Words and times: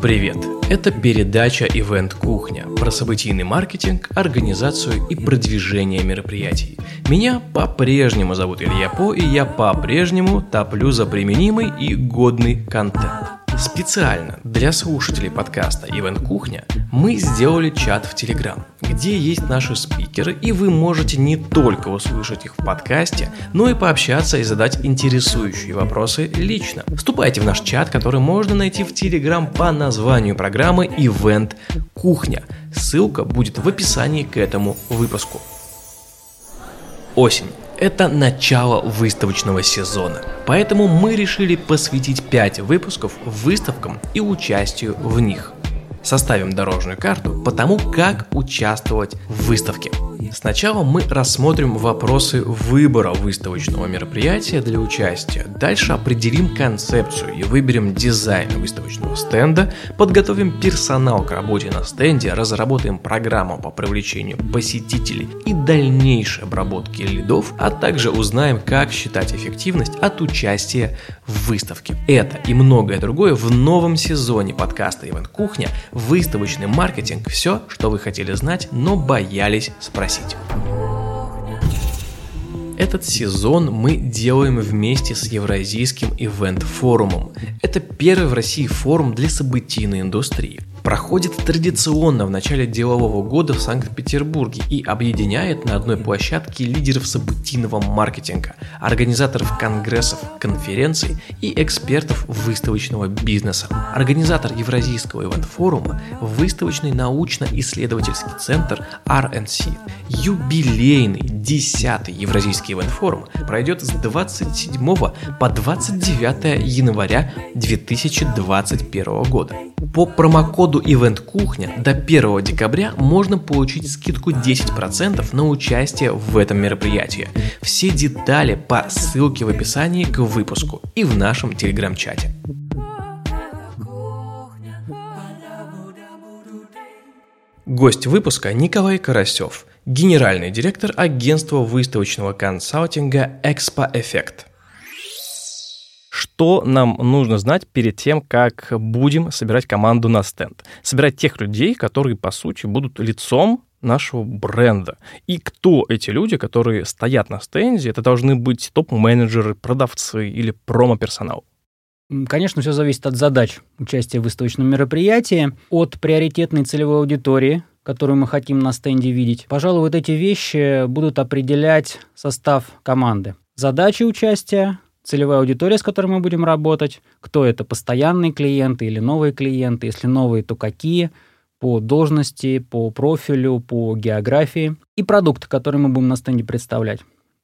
Привет! 0.00 0.38
Это 0.70 0.90
передача 0.90 1.66
«Ивент 1.66 2.14
Кухня» 2.14 2.64
про 2.64 2.90
событийный 2.90 3.44
маркетинг, 3.44 4.08
организацию 4.14 5.06
и 5.10 5.14
продвижение 5.14 6.02
мероприятий. 6.02 6.78
Меня 7.10 7.42
по-прежнему 7.52 8.34
зовут 8.34 8.62
Илья 8.62 8.88
По, 8.88 9.12
и 9.12 9.20
я 9.20 9.44
по-прежнему 9.44 10.40
топлю 10.40 10.90
за 10.90 11.04
применимый 11.04 11.70
и 11.78 11.94
годный 11.94 12.64
контент. 12.64 13.39
Специально 13.60 14.40
для 14.42 14.72
слушателей 14.72 15.30
подкаста 15.30 15.86
Event 15.86 16.26
Кухня 16.26 16.64
мы 16.90 17.16
сделали 17.16 17.68
чат 17.68 18.06
в 18.06 18.14
Telegram, 18.14 18.62
где 18.80 19.14
есть 19.18 19.46
наши 19.50 19.76
спикеры, 19.76 20.32
и 20.32 20.50
вы 20.50 20.70
можете 20.70 21.18
не 21.18 21.36
только 21.36 21.88
услышать 21.88 22.46
их 22.46 22.54
в 22.56 22.64
подкасте, 22.64 23.30
но 23.52 23.68
и 23.68 23.74
пообщаться 23.74 24.38
и 24.38 24.44
задать 24.44 24.82
интересующие 24.82 25.74
вопросы 25.74 26.30
лично. 26.34 26.84
Вступайте 26.96 27.42
в 27.42 27.44
наш 27.44 27.60
чат, 27.60 27.90
который 27.90 28.18
можно 28.18 28.54
найти 28.54 28.82
в 28.82 28.94
Telegram 28.94 29.46
по 29.52 29.70
названию 29.72 30.36
программы 30.36 30.86
Event 30.86 31.54
Кухня. 31.92 32.44
Ссылка 32.74 33.24
будет 33.24 33.58
в 33.58 33.68
описании 33.68 34.22
к 34.22 34.38
этому 34.38 34.74
выпуску. 34.88 35.38
Осень 37.14 37.50
это 37.80 38.08
начало 38.08 38.82
выставочного 38.82 39.62
сезона. 39.62 40.22
Поэтому 40.46 40.86
мы 40.86 41.16
решили 41.16 41.56
посвятить 41.56 42.22
5 42.22 42.60
выпусков 42.60 43.12
выставкам 43.24 43.98
и 44.14 44.20
участию 44.20 44.94
в 44.94 45.18
них. 45.20 45.52
Составим 46.02 46.52
дорожную 46.52 46.98
карту 46.98 47.42
по 47.42 47.50
тому, 47.50 47.78
как 47.78 48.28
участвовать 48.32 49.16
в 49.28 49.46
выставке. 49.46 49.90
Сначала 50.32 50.82
мы 50.82 51.02
рассмотрим 51.08 51.76
вопросы 51.78 52.42
выбора 52.42 53.12
выставочного 53.12 53.86
мероприятия 53.86 54.60
для 54.60 54.78
участия. 54.78 55.46
Дальше 55.58 55.92
определим 55.92 56.54
концепцию 56.54 57.34
и 57.34 57.42
выберем 57.42 57.94
дизайн 57.94 58.48
выставочного 58.60 59.16
стенда, 59.16 59.72
подготовим 59.96 60.60
персонал 60.60 61.24
к 61.24 61.30
работе 61.30 61.70
на 61.70 61.84
стенде, 61.84 62.34
разработаем 62.34 62.98
программу 62.98 63.60
по 63.60 63.70
привлечению 63.70 64.36
посетителей 64.52 65.28
и 65.46 65.54
дальнейшей 65.54 66.44
обработке 66.44 67.04
лидов, 67.04 67.54
а 67.58 67.70
также 67.70 68.10
узнаем, 68.10 68.60
как 68.60 68.92
считать 68.92 69.32
эффективность 69.32 69.96
от 69.96 70.20
участия 70.20 70.98
в 71.26 71.48
выставке. 71.48 71.96
Это 72.06 72.36
и 72.46 72.52
многое 72.52 72.98
другое 72.98 73.34
в 73.34 73.50
новом 73.50 73.96
сезоне 73.96 74.54
подкаста 74.54 75.08
Ивент 75.08 75.28
Кухня, 75.28 75.68
выставочный 75.92 76.66
маркетинг, 76.66 77.28
все, 77.28 77.62
что 77.68 77.90
вы 77.90 77.98
хотели 77.98 78.32
знать, 78.32 78.68
но 78.70 78.96
боялись 78.96 79.70
спросить 79.80 80.09
спросить. 80.10 80.36
Этот 82.78 83.04
сезон 83.04 83.70
мы 83.70 83.96
делаем 83.96 84.58
вместе 84.58 85.14
с 85.14 85.26
Евразийским 85.26 86.14
ивент-форумом. 86.16 87.32
Это 87.62 87.78
первый 87.78 88.26
в 88.26 88.32
России 88.32 88.66
форум 88.66 89.14
для 89.14 89.28
событийной 89.28 90.00
индустрии 90.00 90.60
проходит 90.82 91.36
традиционно 91.36 92.26
в 92.26 92.30
начале 92.30 92.66
делового 92.66 93.22
года 93.22 93.54
в 93.54 93.60
Санкт-Петербурге 93.60 94.62
и 94.70 94.82
объединяет 94.82 95.64
на 95.64 95.76
одной 95.76 95.96
площадке 95.96 96.64
лидеров 96.64 97.06
событийного 97.06 97.80
маркетинга, 97.80 98.54
организаторов 98.80 99.58
конгрессов, 99.58 100.18
конференций 100.38 101.16
и 101.40 101.52
экспертов 101.62 102.24
выставочного 102.26 103.06
бизнеса. 103.06 103.68
Организатор 103.94 104.52
Евразийского 104.52 105.22
ивент-форума– 105.22 106.00
выставочный 106.20 106.92
научно-исследовательский 106.92 108.32
центр 108.38 108.86
RNC. 109.06 109.76
Юбилейный 110.08 111.20
10-й 111.20 112.12
Евразийский 112.12 112.74
ивент-форум 112.74 113.26
пройдет 113.46 113.82
с 113.82 113.88
27 113.88 114.94
по 115.38 115.48
29 115.48 116.62
января 116.66 117.32
2021 117.54 119.22
года. 119.24 119.56
По 119.94 120.06
промокоду 120.06 120.69
Event 120.78 121.22
Кухня 121.22 121.74
до 121.78 121.90
1 121.90 122.44
декабря 122.44 122.92
можно 122.96 123.36
получить 123.38 123.90
скидку 123.90 124.30
10% 124.30 125.34
на 125.34 125.48
участие 125.48 126.12
в 126.12 126.36
этом 126.36 126.58
мероприятии. 126.58 127.28
Все 127.60 127.90
детали 127.90 128.54
по 128.54 128.86
ссылке 128.88 129.44
в 129.44 129.48
описании 129.48 130.04
к 130.04 130.18
выпуску 130.18 130.82
и 130.94 131.04
в 131.04 131.16
нашем 131.16 131.54
телеграм-чате. 131.54 132.34
Гость 137.66 138.06
выпуска 138.06 138.52
Николай 138.52 138.98
Карасев, 138.98 139.66
генеральный 139.86 140.50
директор 140.50 140.92
агентства 140.96 141.58
выставочного 141.58 142.32
консалтинга 142.32 143.40
Expo 143.42 143.92
Effect. 143.92 144.49
Что 146.20 146.62
нам 146.66 146.98
нужно 146.98 147.38
знать 147.38 147.66
перед 147.66 147.96
тем, 147.96 148.20
как 148.20 148.66
будем 148.78 149.30
собирать 149.32 149.64
команду 149.64 150.10
на 150.10 150.22
стенд? 150.22 150.62
Собирать 150.82 151.16
тех 151.16 151.40
людей, 151.40 151.74
которые, 151.74 152.14
по 152.14 152.30
сути, 152.30 152.66
будут 152.66 152.98
лицом 152.98 153.64
нашего 153.80 154.22
бренда. 154.22 154.98
И 155.26 155.38
кто 155.38 155.86
эти 155.88 156.10
люди, 156.10 156.36
которые 156.36 156.84
стоят 156.84 157.30
на 157.30 157.40
стенде? 157.40 157.88
Это 157.88 158.02
должны 158.02 158.36
быть 158.36 158.70
топ-менеджеры, 158.74 159.54
продавцы 159.54 160.28
или 160.28 160.50
промо-персонал? 160.50 161.44
Конечно, 162.28 162.60
все 162.60 162.72
зависит 162.72 163.06
от 163.06 163.16
задач 163.16 163.60
участия 163.78 164.20
в 164.20 164.24
выставочном 164.24 164.66
мероприятии, 164.66 165.52
от 165.70 165.98
приоритетной 165.98 166.64
целевой 166.64 166.98
аудитории, 166.98 167.62
которую 167.82 168.18
мы 168.18 168.26
хотим 168.26 168.58
на 168.58 168.74
стенде 168.74 169.10
видеть. 169.10 169.46
Пожалуй, 169.48 169.80
вот 169.80 169.94
эти 169.94 170.12
вещи 170.12 170.84
будут 170.84 171.18
определять 171.18 171.98
состав 172.14 172.64
команды. 172.82 173.36
Задачи 173.56 174.02
участия, 174.02 174.80
целевая 175.10 175.40
аудитория, 175.40 175.76
с 175.76 175.82
которой 175.82 176.06
мы 176.06 176.20
будем 176.20 176.44
работать, 176.44 177.02
кто 177.18 177.44
это, 177.44 177.64
постоянные 177.64 178.32
клиенты 178.32 178.86
или 178.86 179.00
новые 179.00 179.32
клиенты, 179.32 179.86
если 179.86 180.06
новые, 180.06 180.44
то 180.44 180.54
какие, 180.54 181.10
по 181.58 181.80
должности, 181.80 182.60
по 182.60 182.90
профилю, 182.90 183.60
по 183.60 183.96
географии, 183.96 184.76
и 184.96 185.02
продукты, 185.02 185.48
которые 185.48 185.80
мы 185.80 185.88
будем 185.88 186.08
на 186.08 186.16
стенде 186.16 186.44
представлять. 186.44 187.00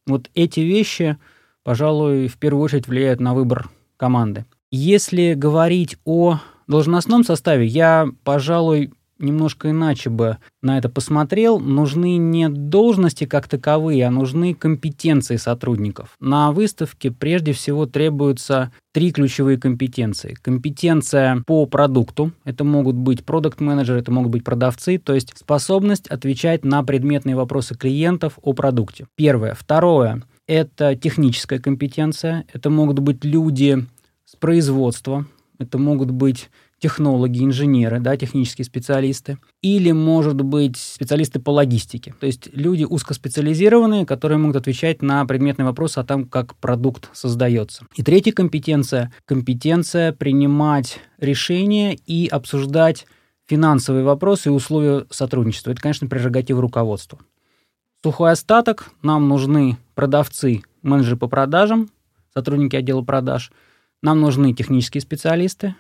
Вот 0.07 0.31
эти 0.35 0.61
вещи, 0.61 1.17
пожалуй, 1.65 2.29
в 2.29 2.39
первую 2.39 2.63
очередь 2.63 2.87
влияют 2.87 3.21
на 3.21 3.35
выбор 3.35 3.69
команды. 3.97 4.47
Если 4.71 5.35
говорить 5.35 5.97
о 6.05 6.39
должностном 6.69 7.25
составе, 7.25 7.67
я, 7.67 8.09
пожалуй, 8.23 8.93
немножко 9.19 9.71
иначе 9.71 10.11
бы 10.11 10.39
на 10.63 10.79
это 10.79 10.89
посмотрел. 10.89 11.59
Нужны 11.59 12.17
не 12.17 12.49
должности 12.49 13.25
как 13.25 13.49
таковые, 13.49 14.07
а 14.07 14.11
нужны 14.11 14.55
компетенции 14.55 15.37
сотрудников. 15.37 16.17
На 16.21 16.53
выставке 16.53 17.11
прежде 17.11 17.53
всего 17.53 17.87
требуются 17.87 18.73
три 18.93 19.13
ключевые 19.13 19.59
компетенции. 19.59 20.37
Компетенция 20.41 21.43
по 21.47 21.67
продукту, 21.67 22.33
это 22.45 22.65
могут 22.65 22.97
быть 22.97 23.25
продукт-менеджеры, 23.25 24.01
это 24.01 24.11
могут 24.11 24.33
быть 24.33 24.45
продавцы, 24.45 24.99
то 24.99 25.15
есть 25.15 25.37
способность 25.37 26.07
отвечать 26.09 26.65
на 26.65 26.83
предметные 26.83 27.37
вопросы 27.37 27.75
клиентов 27.75 28.39
о 28.43 28.53
продукте. 28.53 29.07
Первое. 29.15 29.55
Второе– 29.55 30.23
это 30.47 30.97
техническая 30.97 31.59
компетенция, 31.59 32.47
это 32.53 32.71
могут 32.71 33.01
быть 33.01 33.25
люди 33.25 33.87
с 34.25 34.37
производства, 34.37 35.27
это 35.59 35.79
могут 35.79 36.11
быть 36.11 36.51
технологи, 36.79 37.43
инженеры, 37.43 38.01
да, 38.01 38.17
технические 38.17 38.65
специалисты, 38.65 39.39
или, 39.63 39.93
может 39.93 40.43
быть, 40.43 40.77
специалисты 40.77 41.41
по 41.41 41.51
логистике. 41.51 42.15
То 42.21 42.27
есть 42.27 42.49
люди 42.53 42.85
узкоспециализированные, 42.85 44.05
которые 44.05 44.39
могут 44.39 44.57
отвечать 44.57 45.03
на 45.03 45.25
предметный 45.25 45.65
вопрос 45.65 45.97
о 45.97 46.05
том, 46.05 46.27
как 46.27 46.55
продукт 46.57 47.09
создается. 47.13 47.87
И 47.97 48.03
третья 48.03 48.33
компетенция– 48.33 49.13
компетенция 49.25 50.13
принимать 50.13 51.01
решения 51.19 51.95
и 51.95 52.27
обсуждать 52.27 53.07
финансовые 53.47 54.05
вопросы 54.05 54.49
и 54.49 54.53
условия 54.53 55.07
сотрудничества. 55.11 55.71
Это, 55.71 55.81
конечно, 55.81 56.09
прерогатива 56.09 56.61
руководства. 56.61 57.19
Сухой 58.03 58.33
остаток. 58.33 58.91
Нам 59.03 59.29
нужны 59.29 59.79
продавцы, 59.95 60.63
менеджеры 60.83 61.17
по 61.17 61.29
продажам, 61.29 61.91
сотрудники 62.35 62.77
отдела 62.77 63.03
продаж. 63.03 63.51
Нам 64.03 64.21
нужны 64.21 64.53
технические 64.53 65.01
специалисты, 65.01 65.75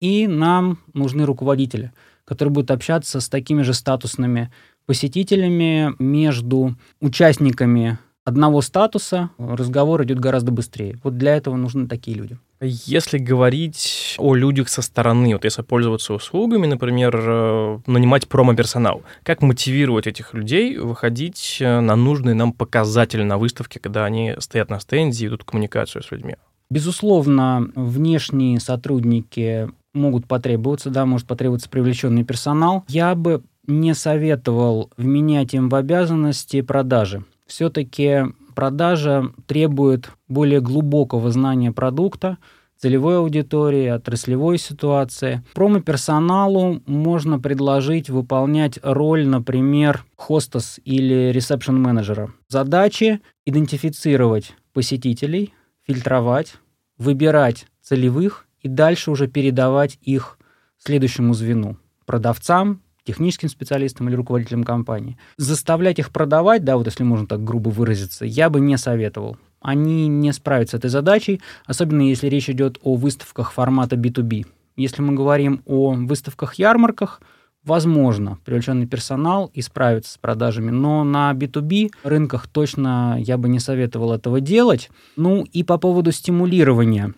и 0.00 0.26
нам 0.26 0.78
нужны 0.94 1.24
руководители, 1.24 1.92
которые 2.24 2.52
будут 2.52 2.70
общаться 2.70 3.20
с 3.20 3.28
такими 3.28 3.62
же 3.62 3.74
статусными 3.74 4.50
посетителями 4.86 5.94
между 5.98 6.76
участниками 7.00 7.98
одного 8.24 8.60
статуса 8.60 9.30
разговор 9.38 10.04
идет 10.04 10.20
гораздо 10.20 10.52
быстрее. 10.52 10.98
Вот 11.02 11.16
для 11.16 11.36
этого 11.36 11.56
нужны 11.56 11.86
такие 11.88 12.16
люди. 12.16 12.38
Если 12.60 13.18
говорить 13.18 14.16
о 14.18 14.34
людях 14.34 14.68
со 14.68 14.82
стороны, 14.82 15.32
вот 15.32 15.44
если 15.44 15.62
пользоваться 15.62 16.12
услугами, 16.12 16.66
например, 16.66 17.16
э, 17.16 17.78
нанимать 17.86 18.28
промо-персонал, 18.28 19.02
как 19.22 19.40
мотивировать 19.40 20.06
этих 20.06 20.34
людей 20.34 20.76
выходить 20.76 21.58
э, 21.60 21.80
на 21.80 21.96
нужные 21.96 22.34
нам 22.34 22.52
показатели 22.52 23.22
на 23.22 23.38
выставке, 23.38 23.80
когда 23.80 24.04
они 24.04 24.34
стоят 24.38 24.68
на 24.68 24.78
стенде 24.78 25.24
и 25.24 25.28
идут 25.28 25.44
коммуникацию 25.44 26.02
с 26.02 26.10
людьми? 26.10 26.36
Безусловно, 26.68 27.70
внешние 27.74 28.60
сотрудники 28.60 29.70
могут 29.94 30.26
потребоваться, 30.26 30.90
да, 30.90 31.06
может 31.06 31.26
потребоваться 31.26 31.68
привлеченный 31.68 32.24
персонал. 32.24 32.84
Я 32.88 33.14
бы 33.14 33.42
не 33.66 33.94
советовал 33.94 34.90
вменять 34.96 35.54
им 35.54 35.68
в 35.68 35.74
обязанности 35.74 36.60
продажи. 36.60 37.24
Все-таки 37.46 38.26
продажа 38.54 39.32
требует 39.46 40.10
более 40.28 40.60
глубокого 40.60 41.30
знания 41.30 41.72
продукта, 41.72 42.38
целевой 42.76 43.18
аудитории, 43.18 43.86
отраслевой 43.88 44.58
ситуации. 44.58 45.42
Промо-персоналу 45.54 46.80
можно 46.86 47.38
предложить 47.38 48.08
выполнять 48.08 48.78
роль, 48.82 49.26
например, 49.26 50.04
хостес 50.16 50.80
или 50.84 51.30
ресепшн-менеджера. 51.32 52.32
Задачи– 52.48 53.20
идентифицировать 53.46 54.54
посетителей, 54.72 55.52
фильтровать, 55.86 56.54
выбирать 56.96 57.66
целевых 57.82 58.46
и 58.60 58.68
дальше 58.68 59.10
уже 59.10 59.28
передавать 59.28 59.98
их 60.02 60.38
следующему 60.78 61.34
звену– 61.34 61.76
продавцам, 62.06 62.82
техническим 63.04 63.48
специалистам 63.48 64.08
или 64.08 64.16
руководителям 64.16 64.64
компании. 64.64 65.18
Заставлять 65.36 65.98
их 65.98 66.10
продавать, 66.10 66.64
да, 66.64 66.76
вот 66.76 66.86
если 66.86 67.02
можно 67.02 67.26
так 67.26 67.42
грубо 67.42 67.70
выразиться, 67.70 68.24
я 68.24 68.50
бы 68.50 68.60
не 68.60 68.76
советовал 68.76 69.36
они 69.60 70.08
не 70.08 70.32
справятся 70.32 70.76
с 70.76 70.78
этой 70.78 70.90
задачей, 70.90 71.40
особенно 71.66 72.02
если 72.02 72.28
речь 72.28 72.48
идет 72.48 72.78
о 72.82 72.96
выставках 72.96 73.52
формата 73.52 73.96
B2B. 73.96 74.46
Если 74.76 75.02
мы 75.02 75.14
говорим 75.14 75.62
о 75.66 75.92
выставках-ярмарках, 75.92 77.20
возможно, 77.64 78.38
привлеченный 78.44 78.86
персонал 78.86 79.50
и 79.52 79.60
справится 79.60 80.14
с 80.14 80.18
продажами, 80.18 80.70
но 80.70 81.04
на 81.04 81.32
B2B 81.32 81.90
рынках 82.04 82.46
точно 82.48 83.16
я 83.20 83.36
бы 83.36 83.48
не 83.48 83.58
советовал 83.58 84.14
этого 84.14 84.40
делать. 84.40 84.90
Ну 85.16 85.44
и 85.44 85.62
по 85.62 85.76
поводу 85.76 86.12
стимулирования. 86.12 87.14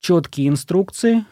Четкие 0.00 0.48
инструкции, 0.48 1.24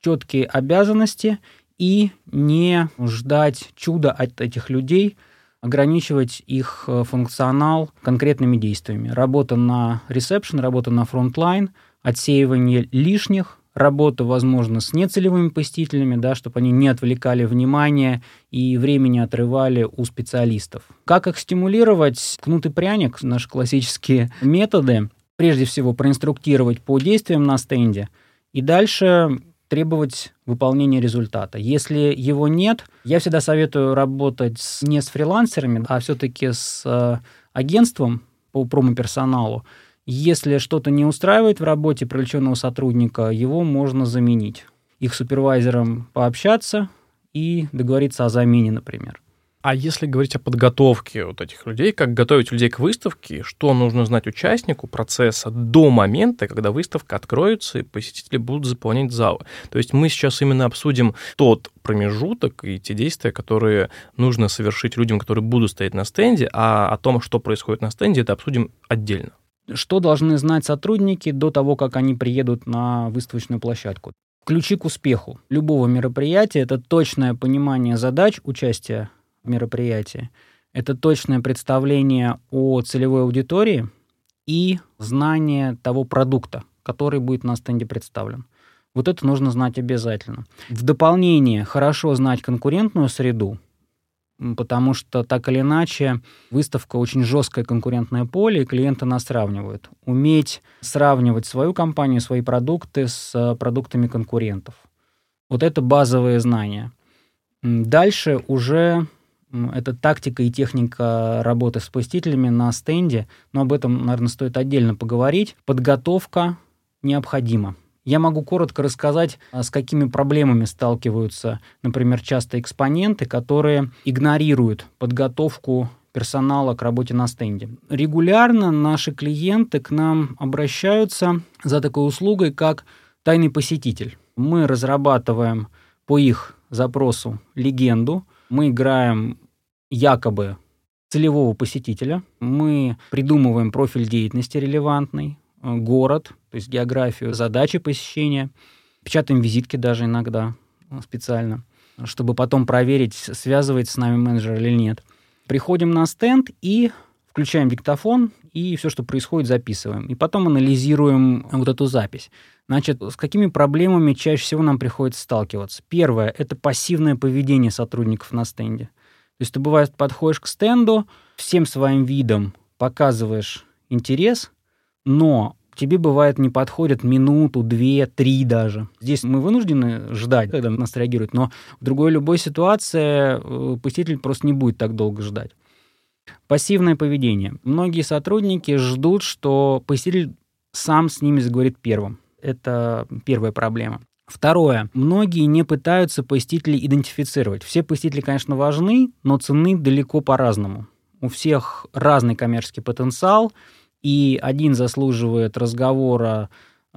четкие 0.00 0.46
обязанности 0.46 1.38
и 1.78 2.12
не 2.26 2.88
ждать 2.98 3.70
чуда 3.76 4.12
от 4.12 4.40
этих 4.40 4.70
людей– 4.70 5.16
ограничивать 5.62 6.42
их 6.46 6.84
э, 6.88 7.04
функционал 7.04 7.90
конкретными 8.02 8.56
действиями. 8.56 9.08
Работа 9.08 9.56
на 9.56 10.02
ресепшн, 10.08 10.58
работа 10.58 10.90
на 10.90 11.04
frontline, 11.04 11.70
отсеивание 12.02 12.88
лишних, 12.90 13.58
работа, 13.72 14.24
возможно, 14.24 14.80
с 14.80 14.92
нецелевыми 14.92 15.50
посетителями, 15.50 16.16
да, 16.16 16.34
чтобы 16.34 16.58
они 16.58 16.72
не 16.72 16.88
отвлекали 16.88 17.44
внимание 17.44 18.22
и 18.50 18.76
времени 18.76 19.20
отрывали 19.20 19.84
у 19.90 20.04
специалистов. 20.04 20.82
Как 21.04 21.28
их 21.28 21.38
стимулировать? 21.38 22.38
Кнут 22.42 22.66
и 22.66 22.68
пряник, 22.68 23.22
наши 23.22 23.48
классические 23.48 24.32
методы. 24.42 25.10
Прежде 25.36 25.64
всего, 25.64 25.92
проинструктировать 25.92 26.80
по 26.80 26.98
действиям 26.98 27.44
на 27.44 27.58
стенде. 27.58 28.08
И 28.52 28.60
дальше 28.60 29.40
требовать 29.68 30.34
выполнения 30.44 31.00
результата. 31.00 31.56
Если 31.56 32.12
его 32.14 32.46
нет, 32.46 32.84
я 33.04 33.20
всегда 33.20 33.40
советую 33.40 33.94
работать 33.94 34.60
с, 34.60 34.82
не 34.82 35.00
с 35.00 35.08
фрилансерами, 35.08 35.82
а 35.88 35.98
все-таки 35.98 36.52
с 36.52 36.82
э, 36.84 37.18
агентством 37.54 38.22
по 38.50 38.66
промо-персоналу. 38.66 39.64
Если 40.04 40.58
что-то 40.58 40.90
не 40.90 41.06
устраивает 41.06 41.58
в 41.58 41.64
работе 41.64 42.04
привлеченного 42.04 42.54
сотрудника, 42.54 43.30
его 43.30 43.64
можно 43.64 44.04
заменить. 44.04 44.66
Их 45.00 45.14
супервайзером 45.14 46.10
пообщаться 46.12 46.90
и 47.32 47.68
договориться 47.72 48.26
о 48.26 48.28
замене, 48.28 48.72
например. 48.72 49.21
А 49.62 49.76
если 49.76 50.06
говорить 50.06 50.34
о 50.34 50.40
подготовке 50.40 51.24
вот 51.24 51.40
этих 51.40 51.66
людей, 51.66 51.92
как 51.92 52.14
готовить 52.14 52.50
людей 52.50 52.68
к 52.68 52.80
выставке, 52.80 53.44
что 53.44 53.72
нужно 53.74 54.04
знать 54.04 54.26
участнику 54.26 54.88
процесса 54.88 55.50
до 55.50 55.88
момента, 55.90 56.48
когда 56.48 56.72
выставка 56.72 57.14
откроется 57.14 57.78
и 57.78 57.82
посетители 57.82 58.38
будут 58.38 58.66
заполнять 58.66 59.12
залы? 59.12 59.46
То 59.70 59.78
есть 59.78 59.92
мы 59.92 60.08
сейчас 60.08 60.42
именно 60.42 60.64
обсудим 60.64 61.14
тот 61.36 61.70
промежуток 61.82 62.64
и 62.64 62.80
те 62.80 62.94
действия, 62.94 63.30
которые 63.30 63.90
нужно 64.16 64.48
совершить 64.48 64.96
людям, 64.96 65.20
которые 65.20 65.44
будут 65.44 65.70
стоять 65.70 65.94
на 65.94 66.04
стенде, 66.04 66.50
а 66.52 66.88
о 66.88 66.98
том, 66.98 67.20
что 67.20 67.38
происходит 67.38 67.82
на 67.82 67.92
стенде, 67.92 68.22
это 68.22 68.32
обсудим 68.32 68.72
отдельно. 68.88 69.30
Что 69.72 70.00
должны 70.00 70.38
знать 70.38 70.64
сотрудники 70.64 71.30
до 71.30 71.52
того, 71.52 71.76
как 71.76 71.94
они 71.94 72.16
приедут 72.16 72.66
на 72.66 73.10
выставочную 73.10 73.60
площадку? 73.60 74.12
Ключи 74.44 74.74
к 74.74 74.84
успеху 74.84 75.38
любого 75.50 75.86
мероприятия– 75.86 76.60
это 76.62 76.78
точное 76.78 77.34
понимание 77.34 77.96
задач 77.96 78.40
участия 78.42 79.08
мероприятии. 79.44 80.30
Это 80.72 80.94
точное 80.94 81.40
представление 81.40 82.38
о 82.50 82.80
целевой 82.82 83.22
аудитории 83.22 83.88
и 84.46 84.78
знание 84.98 85.76
того 85.82 86.04
продукта, 86.04 86.64
который 86.82 87.20
будет 87.20 87.44
на 87.44 87.56
стенде 87.56 87.86
представлен. 87.86 88.46
Вот 88.94 89.08
это 89.08 89.26
нужно 89.26 89.50
знать 89.50 89.78
обязательно. 89.78 90.44
В 90.68 90.82
дополнение 90.82 91.64
хорошо 91.64 92.14
знать 92.14 92.42
конкурентную 92.42 93.08
среду, 93.08 93.58
потому 94.56 94.92
что 94.92 95.24
так 95.24 95.48
или 95.48 95.60
иначе 95.60 96.20
выставка 96.50 96.96
очень 96.96 97.22
жесткое 97.22 97.64
конкурентное 97.64 98.24
поле, 98.24 98.62
и 98.62 98.66
клиенты 98.66 99.04
нас 99.06 99.24
сравнивают. 99.24 99.88
Уметь 100.04 100.62
сравнивать 100.80 101.46
свою 101.46 101.72
компанию, 101.72 102.20
свои 102.20 102.40
продукты 102.40 103.08
с 103.08 103.56
продуктами 103.58 104.08
конкурентов. 104.08 104.74
Вот 105.48 105.62
это 105.62 105.80
базовые 105.80 106.40
знания. 106.40 106.92
Дальше 107.62 108.42
уже 108.48 109.06
это 109.74 109.94
тактика 109.94 110.42
и 110.42 110.50
техника 110.50 111.42
работы 111.42 111.80
с 111.80 111.88
посетителями 111.88 112.48
на 112.48 112.72
стенде, 112.72 113.28
но 113.52 113.62
об 113.62 113.72
этом, 113.72 114.06
наверное, 114.06 114.28
стоит 114.28 114.56
отдельно 114.56 114.94
поговорить. 114.94 115.56
Подготовка 115.64 116.56
необходима. 117.02 117.76
Я 118.04 118.18
могу 118.18 118.42
коротко 118.42 118.82
рассказать, 118.82 119.38
а, 119.52 119.62
с 119.62 119.70
какими 119.70 120.08
проблемами 120.08 120.64
сталкиваются, 120.64 121.60
например, 121.82 122.20
часто 122.20 122.58
экспоненты, 122.58 123.26
которые 123.26 123.90
игнорируют 124.04 124.86
подготовку 124.98 125.88
персонала 126.12 126.74
к 126.74 126.82
работе 126.82 127.14
на 127.14 127.26
стенде. 127.26 127.68
Регулярно 127.88 128.70
наши 128.70 129.12
клиенты 129.12 129.80
к 129.80 129.90
нам 129.90 130.36
обращаются 130.38 131.40
за 131.62 131.80
такой 131.80 132.06
услугой, 132.06 132.52
как 132.52 132.84
тайный 133.22 133.50
посетитель. 133.50 134.18
Мы 134.36 134.66
разрабатываем 134.66 135.68
по 136.06 136.18
их 136.18 136.56
запросу 136.70 137.38
легенду, 137.54 138.26
мы 138.52 138.68
играем 138.68 139.38
якобы 139.90 140.58
целевого 141.08 141.54
посетителя, 141.54 142.22
мы 142.38 142.98
придумываем 143.10 143.72
профиль 143.72 144.06
деятельности 144.06 144.58
релевантный, 144.58 145.38
э, 145.62 145.74
город, 145.76 146.34
то 146.50 146.56
есть 146.56 146.68
географию, 146.68 147.32
задачи 147.32 147.78
посещения, 147.78 148.50
печатаем 149.04 149.40
визитки 149.40 149.76
даже 149.76 150.04
иногда 150.04 150.54
э, 150.90 151.00
специально, 151.02 151.64
чтобы 152.04 152.34
потом 152.34 152.66
проверить, 152.66 153.14
связывает 153.14 153.88
с 153.88 153.96
нами 153.96 154.18
менеджер 154.18 154.56
или 154.56 154.70
нет. 154.70 155.02
Приходим 155.46 155.90
на 155.90 156.04
стенд 156.04 156.50
и 156.60 156.92
включаем 157.32 157.68
диктофон 157.68 158.30
и 158.52 158.76
все, 158.76 158.88
что 158.88 159.02
происходит, 159.02 159.48
записываем. 159.48 160.06
И 160.06 160.14
потом 160.14 160.46
анализируем 160.46 161.46
вот 161.50 161.68
эту 161.68 161.86
запись. 161.86 162.30
Значит, 162.68 163.02
с 163.02 163.16
какими 163.16 163.46
проблемами 163.46 164.12
чаще 164.12 164.44
всего 164.44 164.62
нам 164.62 164.78
приходится 164.78 165.22
сталкиваться? 165.22 165.82
Первое– 165.88 166.32
это 166.38 166.54
пассивное 166.54 167.16
поведение 167.16 167.70
сотрудников 167.70 168.32
на 168.32 168.44
стенде– 168.44 168.90
то 169.38 169.44
есть 169.44 169.54
ты, 169.54 169.58
бывает, 169.58 169.92
подходишь 169.96 170.38
к 170.38 170.46
стенду, 170.46 171.08
всем 171.34 171.66
своим 171.66 172.04
видом 172.04 172.54
показываешь 172.78 173.64
интерес, 173.88 174.52
но 175.04 175.56
тебе, 175.74 175.98
бывает, 175.98 176.38
не 176.38 176.48
подходят 176.48 177.02
минуту, 177.02 177.64
две, 177.64 178.06
три 178.06 178.44
даже. 178.44 178.88
Здесь 179.00 179.24
мы 179.24 179.40
вынуждены 179.40 180.14
ждать, 180.14 180.52
когда 180.52 180.70
нас 180.70 180.94
реагируют, 180.96 181.32
но 181.32 181.50
в 181.80 181.84
другой 181.84 182.12
любой 182.12 182.38
ситуации 182.38 183.40
э, 183.40 183.78
посетитель 183.78 184.18
просто 184.18 184.46
не 184.46 184.52
будет 184.52 184.78
так 184.78 184.94
долго 184.94 185.22
ждать. 185.22 185.50
Пассивное 186.46 186.96
поведение. 186.96 187.54
Многие 187.62 188.02
сотрудники 188.02 188.76
ждут, 188.76 189.22
что 189.22 189.82
посетитель 189.86 190.34
сам 190.72 191.08
с 191.08 191.22
ними 191.22 191.40
заговорит 191.40 191.78
первым. 191.78 192.18
Это 192.40 193.06
первая 193.24 193.52
проблема. 193.52 194.00
Второе. 194.26 194.88
Многие 194.94 195.44
не 195.46 195.62
пытаются 195.62 196.22
посетителей 196.22 196.84
идентифицировать. 196.84 197.62
Все 197.62 197.82
посетители, 197.82 198.20
конечно, 198.20 198.56
важны, 198.56 199.12
но 199.22 199.36
цены 199.38 199.76
далеко 199.76 200.20
по-разному. 200.20 200.86
У 201.20 201.28
всех 201.28 201.86
разный 201.92 202.34
коммерческий 202.34 202.80
потенциал, 202.80 203.52
и 204.02 204.38
один 204.42 204.74
заслуживает 204.74 205.56
разговора 205.56 206.50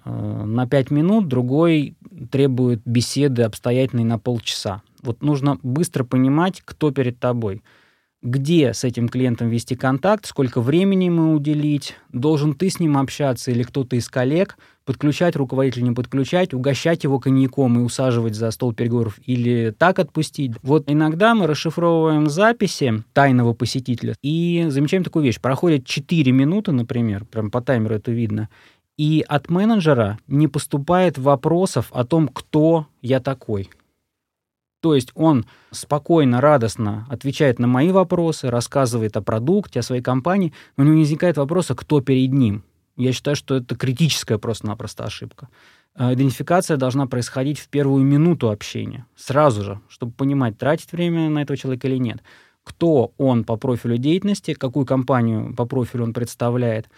э, 0.04 0.10
на 0.10 0.68
5 0.68 0.92
минут, 0.92 1.28
другой 1.28 1.96
требует 2.32 2.82
беседы 2.86 3.44
обстоятельной 3.44 4.06
на 4.06 4.18
полчаса. 4.18 4.82
Вот 5.04 5.22
нужно 5.22 5.60
быстро 5.62 6.04
понимать, 6.04 6.62
кто 6.66 6.92
перед 6.92 7.20
тобой 7.20 7.62
где 8.26 8.74
с 8.74 8.84
этим 8.84 9.08
клиентом 9.08 9.50
вести 9.50 9.76
контакт, 9.76 10.26
сколько 10.26 10.60
времени 10.60 11.06
ему 11.06 11.34
уделить, 11.34 11.96
должен 12.12 12.56
ты 12.56 12.72
с 12.72 12.80
ним 12.80 12.98
общаться 12.98 13.52
или 13.52 13.62
кто-то 13.62 13.96
из 13.96 14.10
коллег, 14.10 14.58
подключать 14.84 15.36
руководителя, 15.36 15.84
не 15.84 15.92
подключать, 15.92 16.54
угощать 16.54 17.04
его 17.04 17.20
коньяком 17.20 17.78
и 17.78 17.84
усаживать 17.84 18.34
за 18.34 18.50
стол 18.50 18.74
переговоров 18.74 19.20
или 19.26 19.74
так 19.78 20.00
отпустить. 20.00 20.54
Вот 20.64 20.86
иногда 20.88 21.36
мы 21.36 21.46
расшифровываем 21.46 22.28
записи 22.28 23.04
тайного 23.14 23.54
посетителя 23.54 24.16
и 24.24 24.66
замечаем 24.70 25.04
такую 25.04 25.24
вещь. 25.24 25.40
Проходит 25.40 25.86
4 25.86 26.32
минуты, 26.32 26.72
например, 26.72 27.26
прям 27.26 27.52
по 27.52 27.62
таймеру 27.62 27.94
это 27.94 28.12
видно, 28.12 28.50
и 28.98 29.24
от 29.28 29.52
менеджера 29.52 30.18
не 30.28 30.48
поступает 30.48 31.20
вопросов 31.20 31.92
о 31.92 32.06
том, 32.06 32.28
кто 32.28 32.88
я 33.04 33.20
такой. 33.20 33.70
То 34.86 34.94
есть 34.94 35.10
он 35.16 35.48
спокойно, 35.72 36.42
радостно 36.42 37.08
отвечает 37.10 37.58
на 37.58 37.66
мои 37.66 37.90
вопросы, 37.90 38.52
рассказывает 38.52 39.18
о 39.18 39.24
продукте, 39.24 39.80
о 39.80 39.82
своей 39.82 40.04
компании, 40.04 40.54
но 40.78 40.84
у 40.84 40.86
него 40.86 40.96
не 40.98 41.02
возникает 41.02 41.38
вопроса, 41.38 41.74
кто 41.74 42.02
перед 42.02 42.32
ним. 42.32 42.64
Я 42.96 43.12
считаю, 43.12 43.36
что 43.36 43.56
это 43.56 43.76
критическая 43.76 44.38
просто-напросто 44.38 45.04
ошибка. 45.04 45.50
э, 45.96 46.14
идентификация 46.14 46.78
должна 46.78 47.08
происходить 47.08 47.58
в 47.58 47.68
первую 47.68 48.04
минуту 48.04 48.52
общения, 48.52 49.08
сразу 49.16 49.64
же, 49.64 49.80
чтобы 49.90 50.12
понимать, 50.12 50.60
тратить 50.60 50.92
время 50.92 51.30
на 51.30 51.42
этого 51.42 51.58
человека 51.58 51.88
или 51.88 51.98
нет. 51.98 52.22
Кто 52.64 53.12
он 53.18 53.44
по 53.44 53.58
профилю 53.58 53.98
деятельности, 53.98 54.54
какую 54.54 54.86
компанию 54.86 55.56
по 55.56 55.66
профилю 55.66 56.04
он 56.04 56.14
представляет, 56.14 56.90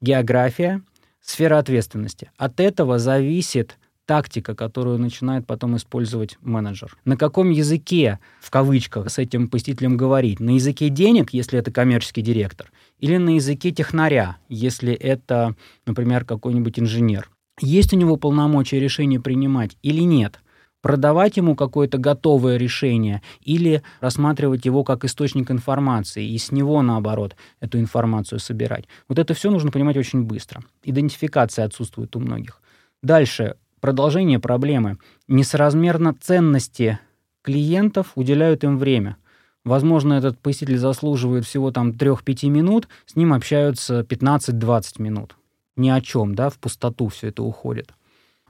география, 0.00 0.82
сфера 1.20 1.58
ответственности. 1.58 2.32
От 2.38 2.58
этого 2.58 2.98
зависит 2.98 3.78
тактика, 4.06 4.54
которую 4.54 4.98
начинает 4.98 5.46
потом 5.46 5.76
использовать 5.76 6.38
менеджер. 6.40 6.96
На 7.04 7.16
каком 7.16 7.50
языке, 7.50 8.18
в 8.40 8.50
кавычках, 8.50 9.10
с 9.10 9.18
этим 9.18 9.48
посетителем 9.48 9.96
говорить? 9.96 10.40
На 10.40 10.50
языке 10.50 10.88
денег, 10.88 11.30
если 11.32 11.58
это 11.58 11.70
коммерческий 11.70 12.22
директор, 12.22 12.70
или 12.98 13.16
на 13.18 13.34
языке 13.34 13.72
технаря, 13.72 14.38
если 14.48 14.94
это, 14.94 15.54
например, 15.84 16.24
какой-нибудь 16.24 16.78
инженер? 16.78 17.30
Есть 17.60 17.92
у 17.92 17.96
него 17.96 18.16
полномочия 18.16 18.80
решения 18.80 19.20
принимать 19.20 19.76
или 19.82 20.02
нет? 20.02 20.40
продавать 20.82 21.36
ему 21.36 21.56
какое-то 21.56 21.98
готовое 21.98 22.58
решение 22.58 23.20
или 23.40 23.82
рассматривать 24.00 24.66
его 24.66 24.84
как 24.84 25.04
источник 25.04 25.50
информации 25.50 26.24
и 26.24 26.38
с 26.38 26.52
него, 26.52 26.80
наоборот, 26.80 27.34
эту 27.58 27.80
информацию 27.80 28.38
собирать. 28.38 28.84
Вот 29.08 29.18
это 29.18 29.34
все 29.34 29.50
нужно 29.50 29.72
понимать 29.72 29.96
очень 29.96 30.22
быстро. 30.22 30.62
Идентификация 30.84 31.64
отсутствует 31.64 32.14
у 32.14 32.20
многих. 32.20 32.62
Дальше, 33.02 33.56
продолжение 33.80 34.38
проблемы. 34.38 34.98
Несоразмерно 35.28 36.14
ценности 36.14 36.98
клиентов 37.42 38.12
уделяют 38.14 38.64
им 38.64 38.78
время. 38.78 39.16
Возможно, 39.64 40.14
этот 40.14 40.38
посетитель 40.38 40.78
заслуживает 40.78 41.44
всего 41.44 41.72
там 41.72 41.90
3-5 41.90 42.48
минут, 42.48 42.88
с 43.04 43.16
ним 43.16 43.32
общаются 43.32 44.00
15-20 44.00 45.02
минут. 45.02 45.36
Ни 45.76 45.88
о 45.90 46.00
чем, 46.00 46.34
да, 46.34 46.50
в 46.50 46.58
пустоту 46.58 47.08
все 47.08 47.28
это 47.28 47.42
уходит. 47.42 47.92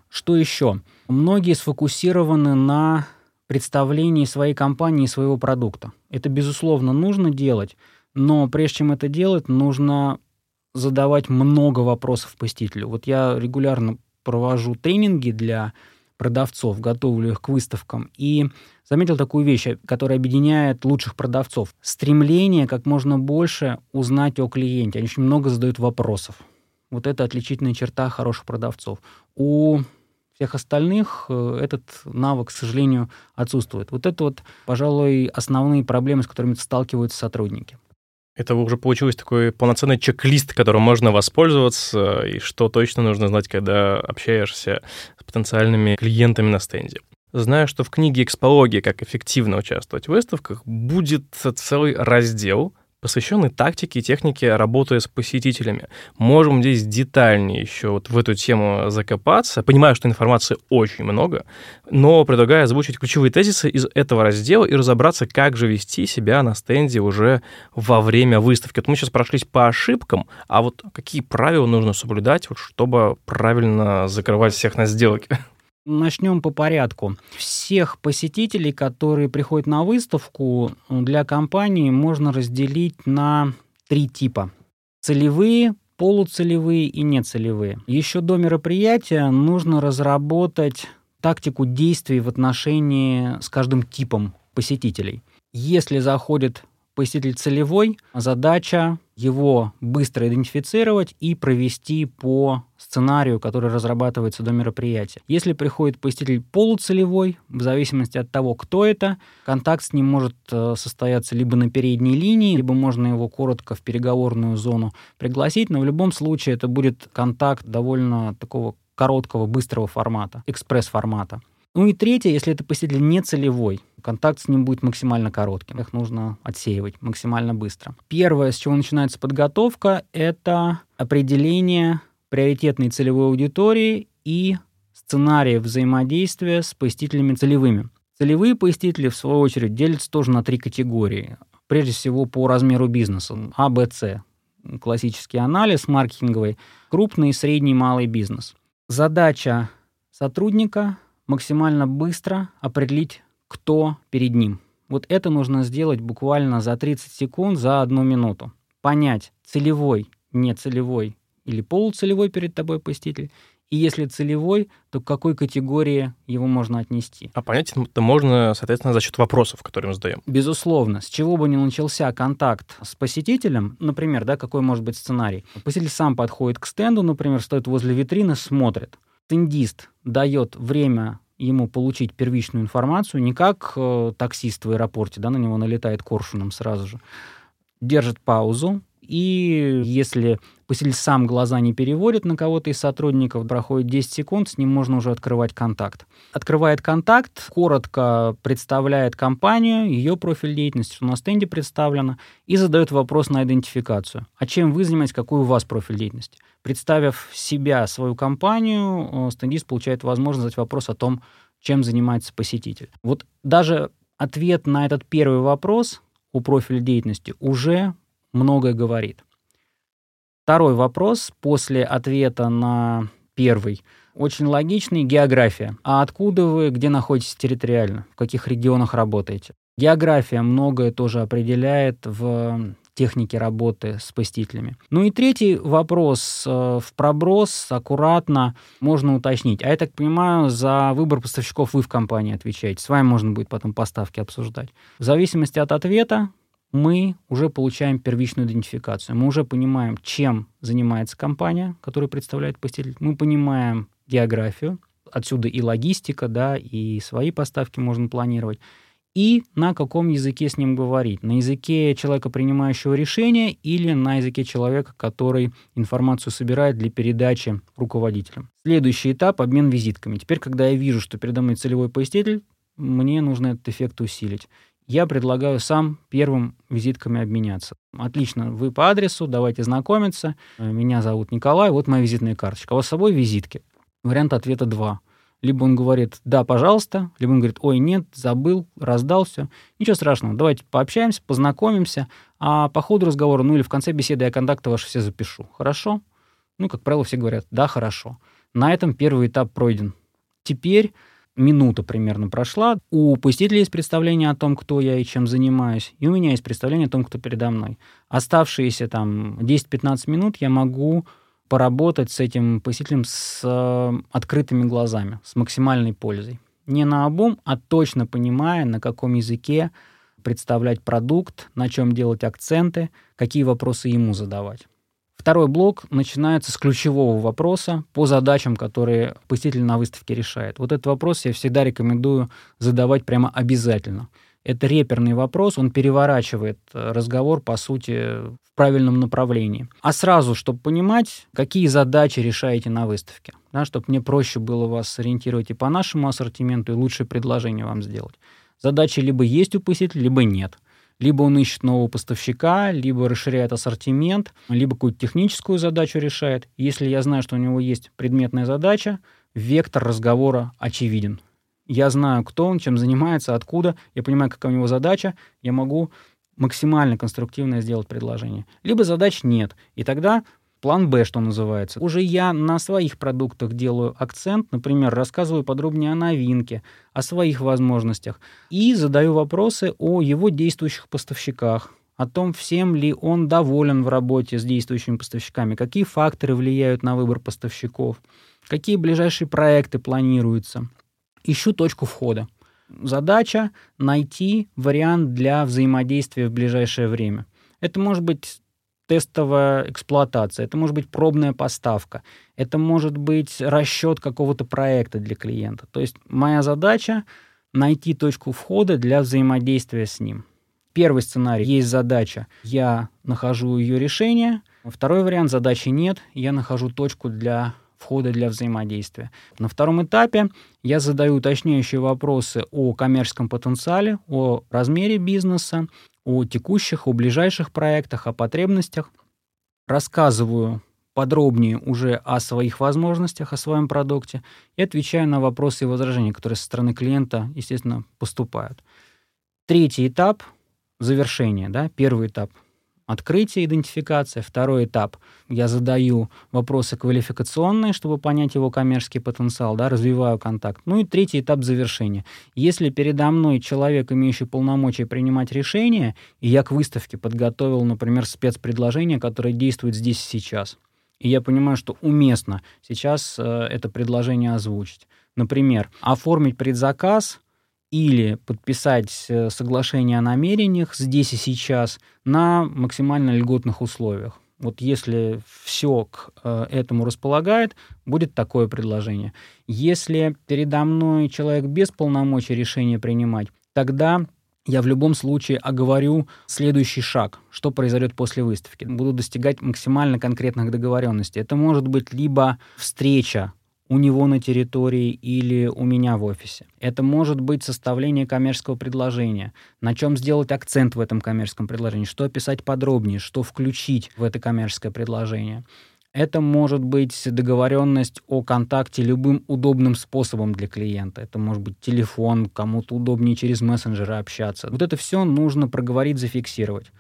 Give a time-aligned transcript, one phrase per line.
[0.09, 0.80] Что еще?
[1.09, 3.06] Многие сфокусированы на
[3.47, 5.92] представлении своей компании своего продукта.
[6.11, 7.76] Это, безусловно, нужно делать,
[8.14, 10.18] но прежде чем это делать, нужно
[10.75, 12.88] задавать много вопросов посетителю.
[12.88, 15.73] Вот я регулярно провожу тренинги для
[16.16, 18.49] продавцов, готовлю их к выставкам, и
[18.88, 21.75] заметил такую вещь, которая объединяет лучших продавцов.
[21.80, 24.99] Стремление как можно больше узнать о клиенте.
[24.99, 26.37] Они очень много задают вопросов.
[26.90, 28.99] Вот это отличительная черта хороших продавцов.
[29.37, 29.80] У
[30.35, 33.92] всех остальных э, этот навык, к сожалению, отсутствует.
[33.92, 37.78] Вот это вот, пожалуй, основные проблемы, с которыми сталкиваются сотрудники.
[38.37, 43.99] Это уже получилось такой полноценный чек-лист, которым можно воспользоваться, и что точно нужно знать, когда
[43.99, 44.83] общаешься
[45.19, 47.00] с потенциальными клиентами на стенде.
[47.33, 48.83] Знаю, что в книге «Экспология.
[48.83, 52.75] Как эффективно участвовать в выставках» будет целый раздел,
[53.06, 55.84] посвященный тактике и технике работы с посетителями.
[56.18, 59.62] Можем здесь детальнее еще вот в эту тему закопаться.
[59.62, 61.44] Понимаю, что информации очень много,
[61.88, 66.56] но предлагаю озвучить ключевые тезисы из этого раздела и разобраться, как же вести себя на
[66.56, 67.42] стенде уже
[67.76, 68.80] во время выставки.
[68.80, 74.08] Вот мы сейчас прошлись по ошибкам, а вот какие правила нужно соблюдать, вот, чтобы правильно
[74.08, 75.38] закрывать всех на сделке?
[75.88, 77.16] Начнем по порядку.
[77.37, 83.52] Всех посетителей, которые приходят на выставку, для компании можно разделить на
[83.88, 84.50] три типа.
[85.00, 87.78] Целевые, полуцелевые и нецелевые.
[87.87, 90.88] Еще до мероприятия нужно разработать
[91.21, 95.23] тактику действий в отношении с каждым типом посетителей.
[95.52, 96.64] Если заходит
[96.97, 105.21] посетитель целевой, задача его быстро идентифицировать и провести по сценарию, который разрабатывается до мероприятия.
[105.29, 110.75] Если приходит посетитель полуцелевой, в зависимости от того, кто это, контакт с ним может э,
[110.76, 115.85] состояться либо на передней линии, либо можно его коротко в переговорную зону пригласить, но в
[115.85, 121.41] любом случае это будет контакт довольно такого короткого, быстрого формата, экспресс-формата.
[121.76, 125.78] Ну и третье, если это посетитель не целевой, контакт с ним будет максимально коротким.
[125.78, 127.95] Их нужно отсеивать максимально быстро.
[128.09, 134.56] Первое, с чего начинается подготовка, это определение приоритетной целевой аудитории и
[134.95, 137.90] сценария взаимодействия с посетителями целевыми.
[138.16, 141.37] Целевые посетители, в свою очередь, делятся тоже на три категории.
[141.66, 143.37] Прежде всего, по размеру бизнеса.
[143.54, 144.23] А, Б, С.
[144.80, 146.56] Классический анализ маркетинговый.
[146.88, 148.54] Крупный, средний, малый бизнес.
[148.88, 149.68] Задача
[150.11, 154.61] сотрудника максимально быстро определить, кто перед ним.
[154.88, 158.52] Вот это нужно сделать буквально за 30 секунд, за одну минуту.
[158.83, 163.30] Понять, целевой, не целевой или полуцелевой перед тобой посетитель,
[163.68, 167.30] и если целевой, то к какой категории его можно отнести?
[167.35, 170.23] А понять это можно, соответственно, за счет вопросов, которые мы задаем.
[170.25, 171.00] Безусловно.
[171.00, 175.45] С чего бы ни начался контакт с посетителем, например, да, какой может быть сценарий?
[175.64, 182.14] Посетитель сам подходит к стенду, например, стоит возле витрины, смотрит стендист дает время ему получить
[182.14, 187.00] первичную информацию, не как э, таксист в аэропорте, да, на него налетает коршуном сразу же,
[187.80, 194.12] держит паузу, и если посетитель сам глаза не переводит на кого-то из сотрудников, проходит 10
[194.12, 196.06] секунд, с ним можно уже открывать контакт.
[196.33, 202.16] Открывает контакт, коротко представляет компанию, ее профиль деятельности, что на стенде представлено,
[202.47, 204.26] и задает вопрос на идентификацию.
[204.37, 206.38] А чем вы занимаетесь, какой у вас профиль деятельности?
[206.66, 211.23] Представив себя, свою компанию, э, стендист получает возможность задать вопрос о том,
[211.61, 212.90] чем занимается посетитель.
[213.04, 217.94] Вот даже ответ на этот первый вопрос у профиля деятельности уже
[218.32, 219.25] многое говорит.
[220.42, 223.82] Второй вопрос после ответа на первый.
[224.16, 225.04] Очень логичный.
[225.04, 225.76] География.
[225.85, 228.06] А откуда вы, где находитесь территориально?
[228.11, 229.54] В каких регионах работаете?
[229.78, 234.76] География многое тоже определяет в техники работы с посетителями.
[234.91, 239.62] Ну и третий вопрос э, в проброс аккуратно можно уточнить.
[239.62, 242.83] А я так понимаю, за выбор поставщиков вы в компании отвечаете.
[242.83, 244.71] С вами можно будет потом поставки обсуждать.
[244.99, 246.31] В зависимости от ответа
[246.73, 249.15] мы уже получаем первичную идентификацию.
[249.17, 252.97] Мы уже понимаем, чем занимается компания, которая представляет посетитель.
[252.99, 254.79] Мы понимаем географию,
[255.12, 258.59] отсюда и логистика, да, и свои поставки можно планировать
[259.16, 261.23] и на каком языке с ним говорить.
[261.23, 268.50] На языке человека, принимающего решение, или на языке человека, который информацию собирает для передачи руководителям.
[268.66, 270.18] Следующий этап— обмен визитками.
[270.18, 272.42] Теперь, когда я вижу, что передо мной целевой посетитель,
[272.76, 274.49] мне нужно этот эффект усилить.
[274.87, 277.75] Я предлагаю сам первым визитками обменяться.
[277.96, 280.37] Отлично, вы по адресу, давайте знакомиться.
[280.58, 282.75] Меня зовут Николай, вот моя визитная карточка.
[282.75, 283.62] А у вас с собой визитки?
[284.04, 285.00] Вариант ответа два.
[285.43, 289.49] Либо он говорит «да, пожалуйста», либо он говорит «ой, нет, забыл, раздался».
[289.78, 294.31] Ничего страшного, давайте пообщаемся, познакомимся, а по ходу разговора, ну или в конце беседы я
[294.31, 295.47] контакты ваши все запишу.
[295.52, 296.00] Хорошо?
[296.59, 298.19] Ну, как правило, все говорят «да, хорошо».
[298.55, 299.93] На этом первый этап пройден.
[300.43, 300.95] Теперь
[301.37, 302.78] минута примерно прошла.
[302.90, 306.43] У посетителя есть представление о том, кто я и чем занимаюсь, и у меня есть
[306.43, 307.78] представление о том, кто передо мной.
[308.09, 311.07] Оставшиеся там 10-15 минут я могу
[311.49, 316.41] поработать с этим посетителем с э, открытыми глазами, с максимальной пользой.
[316.67, 319.71] Не на обум, а точно понимая, на каком языке
[320.23, 324.67] представлять продукт, на чем делать акценты, какие вопросы ему задавать.
[325.17, 330.59] Второй блок начинается с ключевого вопроса по задачам, которые посетитель на выставке решает.
[330.59, 334.09] Вот этот вопрос я всегда рекомендую задавать прямо обязательно.
[334.47, 339.69] Это реперный вопрос, он переворачивает э, разговор, по сути, в правильном направлении.
[339.83, 344.88] А сразу, чтобы понимать, какие задачи решаете на выставке, да, чтобы мне проще было вас
[344.88, 348.15] сориентировать и по нашему ассортименту, и лучшее предложение вам сделать.
[348.62, 350.59] Задачи либо есть у посетителя, либо нет.
[351.00, 356.49] Либо он ищет нового поставщика, либо расширяет ассортимент, либо какую-то техническую задачу решает.
[356.57, 359.00] Если я знаю, что у него есть предметная задача,
[359.35, 361.21] вектор разговора очевиден
[361.67, 365.91] я знаю, кто он, чем занимается, откуда, я понимаю, какая у него задача, я могу
[366.37, 368.47] максимально конструктивно сделать предложение.
[368.63, 370.23] Либо задач нет, и тогда
[370.61, 371.81] план Б, что называется.
[371.81, 378.21] Уже я на своих продуктах делаю акцент, например, рассказываю подробнее о новинке, о своих возможностях,
[378.50, 384.39] и задаю вопросы о его действующих поставщиках, о том, всем ли он доволен в работе
[384.39, 388.00] с действующими поставщиками, какие факторы влияют на выбор поставщиков,
[388.47, 390.69] какие ближайшие проекты планируются,
[391.26, 392.28] ищу точку входа.
[392.69, 397.26] Задача— найти вариант для взаимодействия в ближайшее время.
[397.60, 398.41] Это может быть
[398.86, 402.02] тестовая эксплуатация, это может быть пробная поставка,
[402.36, 405.67] это может быть расчет какого-то проекта для клиента.
[405.71, 407.04] То есть моя задача—
[407.52, 410.25] найти точку входа для взаимодействия с ним.
[410.73, 414.43] Первый сценарий— есть задача, я нахожу ее решение.
[414.65, 417.54] Второй вариант— задачи нет, я нахожу точку для
[417.86, 419.12] входа для взаимодействия.
[419.38, 420.28] На втором этапе
[420.64, 425.68] я задаю уточняющие вопросы о коммерческом потенциале, о размере бизнеса,
[426.04, 428.90] о текущих, о ближайших проектах, о потребностях.
[429.68, 430.62] Рассказываю
[430.94, 434.25] подробнее уже о своих возможностях, о своем продукте
[434.56, 438.64] и отвечаю на вопросы и возражения, которые со стороны клиента, естественно, поступают.
[439.46, 440.25] Третий этап—
[440.80, 441.50] завершение.
[441.50, 441.68] Да?
[441.76, 442.30] Первый этап
[442.86, 444.22] открытие, идентификация.
[444.22, 444.96] Второй этап.
[445.28, 450.62] Я задаю вопросы квалификационные, чтобы понять его коммерческий потенциал, да, развиваю контакт.
[450.64, 452.04] Ну и третий этап завершения.
[452.34, 459.00] Если передо мной человек, имеющий полномочия принимать решения, и я к выставке подготовил, например, спецпредложение,
[459.00, 460.58] которое действует здесь и сейчас,
[460.99, 464.86] и я понимаю, что уместно сейчас э, это предложение озвучить.
[465.14, 467.20] Например, оформить предзаказ
[467.71, 474.21] или подписать э, соглашение о намерениях здесь и сейчас на максимально льготных условиях.
[474.39, 479.13] Вот если все к э, этому располагает, будет такое предложение.
[479.47, 484.07] Если передо мной человек без полномочий решения принимать, тогда
[484.47, 488.65] я в любом случае оговорю следующий шаг, что произойдет после выставки.
[488.65, 491.21] Буду достигать максимально конкретных договоренностей.
[491.21, 493.33] Это может быть либо встреча
[493.69, 496.47] у него на территории или у меня в офисе.
[496.61, 502.05] Это может быть составление коммерческого предложения, на чем сделать акцент в этом коммерческом предложении, что
[502.05, 505.45] описать подробнее, что включить в это коммерческое предложение.
[505.93, 511.00] Это может быть договоренность о контакте любым удобным способом для клиента.
[511.00, 514.50] Это может быть телефон, кому-то удобнее через мессенджеры общаться.
[514.50, 516.71] Вот это все нужно проговорить, зафиксировать.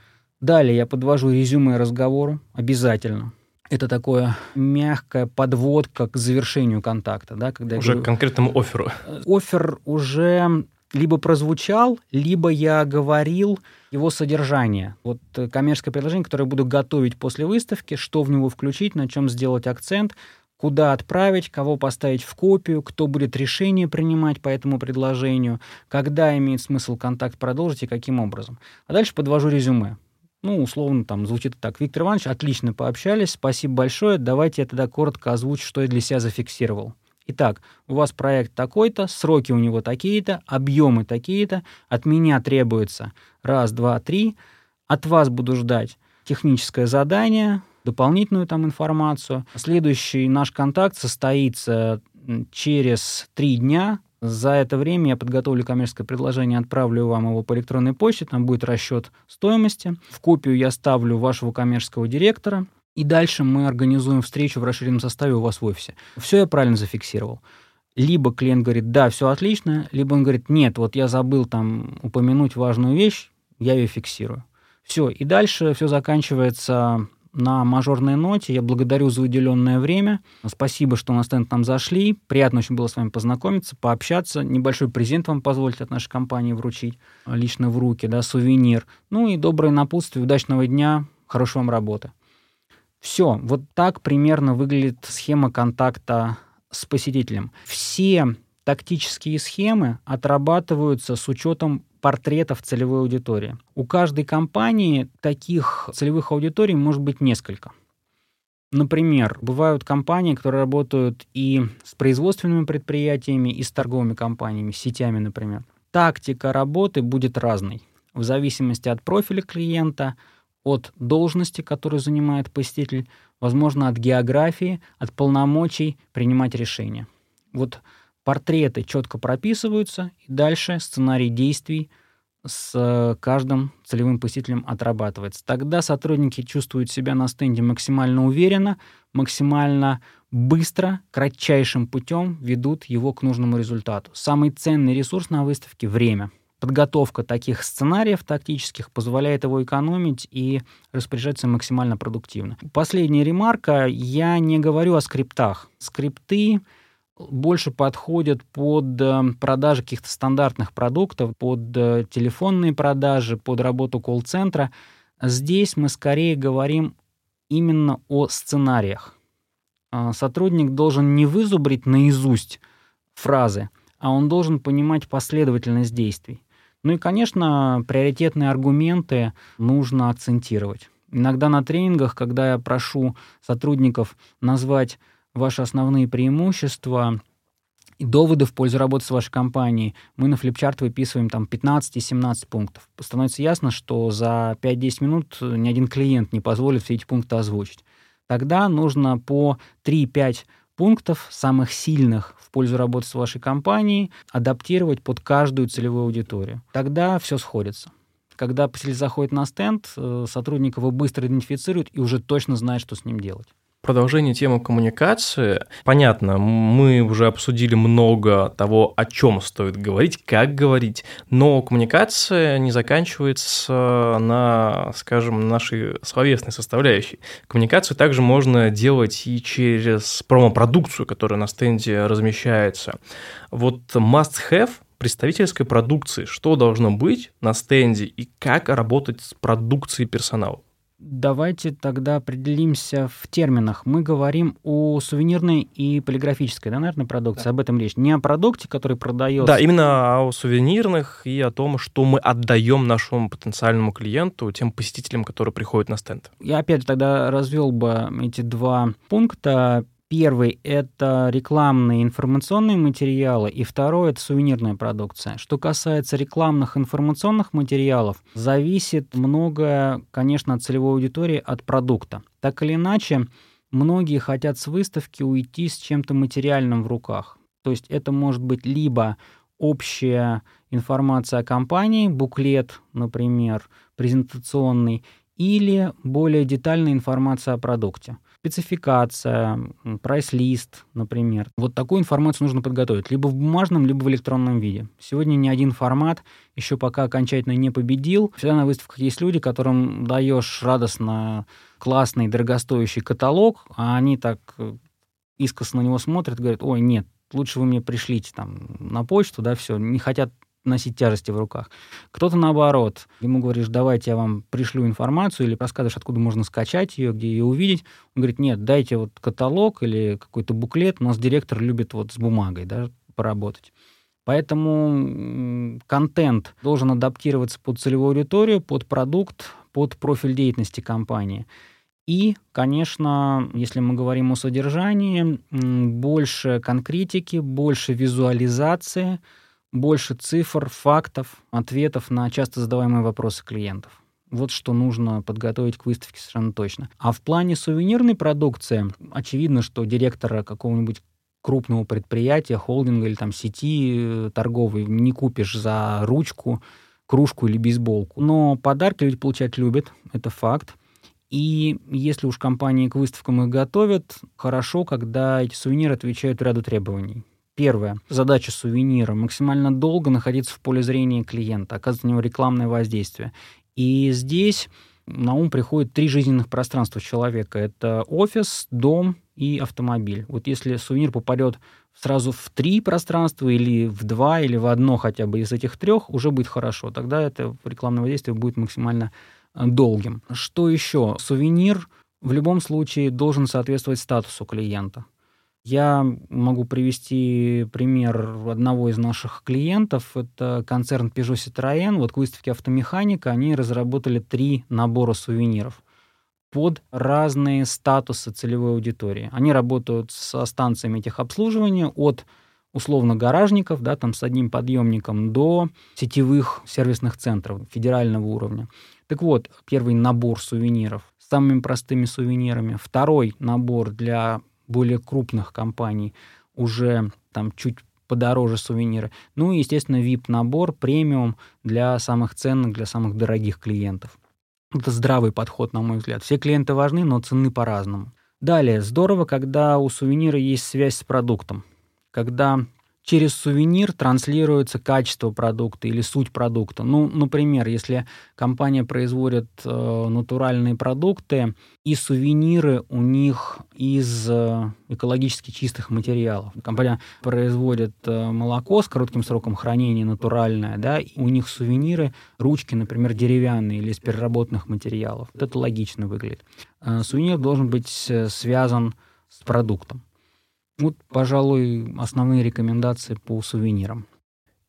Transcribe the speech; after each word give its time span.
Далее 0.42 0.76
я 0.76 0.86
подвожу 0.86 1.30
резюме 1.30 1.78
разговору 1.78 2.40
обязательно 2.52 3.32
это 3.70 3.88
такое 3.88 4.36
мягкая 4.54 5.26
подводка 5.26 6.08
к 6.08 6.16
завершению 6.16 6.82
контакта, 6.82 7.36
да, 7.36 7.52
когда 7.52 7.78
уже 7.78 7.92
говорю, 7.92 8.02
к 8.02 8.04
конкретному 8.04 8.58
оферу. 8.58 8.90
Офер 9.26 9.78
уже 9.84 10.66
либо 10.92 11.18
прозвучал, 11.18 11.98
либо 12.10 12.48
я 12.48 12.84
говорил 12.84 13.58
его 13.90 14.10
содержание. 14.10 14.96
Вот 15.02 15.18
э, 15.36 15.48
коммерческое 15.48 15.92
предложение, 15.92 16.24
которое 16.24 16.44
я 16.44 16.48
буду 16.50 16.64
готовить 16.64 17.16
после 17.16 17.46
выставки, 17.46 17.96
что 17.96 18.22
в 18.22 18.30
него 18.30 18.48
включить, 18.48 18.94
на 18.94 19.08
чем 19.08 19.28
сделать 19.28 19.66
акцент, 19.66 20.14
куда 20.56 20.92
отправить, 20.92 21.50
кого 21.50 21.76
поставить 21.76 22.22
в 22.22 22.34
копию, 22.34 22.82
кто 22.82 23.06
будет 23.06 23.36
решение 23.36 23.88
принимать 23.88 24.40
по 24.40 24.48
этому 24.48 24.78
предложению, 24.78 25.60
когда 25.88 26.36
имеет 26.38 26.62
смысл 26.62 26.96
контакт 26.96 27.38
продолжить 27.38 27.82
и 27.82 27.86
каким 27.86 28.20
образом. 28.20 28.58
А 28.86 28.92
дальше 28.92 29.14
подвожу 29.14 29.48
резюме. 29.48 29.96
Ну, 30.46 30.62
условно, 30.62 31.04
там 31.04 31.26
звучит 31.26 31.56
так. 31.60 31.80
Виктор 31.80 32.04
Иванович, 32.04 32.28
отлично 32.28 32.72
пообщались, 32.72 33.32
спасибо 33.32 33.74
большое. 33.74 34.16
Давайте 34.16 34.62
я 34.62 34.66
тогда 34.66 34.86
коротко 34.86 35.32
озвучу, 35.32 35.66
что 35.66 35.82
я 35.82 35.88
для 35.88 36.00
себя 36.00 36.20
зафиксировал. 36.20 36.94
Итак, 37.26 37.62
у 37.88 37.96
вас 37.96 38.12
проект 38.12 38.54
такой-то, 38.54 39.08
сроки 39.08 39.50
у 39.50 39.58
него 39.58 39.80
такие-то, 39.80 40.42
объемы 40.46 41.04
такие-то, 41.04 41.64
от 41.88 42.06
меня 42.06 42.40
требуется 42.40 43.12
раз, 43.42 43.72
два, 43.72 43.98
три, 43.98 44.36
от 44.86 45.04
вас 45.04 45.30
буду 45.30 45.56
ждать 45.56 45.98
техническое 46.24 46.86
задание, 46.86 47.62
дополнительную 47.84 48.46
там 48.46 48.64
информацию. 48.64 49.44
Следующий 49.56 50.28
наш 50.28 50.52
контакт 50.52 50.96
состоится 50.96 52.00
через 52.52 53.28
три 53.34 53.56
дня. 53.56 53.98
За 54.20 54.52
это 54.52 54.78
время 54.78 55.10
я 55.10 55.16
подготовлю 55.16 55.64
коммерческое 55.64 56.06
предложение, 56.06 56.58
отправлю 56.58 57.06
вам 57.06 57.28
его 57.28 57.42
по 57.42 57.54
электронной 57.54 57.92
почте, 57.92 58.24
там 58.24 58.46
будет 58.46 58.64
расчет 58.64 59.12
стоимости. 59.26 59.94
В 60.08 60.20
копию 60.20 60.56
я 60.56 60.70
ставлю 60.70 61.18
вашего 61.18 61.52
коммерческого 61.52 62.08
директора, 62.08 62.66
и 62.94 63.04
дальше 63.04 63.44
мы 63.44 63.66
организуем 63.66 64.22
встречу 64.22 64.58
в 64.60 64.64
расширенном 64.64 65.00
составе 65.00 65.34
у 65.34 65.40
вас 65.40 65.60
в 65.60 65.64
офисе. 65.66 65.94
Все 66.16 66.38
я 66.38 66.46
правильно 66.46 66.76
зафиксировал. 66.76 67.40
Либо 67.94 68.32
клиент 68.32 68.64
говорит, 68.64 68.90
да, 68.90 69.10
все 69.10 69.28
отлично, 69.28 69.88
либо 69.92 70.14
он 70.14 70.22
говорит, 70.22 70.48
нет, 70.48 70.78
вот 70.78 70.96
я 70.96 71.08
забыл 71.08 71.44
там 71.44 71.98
упомянуть 72.02 72.56
важную 72.56 72.96
вещь, 72.96 73.30
я 73.58 73.74
ее 73.74 73.86
фиксирую. 73.86 74.44
Все, 74.82 75.08
и 75.08 75.24
дальше 75.24 75.74
все 75.74 75.88
заканчивается 75.88 77.08
на 77.36 77.64
мажорной 77.64 78.16
ноте. 78.16 78.54
Я 78.54 78.62
благодарю 78.62 79.10
за 79.10 79.22
уделенное 79.22 79.78
время. 79.78 80.20
Спасибо, 80.46 80.96
что 80.96 81.12
на 81.12 81.22
стенд 81.22 81.50
нам 81.50 81.64
зашли. 81.64 82.18
Приятно 82.26 82.58
очень 82.60 82.74
было 82.74 82.86
с 82.86 82.96
вами 82.96 83.10
познакомиться, 83.10 83.76
пообщаться. 83.76 84.42
Небольшой 84.42 84.88
презент 84.88 85.28
вам 85.28 85.42
позволить 85.42 85.80
от 85.80 85.90
нашей 85.90 86.08
компании 86.08 86.52
вручить 86.52 86.98
лично 87.26 87.70
в 87.70 87.78
руки, 87.78 88.06
да, 88.06 88.22
сувенир. 88.22 88.86
Ну 89.10 89.28
и 89.28 89.36
доброе 89.36 89.70
напутствие, 89.70 90.24
удачного 90.24 90.66
дня, 90.66 91.04
хорошей 91.26 91.58
вам 91.58 91.70
работы. 91.70 92.12
Все, 93.00 93.38
вот 93.42 93.60
так 93.74 94.00
примерно 94.00 94.54
выглядит 94.54 94.98
схема 95.02 95.52
контакта 95.52 96.38
с 96.70 96.86
посетителем. 96.86 97.52
Все 97.64 98.34
тактические 98.64 99.38
схемы 99.38 99.98
отрабатываются 100.04 101.14
с 101.14 101.28
учетом 101.28 101.84
портретов 102.00 102.62
целевой 102.62 103.00
аудитории. 103.00 103.56
У 103.74 103.84
каждой 103.84 104.24
компании 104.24 105.08
таких 105.20 105.90
целевых 105.92 106.32
аудиторий 106.32 106.74
может 106.74 107.02
быть 107.02 107.20
несколько. 107.20 107.72
Например, 108.72 109.38
бывают 109.42 109.84
компании, 109.84 110.34
которые 110.34 110.60
работают 110.60 111.26
и 111.34 111.62
с 111.84 111.94
производственными 111.94 112.64
предприятиями, 112.64 113.50
и 113.50 113.62
с 113.62 113.70
торговыми 113.70 114.14
компаниями, 114.14 114.72
сетями, 114.72 115.18
например. 115.18 115.64
Тактика 115.92 116.52
работы 116.52 117.00
будет 117.00 117.38
разной 117.38 117.82
в 118.16 118.24
зависимости 118.24 118.88
от 118.88 119.02
профиля 119.02 119.42
клиента, 119.42 120.16
от 120.64 120.92
должности, 120.98 121.60
которую 121.60 122.00
занимает 122.00 122.50
посетитель, 122.50 123.08
возможно, 123.40 123.88
от 123.88 123.98
географии, 123.98 124.80
от 124.98 125.12
полномочий 125.12 125.96
принимать 126.12 126.54
решения. 126.54 127.06
Вот 127.52 127.80
портреты 128.26 128.82
четко 128.82 129.18
прописываются, 129.18 130.10
и 130.18 130.32
дальше 130.32 130.80
сценарий 130.80 131.28
действий 131.28 131.90
с 132.44 133.16
каждым 133.20 133.72
целевым 133.84 134.18
посетителем 134.18 134.64
отрабатывается. 134.66 135.44
Тогда 135.44 135.80
сотрудники 135.80 136.42
чувствуют 136.42 136.90
себя 136.90 137.14
на 137.14 137.28
стенде 137.28 137.62
максимально 137.62 138.26
уверенно, 138.26 138.78
максимально 139.12 140.00
быстро, 140.32 141.02
кратчайшим 141.12 141.86
путем 141.86 142.36
ведут 142.42 142.86
его 142.86 143.12
к 143.12 143.22
нужному 143.22 143.58
результату. 143.58 144.10
Самый 144.12 144.50
ценный 144.50 144.94
ресурс 144.94 145.30
на 145.30 145.44
выставке— 145.44 145.86
время— 145.88 146.32
подготовка 146.58 147.22
таких 147.22 147.62
сценариев 147.62 148.24
тактических 148.24 148.90
позволяет 148.90 149.44
его 149.44 149.62
экономить 149.62 150.26
и 150.32 150.62
распоряжаться 150.90 151.46
максимально 151.46 151.96
продуктивно. 151.96 152.56
Последняя 152.72 153.22
ремарка. 153.22 153.86
Я 153.86 154.36
не 154.40 154.58
говорю 154.58 154.94
о 154.94 155.00
скриптах. 155.00 155.70
Скрипты 155.78 156.60
больше 157.18 157.70
подходят 157.70 158.42
под 158.44 159.00
э, 159.00 159.22
продажи 159.40 159.82
каких-то 159.82 160.08
стандартных 160.08 160.72
продуктов, 160.72 161.36
под 161.36 161.76
э, 161.76 162.04
телефонные 162.10 162.74
продажи, 162.74 163.36
под 163.36 163.60
работу 163.60 164.00
колл-центра. 164.00 164.70
Здесь 165.20 165.76
мы 165.76 165.88
скорее 165.88 166.36
говорим 166.36 166.94
именно 167.48 168.00
о 168.08 168.28
сценариях. 168.28 169.14
А, 169.90 170.12
сотрудник 170.12 170.72
должен 170.72 171.14
не 171.14 171.26
вызубрить 171.26 171.86
наизусть 171.86 172.60
фразы, 173.14 173.70
а 173.98 174.10
он 174.10 174.28
должен 174.28 174.60
понимать 174.60 175.08
последовательность 175.08 175.94
действий. 175.94 176.42
Ну 176.82 176.92
и, 176.92 176.98
конечно, 176.98 177.82
приоритетные 177.88 178.50
аргументы 178.50 179.32
нужно 179.58 180.10
акцентировать. 180.10 180.90
Иногда 181.10 181.48
на 181.48 181.64
тренингах, 181.64 182.14
когда 182.14 182.52
я 182.52 182.58
прошу 182.58 183.16
сотрудников 183.40 184.16
назвать 184.40 184.98
ваши 185.36 185.62
основные 185.62 186.08
преимущества 186.08 187.20
и 187.98 188.04
доводы 188.04 188.44
в 188.44 188.52
пользу 188.52 188.78
работы 188.78 189.04
с 189.04 189.10
вашей 189.10 189.30
компанией, 189.30 189.94
мы 190.16 190.28
на 190.28 190.36
флипчарт 190.36 190.80
выписываем 190.80 191.30
там 191.30 191.48
15-17 191.50 192.46
пунктов. 192.48 192.88
Становится 193.00 193.42
ясно, 193.42 193.70
что 193.70 194.10
за 194.10 194.56
5-10 194.60 194.96
минут 195.00 195.38
ни 195.40 195.68
один 195.68 195.88
клиент 195.88 196.32
не 196.32 196.40
позволит 196.40 196.82
все 196.82 196.94
эти 196.94 197.06
пункты 197.06 197.36
озвучить. 197.36 197.84
Тогда 198.26 198.68
нужно 198.68 199.18
по 199.18 199.58
3-5 199.84 200.44
пунктов, 200.74 201.26
самых 201.30 201.72
сильных 201.72 202.34
в 202.38 202.50
пользу 202.50 202.76
работы 202.76 203.06
с 203.06 203.14
вашей 203.14 203.40
компанией, 203.40 204.12
адаптировать 204.30 205.02
под 205.02 205.20
каждую 205.20 205.68
целевую 205.68 206.04
аудиторию. 206.04 206.62
Тогда 206.72 207.18
все 207.18 207.38
сходится. 207.38 207.90
Когда 208.34 208.68
посетитель 208.68 208.98
заходит 208.98 209.32
на 209.32 209.46
стенд, 209.46 209.90
э, 209.96 210.26
сотрудник 210.28 210.76
его 210.76 210.90
быстро 210.90 211.26
идентифицирует 211.26 211.88
и 211.92 212.00
уже 212.00 212.20
точно 212.20 212.56
знает, 212.56 212.82
что 212.82 212.94
с 212.94 213.06
ним 213.06 213.18
делать 213.18 213.46
продолжение 213.86 214.34
темы 214.34 214.60
коммуникации. 214.60 215.60
Понятно, 215.84 216.36
мы 216.38 217.00
уже 217.00 217.28
обсудили 217.28 217.74
много 217.74 218.50
того, 218.50 218.92
о 218.96 219.04
чем 219.04 219.40
стоит 219.40 219.76
говорить, 219.76 220.18
как 220.24 220.54
говорить, 220.54 221.04
но 221.30 221.62
коммуникация 221.62 222.58
не 222.58 222.72
заканчивается 222.72 224.18
на, 224.20 224.92
скажем, 224.94 225.48
нашей 225.48 225.98
словесной 226.02 226.52
составляющей. 226.52 227.20
Коммуникацию 227.46 227.96
также 227.96 228.20
можно 228.20 228.70
делать 228.70 229.26
и 229.26 229.40
через 229.42 230.22
промо-продукцию, 230.26 231.06
которая 231.06 231.38
на 231.38 231.46
стенде 231.46 232.06
размещается. 232.06 232.98
Вот 233.50 233.80
must-have 233.94 234.70
представительской 234.98 235.64
продукции, 235.64 236.24
что 236.24 236.56
должно 236.56 236.90
быть 236.90 237.30
на 237.40 237.54
стенде 237.54 238.04
и 238.04 238.28
как 238.38 238.68
работать 238.68 239.20
с 239.20 239.34
продукцией 239.34 240.08
персонала. 240.08 240.60
Давайте 241.08 241.70
тогда 241.70 242.16
определимся 242.16 243.08
в 243.08 243.28
терминах. 243.28 243.86
Мы 243.86 244.02
говорим 244.02 244.56
о 244.64 244.98
сувенирной 244.98 245.60
и 245.60 246.00
полиграфической, 246.00 246.72
да, 246.72 246.80
наверное, 246.80 247.06
продукции. 247.06 247.44
Да. 247.44 247.50
Об 247.50 247.60
этом 247.60 247.78
речь. 247.78 247.96
Не 247.96 248.10
о 248.10 248.18
продукте, 248.18 248.66
который 248.66 248.96
продается. 248.96 249.46
Да, 249.46 249.60
именно 249.60 250.20
о 250.20 250.32
сувенирных 250.32 251.22
и 251.24 251.40
о 251.40 251.52
том, 251.52 251.78
что 251.78 252.04
мы 252.04 252.18
отдаем 252.18 252.88
нашему 252.88 253.30
потенциальному 253.30 253.92
клиенту, 253.92 254.50
тем 254.50 254.72
посетителям, 254.72 255.22
которые 255.22 255.52
приходят 255.52 255.88
на 255.88 255.96
стенд. 255.96 256.32
Я 256.40 256.58
опять 256.58 256.84
тогда 256.84 257.30
развел 257.30 257.70
бы 257.70 258.10
эти 258.22 258.40
два 258.40 258.90
пункта. 259.08 259.84
Первый— 260.08 260.60
это 260.62 261.30
рекламные 261.32 262.04
информационные 262.04 262.76
материалы, 262.76 263.50
и 263.50 263.64
второй— 263.64 264.10
это 264.12 264.20
сувенирная 264.20 264.76
продукция. 264.76 265.36
Что 265.36 265.58
касается 265.58 266.16
рекламных 266.16 266.76
информационных 266.76 267.52
материалов, 267.52 268.22
зависит 268.32 269.16
многое, 269.16 270.00
конечно, 270.12 270.54
от 270.54 270.62
целевой 270.62 270.92
аудитории, 270.92 271.42
от 271.44 271.64
продукта. 271.64 272.22
Так 272.38 272.62
или 272.62 272.74
иначе, 272.74 273.26
многие 273.72 274.18
хотят 274.18 274.58
с 274.58 274.68
выставки 274.68 275.24
уйти 275.24 275.68
с 275.68 275.76
чем-то 275.76 276.14
материальным 276.14 276.84
в 276.84 276.86
руках. 276.86 277.36
То 277.62 277.70
есть 277.72 277.86
это 277.88 278.12
может 278.12 278.44
быть 278.44 278.64
либо 278.64 279.16
общая 279.58 280.42
информация 280.70 281.40
о 281.40 281.44
компании, 281.44 282.06
буклет, 282.06 282.80
например, 282.92 283.68
презентационный, 283.96 285.04
или 285.36 285.92
более 286.04 286.44
детальная 286.44 286.92
информация 286.92 287.54
о 287.54 287.58
продукте 287.58 288.18
спецификация, 288.46 289.58
прайс-лист, 290.02 290.84
например. 290.94 291.50
Вот 291.56 291.74
такую 291.74 292.00
информацию 292.00 292.46
нужно 292.46 292.62
подготовить 292.62 293.10
либо 293.10 293.26
в 293.26 293.34
бумажном, 293.34 293.86
либо 293.86 294.04
в 294.04 294.08
электронном 294.08 294.60
виде. 294.60 294.88
Сегодня 295.00 295.34
ни 295.34 295.48
один 295.48 295.72
формат 295.72 296.22
еще 296.54 296.76
пока 296.76 297.04
окончательно 297.04 297.56
не 297.56 297.70
победил. 297.70 298.32
Всегда 298.36 298.54
на 298.54 298.66
выставках 298.66 299.00
есть 299.00 299.20
люди, 299.20 299.40
которым 299.40 300.06
даешь 300.06 300.62
радостно 300.62 301.46
классный, 301.78 302.28
дорогостоящий 302.28 303.02
каталог, 303.02 303.66
а 303.74 303.96
они 303.96 304.16
так 304.16 304.38
э, 304.58 304.76
искосно 305.38 305.82
на 305.82 305.86
него 305.86 305.98
смотрят, 305.98 306.38
говорят, 306.38 306.62
ой, 306.62 306.80
нет, 306.80 307.06
лучше 307.32 307.58
вы 307.58 307.66
мне 307.66 307.80
пришлите 307.80 308.30
там 308.34 308.76
на 308.78 309.04
почту, 309.04 309.42
да, 309.42 309.56
все, 309.56 309.76
не 309.76 309.98
хотят 309.98 310.30
носить 310.66 310.96
тяжести 310.96 311.30
в 311.30 311.38
руках. 311.38 311.70
Кто-то 312.10 312.36
наоборот, 312.36 313.08
ему 313.20 313.40
говоришь, 313.40 313.68
давайте 313.68 314.12
я 314.12 314.16
вам 314.16 314.42
пришлю 314.50 314.86
информацию 314.86 315.46
или 315.46 315.56
рассказываешь, 315.58 315.96
откуда 315.96 316.20
можно 316.20 316.44
скачать 316.44 316.98
ее, 316.98 317.12
где 317.12 317.28
ее 317.28 317.44
увидеть. 317.44 317.84
Он 318.14 318.22
говорит, 318.22 318.38
нет, 318.38 318.64
дайте 318.64 318.96
вот 318.96 319.10
каталог 319.20 319.82
или 319.82 320.16
какой-то 320.20 320.54
буклет. 320.54 320.96
У 321.00 321.04
нас 321.04 321.18
директор 321.18 321.60
любит 321.60 321.94
вот 321.94 322.12
с 322.12 322.18
бумагой 322.18 322.64
да, 322.64 322.90
поработать. 323.14 323.72
Поэтому 324.24 325.78
контент 325.86 326.56
должен 326.60 326.90
адаптироваться 326.90 327.60
под 327.60 327.78
целевую 327.78 328.08
аудиторию, 328.08 328.60
под 328.60 328.84
продукт, 328.86 329.52
под 329.72 329.96
профиль 329.96 330.34
деятельности 330.34 330.80
компании. 330.80 331.46
И, 332.08 332.36
конечно, 332.52 333.48
если 333.54 333.80
мы 333.80 333.94
говорим 333.94 334.32
о 334.32 334.36
содержании, 334.36 335.40
больше 335.50 336.60
конкретики, 336.60 337.36
больше 337.36 337.94
визуализации, 337.94 339.20
больше 339.72 340.14
цифр, 340.14 340.68
фактов, 340.68 341.42
ответов 341.50 342.10
на 342.10 342.30
часто 342.30 342.60
задаваемые 342.60 343.02
вопросы 343.02 343.44
клиентов. 343.44 344.02
Вот 344.30 344.50
что 344.50 344.72
нужно 344.72 345.22
подготовить 345.22 345.76
к 345.76 345.86
выставке 345.86 346.18
совершенно 346.18 346.52
точно. 346.52 346.88
А 346.98 347.12
в 347.12 347.20
плане 347.20 347.54
сувенирной 347.54 348.16
продукции, 348.16 348.86
очевидно, 349.12 349.62
что 349.62 349.84
директора 349.84 350.42
какого-нибудь 350.42 351.02
крупного 351.42 351.84
предприятия, 351.84 352.56
холдинга 352.56 353.06
или 353.06 353.14
там 353.14 353.30
сети 353.30 353.94
э, 353.96 354.30
торговой 354.34 354.84
не 354.84 355.12
купишь 355.12 355.54
за 355.54 356.00
ручку, 356.02 356.60
кружку 357.06 357.46
или 357.46 357.56
бейсболку. 357.56 358.20
Но 358.20 358.56
подарки 358.56 359.04
люди 359.04 359.16
получать 359.16 359.56
любят, 359.56 359.92
это 360.12 360.28
факт. 360.28 360.74
И 361.30 361.78
если 361.88 362.26
уж 362.26 362.38
компании 362.38 362.88
к 362.88 362.96
выставкам 362.96 363.42
их 363.42 363.48
готовят, 363.48 364.18
хорошо, 364.36 364.84
когда 364.84 365.40
эти 365.40 365.54
сувениры 365.54 365.94
отвечают 365.94 366.42
ряду 366.42 366.62
требований. 366.62 367.22
Первое. 367.56 367.98
Задача 368.10 368.52
сувенира– 368.52 369.14
максимально 369.14 369.74
долго 369.74 370.10
находиться 370.10 370.54
в 370.54 370.60
поле 370.60 370.82
зрения 370.82 371.24
клиента, 371.24 371.76
оказывать 371.76 372.04
на 372.04 372.08
него 372.10 372.20
рекламное 372.20 372.68
воздействие. 372.68 373.32
И 373.76 374.10
здесь 374.12 374.68
на 375.06 375.32
ум 375.32 375.50
приходит 375.50 375.94
три 375.94 376.08
жизненных 376.08 376.48
пространства 376.48 377.00
человека. 377.00 377.58
Это 377.58 378.02
офис, 378.08 378.66
дом 378.70 379.16
и 379.36 379.58
автомобиль. 379.58 380.26
Вот 380.28 380.46
если 380.46 380.76
сувенир 380.76 381.12
попадет 381.12 381.58
сразу 381.94 382.30
в 382.30 382.50
три 382.54 382.82
пространства 382.82 383.48
или 383.48 383.86
в 383.86 384.04
два, 384.04 384.42
или 384.42 384.56
в 384.56 384.66
одно 384.66 384.98
хотя 384.98 385.26
бы 385.26 385.40
из 385.40 385.50
этих 385.50 385.78
трех, 385.78 386.10
уже 386.10 386.30
будет 386.30 386.48
хорошо. 386.48 386.90
Тогда 386.90 387.22
это 387.22 387.56
рекламное 387.64 388.02
воздействие 388.02 388.34
будет 388.34 388.58
максимально 388.58 389.12
долгим. 389.54 390.22
Что 390.30 390.68
еще? 390.68 391.16
Сувенир 391.18 391.88
в 392.20 392.32
любом 392.32 392.60
случае 392.60 393.10
должен 393.10 393.46
соответствовать 393.46 393.98
статусу 393.98 394.44
клиента. 394.44 395.06
Я 395.68 396.06
могу 396.28 396.64
привести 396.64 397.66
пример 397.72 398.48
одного 398.48 398.88
из 398.88 398.98
наших 398.98 399.42
клиентов. 399.44 400.16
Это 400.16 400.62
концерн 400.64 401.08
Peugeot 401.12 401.34
Citroën. 401.34 401.96
Вот 401.96 402.12
к 402.12 402.18
выставке 402.18 402.52
автомеханика 402.52 403.32
они 403.32 403.56
разработали 403.56 404.20
три 404.20 404.64
набора 404.68 405.12
сувениров 405.12 405.82
под 406.52 406.84
разные 406.92 407.66
статусы 407.66 408.30
целевой 408.30 408.74
аудитории. 408.74 409.28
Они 409.32 409.52
работают 409.52 410.12
со 410.12 410.44
станциями 410.44 411.00
техобслуживания 411.00 411.88
от 411.88 412.24
условно 412.72 413.16
гаражников, 413.16 413.82
да, 413.82 413.96
там 413.96 414.14
с 414.14 414.22
одним 414.22 414.50
подъемником, 414.50 415.32
до 415.32 415.68
сетевых 415.96 416.60
сервисных 416.64 417.16
центров 417.16 417.62
федерального 417.72 418.24
уровня. 418.24 418.68
Так 419.08 419.20
вот, 419.20 419.50
первый 419.64 419.94
набор 419.94 420.40
сувениров 420.40 421.02
с 421.18 421.28
самыми 421.28 421.58
простыми 421.58 422.04
сувенирами. 422.04 422.78
Второй 422.80 423.34
набор 423.40 423.90
для 423.90 424.42
более 424.68 424.98
крупных 424.98 425.52
компаний 425.52 426.14
уже 426.54 427.10
там 427.32 427.52
чуть 427.52 427.78
подороже 428.06 428.56
сувениры. 428.56 429.10
Ну 429.34 429.52
и, 429.52 429.58
естественно, 429.58 429.96
VIP-набор, 429.96 430.72
премиум 430.72 431.36
для 431.64 431.98
самых 431.98 432.34
ценных, 432.34 432.72
для 432.72 432.86
самых 432.86 433.16
дорогих 433.16 433.58
клиентов. 433.58 434.18
Это 434.74 434.90
здравый 434.90 435.32
подход, 435.32 435.72
на 435.72 435.80
мой 435.80 435.98
взгляд. 435.98 436.22
Все 436.22 436.38
клиенты 436.38 436.74
важны, 436.74 437.04
но 437.04 437.20
цены 437.20 437.50
по-разному. 437.50 438.12
Далее, 438.40 438.82
здорово, 438.82 439.24
когда 439.24 439.78
у 439.78 439.88
сувенира 439.88 440.38
есть 440.38 440.64
связь 440.64 440.96
с 440.96 441.04
продуктом. 441.04 441.64
Когда 442.10 442.66
через 443.06 443.34
сувенир 443.34 443.92
транслируется 443.92 444.80
качество 444.80 445.30
продукта 445.30 445.86
или 445.86 446.00
суть 446.00 446.32
продукта. 446.32 446.82
Ну, 446.82 447.08
например, 447.08 447.68
если 447.68 448.04
компания 448.34 448.84
производит 448.84 449.46
э, 449.64 450.08
натуральные 450.08 450.74
продукты, 450.74 451.54
и 451.84 451.94
сувениры 451.94 452.82
у 452.88 453.00
них 453.00 453.58
из 453.76 454.28
э, 454.28 454.72
экологически 454.88 455.52
чистых 455.52 455.90
материалов. 455.90 456.52
Компания 456.64 457.00
производит 457.22 457.94
э, 458.06 458.30
молоко 458.32 458.82
с 458.82 458.88
коротким 458.88 459.22
сроком 459.22 459.54
хранения 459.54 460.04
натуральное, 460.04 460.76
да, 460.76 460.98
и 460.98 461.12
у 461.16 461.28
них 461.28 461.48
сувениры, 461.48 462.12
ручки, 462.38 462.74
например, 462.74 463.14
деревянные 463.14 463.78
или 463.78 463.92
из 463.92 464.00
переработанных 464.00 464.68
материалов. 464.68 465.28
Это 465.32 465.56
логично 465.56 466.08
выглядит. 466.08 466.44
Э, 466.80 467.02
сувенир 467.04 467.38
должен 467.38 467.70
быть 467.70 468.06
э, 468.08 468.28
связан 468.28 468.94
с 469.28 469.44
продуктом. 469.44 470.02
Вот, 470.78 470.96
пожалуй, 471.08 471.94
основные 471.98 472.42
рекомендации 472.42 473.14
по 473.14 473.40
сувенирам. 473.40 474.06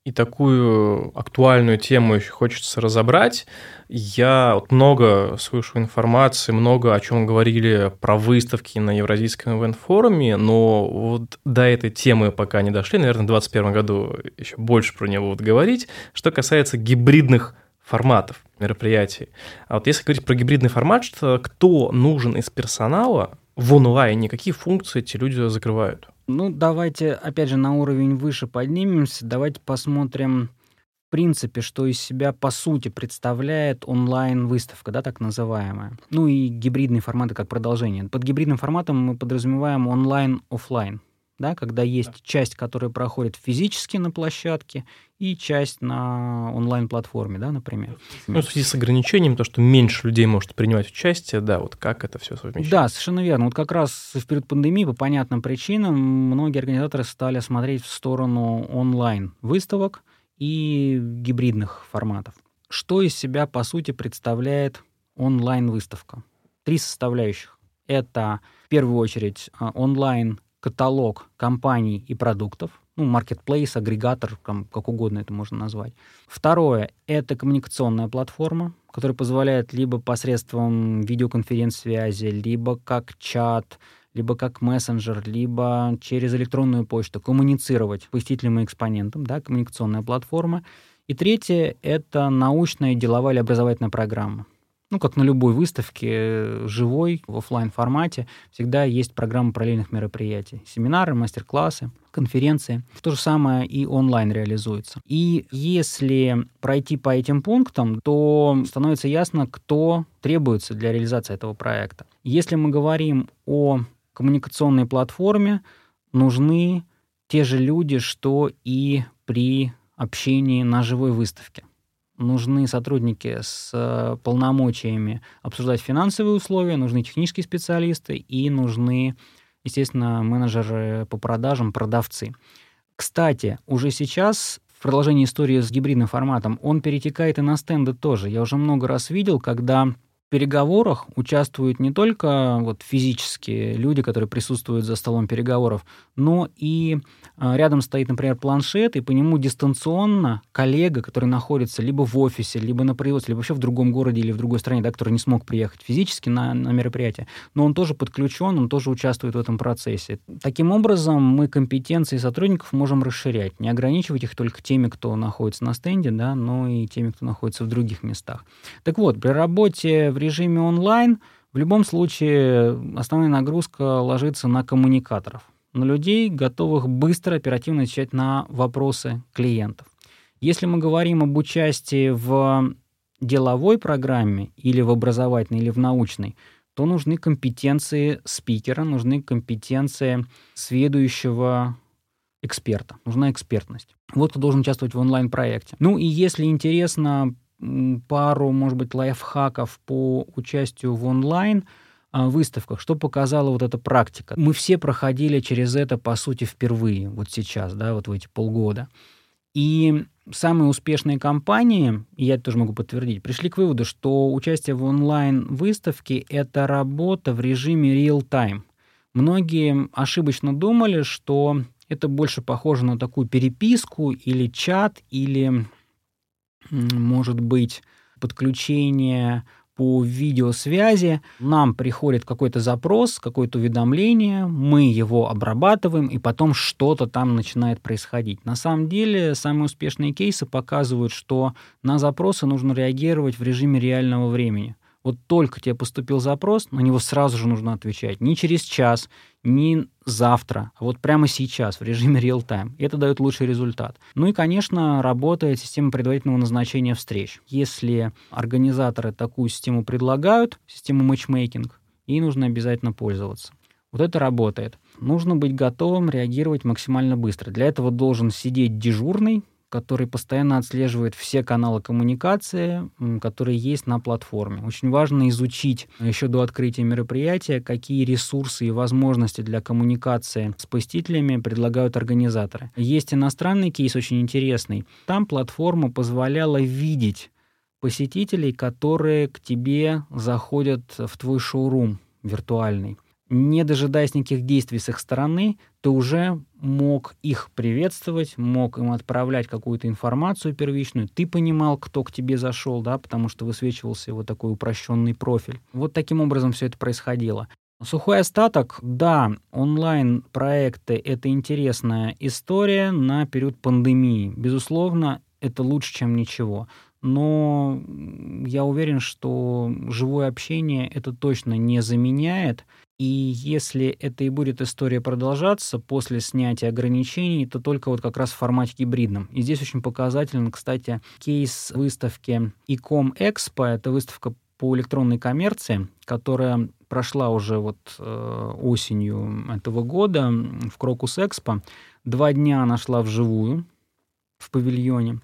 И 0.05 0.13
такую 0.13 1.11
актуальную 1.19 1.77
тему 1.77 2.15
еще 2.15 2.31
хочется 2.31 2.79
разобрать. 2.79 3.45
Я 3.89 4.53
вот 4.55 4.71
много 4.71 5.35
слышу 5.37 5.79
информации, 5.79 6.53
много 6.53 6.95
о 6.95 6.99
чем 7.01 7.25
говорили 7.25 7.91
про 7.99 8.17
выставки 8.17 8.79
на 8.79 8.95
Евразийском 8.95 9.59
ивент-форуме, 9.59 10.37
но 10.37 10.87
вот 10.87 11.39
до 11.43 11.63
этой 11.63 11.89
темы 11.89 12.31
пока 12.31 12.61
не 12.61 12.71
дошли. 12.71 12.99
Наверное, 12.99 13.23
в 13.23 13.27
2021 13.27 13.73
году 13.73 14.15
еще 14.37 14.55
больше 14.55 14.97
про 14.97 15.07
нее 15.07 15.19
будут 15.19 15.41
говорить. 15.41 15.89
Что 16.13 16.31
касается 16.31 16.77
гибридных 16.77 17.53
форматов 17.83 18.46
мероприятий. 18.59 19.29
А 19.67 19.75
вот 19.75 19.87
если 19.87 20.03
говорить 20.03 20.25
про 20.25 20.35
гибридный 20.35 20.69
формат, 20.69 21.03
что 21.03 21.39
кто 21.39 21.91
нужен 21.91 22.35
из 22.35 22.49
персонала, 22.49 23.37
в 23.55 23.73
онлайне, 23.73 24.29
какие 24.29 24.53
функции 24.53 24.99
эти 24.99 25.17
люди 25.17 25.47
закрывают? 25.47 26.07
Ну, 26.27 26.49
давайте, 26.49 27.13
опять 27.13 27.49
же, 27.49 27.57
на 27.57 27.73
уровень 27.73 28.15
выше 28.15 28.45
поднимемся. 28.47 29.25
Давайте 29.25 29.59
посмотрим, 29.61 30.49
в 31.07 31.11
принципе, 31.11 31.61
что 31.61 31.85
из 31.87 31.99
себя 31.99 32.33
по 32.33 32.51
сути 32.51 32.89
представляет 32.89 33.83
онлайн-выставка, 33.87 34.91
да, 34.91 35.01
так 35.01 35.19
называемая. 35.19 35.97
Ну 36.11 36.27
и 36.27 36.47
гибридные 36.49 37.01
форматы 37.01 37.33
как 37.33 37.47
продолжение. 37.47 38.03
Под 38.03 38.23
гибридным 38.23 38.57
форматом 38.57 38.97
мы 38.97 39.17
подразумеваем 39.17 39.87
онлайн-офлайн 39.87 41.01
да, 41.39 41.55
когда 41.55 41.83
есть 41.83 42.21
часть, 42.23 42.55
которая 42.55 42.89
проходит 42.89 43.35
физически 43.35 43.97
на 43.97 44.11
площадке, 44.11 44.85
и 45.19 45.35
часть 45.35 45.81
на 45.81 46.53
онлайн-платформе, 46.53 47.39
да, 47.39 47.51
например. 47.51 47.97
Ну, 48.27 48.41
в 48.41 48.45
связи 48.45 48.63
с 48.63 48.75
ограничением, 48.75 49.35
то, 49.35 49.43
что 49.43 49.61
меньше 49.61 50.07
людей 50.07 50.27
может 50.27 50.53
принимать 50.53 50.87
участие, 50.89 51.41
да, 51.41 51.59
вот 51.59 51.75
как 51.75 52.03
это 52.03 52.19
все 52.19 52.35
совмещать? 52.35 52.69
Да, 52.69 52.87
совершенно 52.87 53.23
верно. 53.23 53.45
Вот 53.45 53.55
как 53.55 53.71
раз 53.71 54.11
в 54.13 54.25
период 54.27 54.47
пандемии 54.47 54.85
по 54.85 54.93
понятным 54.93 55.41
причинам 55.41 55.95
многие 55.95 56.59
организаторы 56.59 57.03
стали 57.03 57.39
смотреть 57.39 57.83
в 57.83 57.91
сторону 57.91 58.65
онлайн-выставок 58.65 60.03
и 60.37 60.99
гибридных 61.01 61.85
форматов. 61.91 62.35
Что 62.69 63.01
из 63.01 63.15
себя, 63.15 63.47
по 63.47 63.63
сути, 63.63 63.91
представляет 63.91 64.83
онлайн-выставка? 65.15 66.23
Три 66.63 66.77
составляющих. 66.77 67.57
Это, 67.87 68.41
в 68.65 68.69
первую 68.69 68.97
очередь, 68.97 69.49
а, 69.57 69.71
онлайн 69.71 70.39
каталог 70.59 71.29
компаний 71.37 72.03
и 72.07 72.15
продуктов, 72.15 72.71
ну, 72.95 73.05
маркетплейс, 73.05 73.77
агрегатор, 73.77 74.37
как 74.41 74.87
угодно 74.87 75.19
это 75.19 75.31
можно 75.31 75.57
назвать. 75.57 75.93
Второе— 76.27 76.89
это 77.07 77.35
коммуникационная 77.35 78.07
платформа, 78.07 78.73
которая 78.91 79.15
позволяет 79.15 79.71
либо 79.71 79.99
посредством 79.99 81.01
видеоконференц-связи, 81.01 82.25
либо 82.25 82.77
как 82.77 83.15
чат, 83.19 83.77
либо 84.15 84.35
как 84.35 84.61
мессенджер, 84.61 85.21
либо 85.27 85.95
через 86.01 86.33
электронную 86.33 86.87
почту 86.87 87.21
коммуницировать 87.21 88.03
с 88.03 88.07
посетителем 88.07 88.59
и 88.59 88.63
экспонентом, 88.63 89.27
да, 89.27 89.41
коммуникационная 89.41 90.01
платформа. 90.01 90.63
И 91.07 91.13
третье— 91.13 91.75
это 91.83 92.31
научная, 92.31 92.95
деловая 92.95 93.33
или 93.33 93.39
образовательная 93.39 93.91
программа 93.91 94.47
ну, 94.89 94.99
как 94.99 95.17
на 95.17 95.23
любой 95.23 95.53
выставке, 95.53 96.65
живой, 96.67 97.21
в 97.27 97.37
офлайн 97.37 97.71
формате 97.71 98.27
всегда 98.51 98.83
есть 98.83 99.13
программа 99.13 99.51
параллельных 99.51 99.91
мероприятий. 99.91 100.61
Семинары, 100.65 101.13
мастер-классы, 101.13 101.91
конференции. 102.11 102.83
То 103.01 103.11
же 103.11 103.17
самое 103.17 103.65
и 103.65 103.85
онлайн 103.85 104.31
реализуется. 104.31 105.01
И 105.05 105.45
если 105.51 106.47
пройти 106.61 106.95
по 106.95 107.09
этим 107.09 107.41
пунктам, 107.41 107.99
то 108.01 108.57
становится 108.65 109.07
ясно, 109.07 109.45
кто 109.45 110.05
требуется 110.21 110.73
для 110.73 110.93
реализации 110.93 111.33
этого 111.33 111.53
проекта. 111.53 112.05
Если 112.23 112.55
мы 112.55 112.69
говорим 112.69 113.29
о 113.45 113.81
коммуникационной 114.13 114.85
платформе, 114.85 115.61
нужны 116.13 116.83
те 117.27 117.43
же 117.43 117.57
люди, 117.57 117.99
что 117.99 118.49
и 118.63 119.03
при 119.25 119.73
общении 119.97 120.63
на 120.63 120.81
живой 120.81 121.11
выставке 121.11 121.63
нужны 122.17 122.67
сотрудники 122.67 123.37
с 123.41 123.71
э, 123.73 124.17
полномочиями 124.23 125.21
обсуждать 125.41 125.81
финансовые 125.81 126.35
условия, 126.35 126.77
нужны 126.77 127.03
технические 127.03 127.43
специалисты 127.43 128.17
и 128.17 128.49
нужны, 128.49 129.15
естественно, 129.63 130.23
менеджеры 130.23 131.05
по 131.05 131.17
продажам, 131.17 131.73
продавцы. 131.73 132.33
Кстати, 132.95 133.59
уже 133.67 133.91
сейчас 133.91 134.59
в 134.77 134.81
продолжении 134.81 135.25
истории 135.25 135.59
с 135.59 135.71
гибридным 135.71 136.07
форматом, 136.07 136.59
он 136.61 136.81
перетекает 136.81 137.39
и 137.39 137.41
на 137.41 137.57
стенды 137.57 137.93
тоже. 137.93 138.29
Я 138.29 138.41
уже 138.41 138.57
много 138.57 138.87
раз 138.87 139.09
видел, 139.09 139.39
когда 139.39 139.93
переговорах 140.29 141.07
участвуют 141.15 141.79
не 141.79 141.91
только 141.91 142.57
вот 142.61 142.83
физические 142.83 143.73
люди, 143.73 144.01
которые 144.01 144.27
присутствуют 144.27 144.85
за 144.85 144.95
столом 144.95 145.27
переговоров, 145.27 145.85
но 146.15 146.49
и 146.57 146.99
а, 147.37 147.55
рядом 147.55 147.81
стоит, 147.81 148.09
например, 148.09 148.35
планшет, 148.35 148.95
и 148.95 149.01
по 149.01 149.11
нему 149.11 149.37
дистанционно 149.37 150.41
коллега, 150.51 151.01
который 151.01 151.25
находится 151.25 151.81
либо 151.81 152.05
в 152.05 152.17
офисе, 152.17 152.59
либо 152.59 152.83
на 152.83 152.95
производстве, 152.95 153.31
либо 153.31 153.39
вообще 153.39 153.53
в 153.53 153.59
другом 153.59 153.91
городе 153.91 154.21
или 154.21 154.31
в 154.31 154.37
другой 154.37 154.59
стране, 154.59 154.81
да, 154.81 154.91
который 154.91 155.11
не 155.11 155.19
смог 155.19 155.45
приехать 155.45 155.81
физически 155.81 156.29
на, 156.29 156.53
на 156.53 156.69
мероприятие, 156.69 157.27
но 157.53 157.63
он 157.65 157.73
тоже 157.73 157.93
подключен, 157.93 158.57
он 158.57 158.69
тоже 158.69 158.89
участвует 158.89 159.35
в 159.35 159.39
этом 159.39 159.57
процессе. 159.57 160.19
Таким 160.41 160.71
образом, 160.71 161.23
мы 161.23 161.47
компетенции 161.47 162.17
сотрудников 162.17 162.73
можем 162.73 163.03
расширять, 163.03 163.59
не 163.59 163.69
ограничивать 163.69 164.23
их 164.23 164.35
только 164.35 164.61
теми, 164.61 164.87
кто 164.89 165.15
находится 165.15 165.63
на 165.63 165.73
стенде, 165.73 166.11
да, 166.11 166.35
но 166.35 166.67
и 166.67 166.87
теми, 166.87 167.11
кто 167.11 167.25
находится 167.25 167.63
в 167.63 167.67
других 167.67 168.03
местах. 168.03 168.43
Так 168.83 168.97
вот, 168.97 169.21
при 169.21 169.29
работе 169.29 170.11
в 170.17 170.19
режиме 170.19 170.59
онлайн 170.61 171.19
в 171.53 171.57
любом 171.59 171.85
случае 171.85 172.71
основная 172.97 173.29
нагрузка 173.29 174.01
ложится 174.01 174.47
на 174.47 174.63
коммуникаторов, 174.63 175.43
на 175.73 175.83
людей, 175.83 176.27
готовых 176.29 176.89
быстро, 176.89 177.35
оперативно 177.35 177.83
отвечать 177.83 178.13
на 178.13 178.47
вопросы 178.49 179.21
клиентов. 179.31 179.85
Если 180.41 180.65
мы 180.65 180.79
говорим 180.79 181.21
об 181.21 181.37
участии 181.37 182.09
в 182.09 182.73
деловой 183.21 183.77
программе 183.77 184.49
или 184.55 184.81
в 184.81 184.89
образовательной, 184.89 185.59
или 185.59 185.69
в 185.69 185.77
научной, 185.77 186.35
то 186.73 186.87
нужны 186.87 187.17
компетенции 187.17 188.19
спикера, 188.25 188.83
нужны 188.83 189.21
компетенции 189.21 190.25
следующего 190.55 191.77
эксперта, 192.41 192.95
нужна 193.05 193.29
экспертность. 193.29 193.95
Вот 194.15 194.31
кто 194.31 194.39
должен 194.39 194.61
участвовать 194.61 194.95
в 194.95 194.99
онлайн-проекте. 194.99 195.75
Ну 195.77 195.99
и 195.99 196.05
если 196.05 196.45
интересно 196.45 197.35
пару, 198.07 198.51
может 198.51 198.77
быть, 198.77 198.93
лайфхаков 198.93 199.79
по 199.85 200.27
участию 200.35 200.93
в 200.93 201.05
онлайн 201.05 201.65
а, 202.11 202.29
выставках, 202.29 202.79
что 202.79 202.95
показала 202.95 203.49
вот 203.49 203.63
эта 203.63 203.77
практика. 203.77 204.35
Мы 204.37 204.53
все 204.53 204.77
проходили 204.77 205.39
через 205.39 205.75
это, 205.75 205.97
по 205.97 206.15
сути, 206.15 206.43
впервые, 206.43 207.09
вот 207.09 207.29
сейчас, 207.29 207.73
да, 207.73 207.93
вот 207.93 208.07
в 208.07 208.11
эти 208.11 208.27
полгода. 208.31 208.87
И 209.53 210.05
самые 210.31 210.69
успешные 210.69 211.19
компании, 211.19 212.05
и 212.15 212.25
я 212.25 212.35
это 212.35 212.45
тоже 212.45 212.59
могу 212.59 212.73
подтвердить, 212.73 213.23
пришли 213.23 213.49
к 213.49 213.57
выводу, 213.57 213.85
что 213.85 214.31
участие 214.31 214.75
в 214.75 214.83
онлайн-выставке— 214.83 216.25
это 216.29 216.67
работа 216.67 217.33
в 217.33 217.39
режиме 217.39 217.95
real-time. 217.95 218.61
Многие 219.13 219.89
ошибочно 219.93 220.55
думали, 220.55 221.01
что 221.01 221.63
это 221.89 222.07
больше 222.07 222.41
похоже 222.41 222.85
на 222.85 222.99
такую 222.99 223.27
переписку 223.27 224.11
или 224.11 224.47
чат, 224.47 225.01
или 225.09 225.65
может 226.71 227.39
быть 227.39 227.81
подключение 228.19 229.43
по 229.75 230.03
видеосвязи, 230.03 231.21
нам 231.39 231.75
приходит 231.75 232.25
какой-то 232.25 232.59
запрос, 232.59 233.19
какое-то 233.19 233.59
уведомление, 233.59 234.47
мы 234.47 234.91
его 234.91 235.29
обрабатываем, 235.29 236.07
и 236.07 236.17
потом 236.17 236.55
что-то 236.55 237.05
там 237.05 237.35
начинает 237.35 237.79
происходить. 237.79 238.43
На 238.43 238.55
самом 238.55 238.89
деле, 238.89 239.35
самые 239.35 239.65
успешные 239.65 240.13
кейсы 240.13 240.47
показывают, 240.47 241.13
что 241.13 241.53
на 241.83 241.99
запросы 241.99 242.47
нужно 242.47 242.73
реагировать 242.73 243.37
в 243.37 243.43
режиме 243.43 243.79
реального 243.79 244.29
времени– 244.29 244.75
вот 245.07 245.17
только 245.25 245.61
тебе 245.61 245.73
поступил 245.73 246.19
запрос, 246.19 246.69
на 246.71 246.81
него 246.81 246.99
сразу 246.99 247.37
же 247.37 247.47
нужно 247.47 247.71
отвечать. 247.71 248.19
Не 248.19 248.35
через 248.35 248.61
час, 248.63 249.09
не 249.41 249.87
завтра, 250.03 250.71
а 250.75 250.83
вот 250.83 250.99
прямо 250.99 251.29
сейчас 251.29 251.79
в 251.79 251.83
режиме 251.83 252.19
real-time. 252.19 252.71
Это 252.77 252.97
дает 252.97 253.21
лучший 253.21 253.47
результат. 253.47 253.97
Ну 254.15 254.27
и, 254.27 254.33
конечно, 254.33 255.01
работает 255.01 255.61
система 255.61 255.91
предварительного 255.91 256.39
назначения 256.39 256.93
встреч. 256.93 257.39
Если 257.47 258.11
организаторы 258.31 259.13
такую 259.13 259.47
систему 259.47 259.85
предлагают, 259.85 260.59
систему 260.67 261.05
матчмейкинг, 261.05 261.79
ей 262.05 262.19
нужно 262.19 262.47
обязательно 262.47 262.91
пользоваться. 262.91 263.53
Вот 263.93 264.01
это 264.01 264.19
работает. 264.19 264.77
Нужно 264.99 265.37
быть 265.37 265.55
готовым 265.55 266.09
реагировать 266.09 266.65
максимально 266.65 267.15
быстро. 267.15 267.49
Для 267.49 267.67
этого 267.67 267.91
должен 267.91 268.29
сидеть 268.29 268.77
дежурный, 268.77 269.45
который 269.77 270.07
постоянно 270.07 270.57
отслеживает 270.57 271.13
все 271.13 271.43
каналы 271.43 271.83
коммуникации, 271.83 272.89
которые 273.21 273.59
есть 273.59 273.85
на 273.85 273.99
платформе. 273.99 274.63
Очень 274.65 274.89
важно 274.89 275.29
изучить 275.29 275.87
еще 275.99 276.27
до 276.27 276.41
открытия 276.41 276.81
мероприятия, 276.81 277.61
какие 277.61 278.03
ресурсы 278.03 278.65
и 278.65 278.71
возможности 278.71 279.41
для 279.41 279.61
коммуникации 279.61 280.55
с 280.57 280.65
посетителями 280.65 281.37
предлагают 281.37 281.95
организаторы. 281.95 282.71
Есть 282.75 283.13
иностранный 283.13 283.69
кейс 283.69 283.95
очень 283.95 284.19
интересный. 284.19 284.83
Там 285.05 285.27
платформа 285.27 285.91
позволяла 285.91 286.59
видеть 286.59 287.29
посетителей, 287.79 288.53
которые 288.53 289.27
к 289.27 289.39
тебе 289.39 290.01
заходят 290.09 290.81
в 290.97 291.15
твой 291.19 291.37
шоурум 291.37 291.99
виртуальный 292.23 292.97
не 293.29 293.63
дожидаясь 293.63 294.13
никаких 294.13 294.43
действий 294.43 294.79
с 294.79 294.89
их 294.89 294.99
стороны, 294.99 295.57
ты 295.87 295.91
уже 295.91 296.41
мог 296.59 297.15
их 297.23 297.49
приветствовать, 297.55 298.37
мог 298.37 298.77
им 298.77 298.91
отправлять 298.91 299.47
какую-то 299.47 299.87
информацию 299.87 300.53
первичную, 300.53 301.07
ты 301.07 301.25
понимал, 301.25 301.77
кто 301.77 302.03
к 302.03 302.11
тебе 302.11 302.37
зашел, 302.37 302.81
да, 302.81 302.97
потому 302.97 303.29
что 303.29 303.45
высвечивался 303.45 304.11
его 304.11 304.25
такой 304.25 304.51
упрощенный 304.51 305.15
профиль. 305.15 305.61
Вот 305.71 305.93
таким 305.93 306.19
образом 306.19 306.51
все 306.51 306.65
это 306.65 306.77
происходило. 306.77 307.47
Сухой 307.81 308.19
остаток, 308.19 308.79
да, 308.81 309.31
онлайн-проекты— 309.51 310.95
это 311.05 311.29
интересная 311.29 312.13
история 312.19 312.91
на 312.91 313.25
период 313.25 313.57
пандемии. 313.57 314.33
Безусловно, 314.35 315.21
это 315.39 315.63
лучше, 315.63 315.93
чем 315.93 316.17
ничего. 316.17 316.67
Но 317.01 317.81
я 318.45 318.65
уверен, 318.65 318.99
что 318.99 319.71
живое 319.87 320.27
общение 320.27 320.89
это 320.89 321.13
точно 321.13 321.53
не 321.53 321.81
заменяет. 321.81 322.65
И 322.97 323.05
если 323.05 323.87
это 323.87 324.23
и 324.23 324.29
будет 324.29 324.59
история 324.59 325.01
продолжаться 325.01 325.77
после 325.77 326.19
снятия 326.19 326.69
ограничений, 326.69 327.45
то 327.45 327.59
только 327.59 327.89
вот 327.89 328.01
как 328.01 328.17
раз 328.17 328.31
в 328.31 328.37
формате 328.37 328.73
гибридном. 328.79 329.29
И 329.31 329.43
здесь 329.43 329.61
очень 329.61 329.83
показателен, 329.83 330.51
кстати, 330.51 330.99
кейс 331.19 331.71
выставки 331.75 332.51
Ecom 332.67 333.15
Expo. 333.17 333.65
Это 333.65 333.91
выставка 333.91 334.33
по 334.57 334.75
электронной 334.75 335.19
коммерции, 335.19 335.87
которая 336.05 336.69
прошла 336.87 337.29
уже 337.29 337.59
вот 337.59 337.77
э, 337.99 338.53
осенью 338.61 339.45
этого 339.53 339.83
года 339.83 340.31
в 340.31 340.77
Крокус 340.79 341.19
Экспо. 341.19 341.61
Два 342.03 342.33
дня 342.33 342.63
она 342.63 342.77
шла 342.77 343.03
вживую 343.03 343.65
в 344.39 344.49
павильоне, 344.49 345.19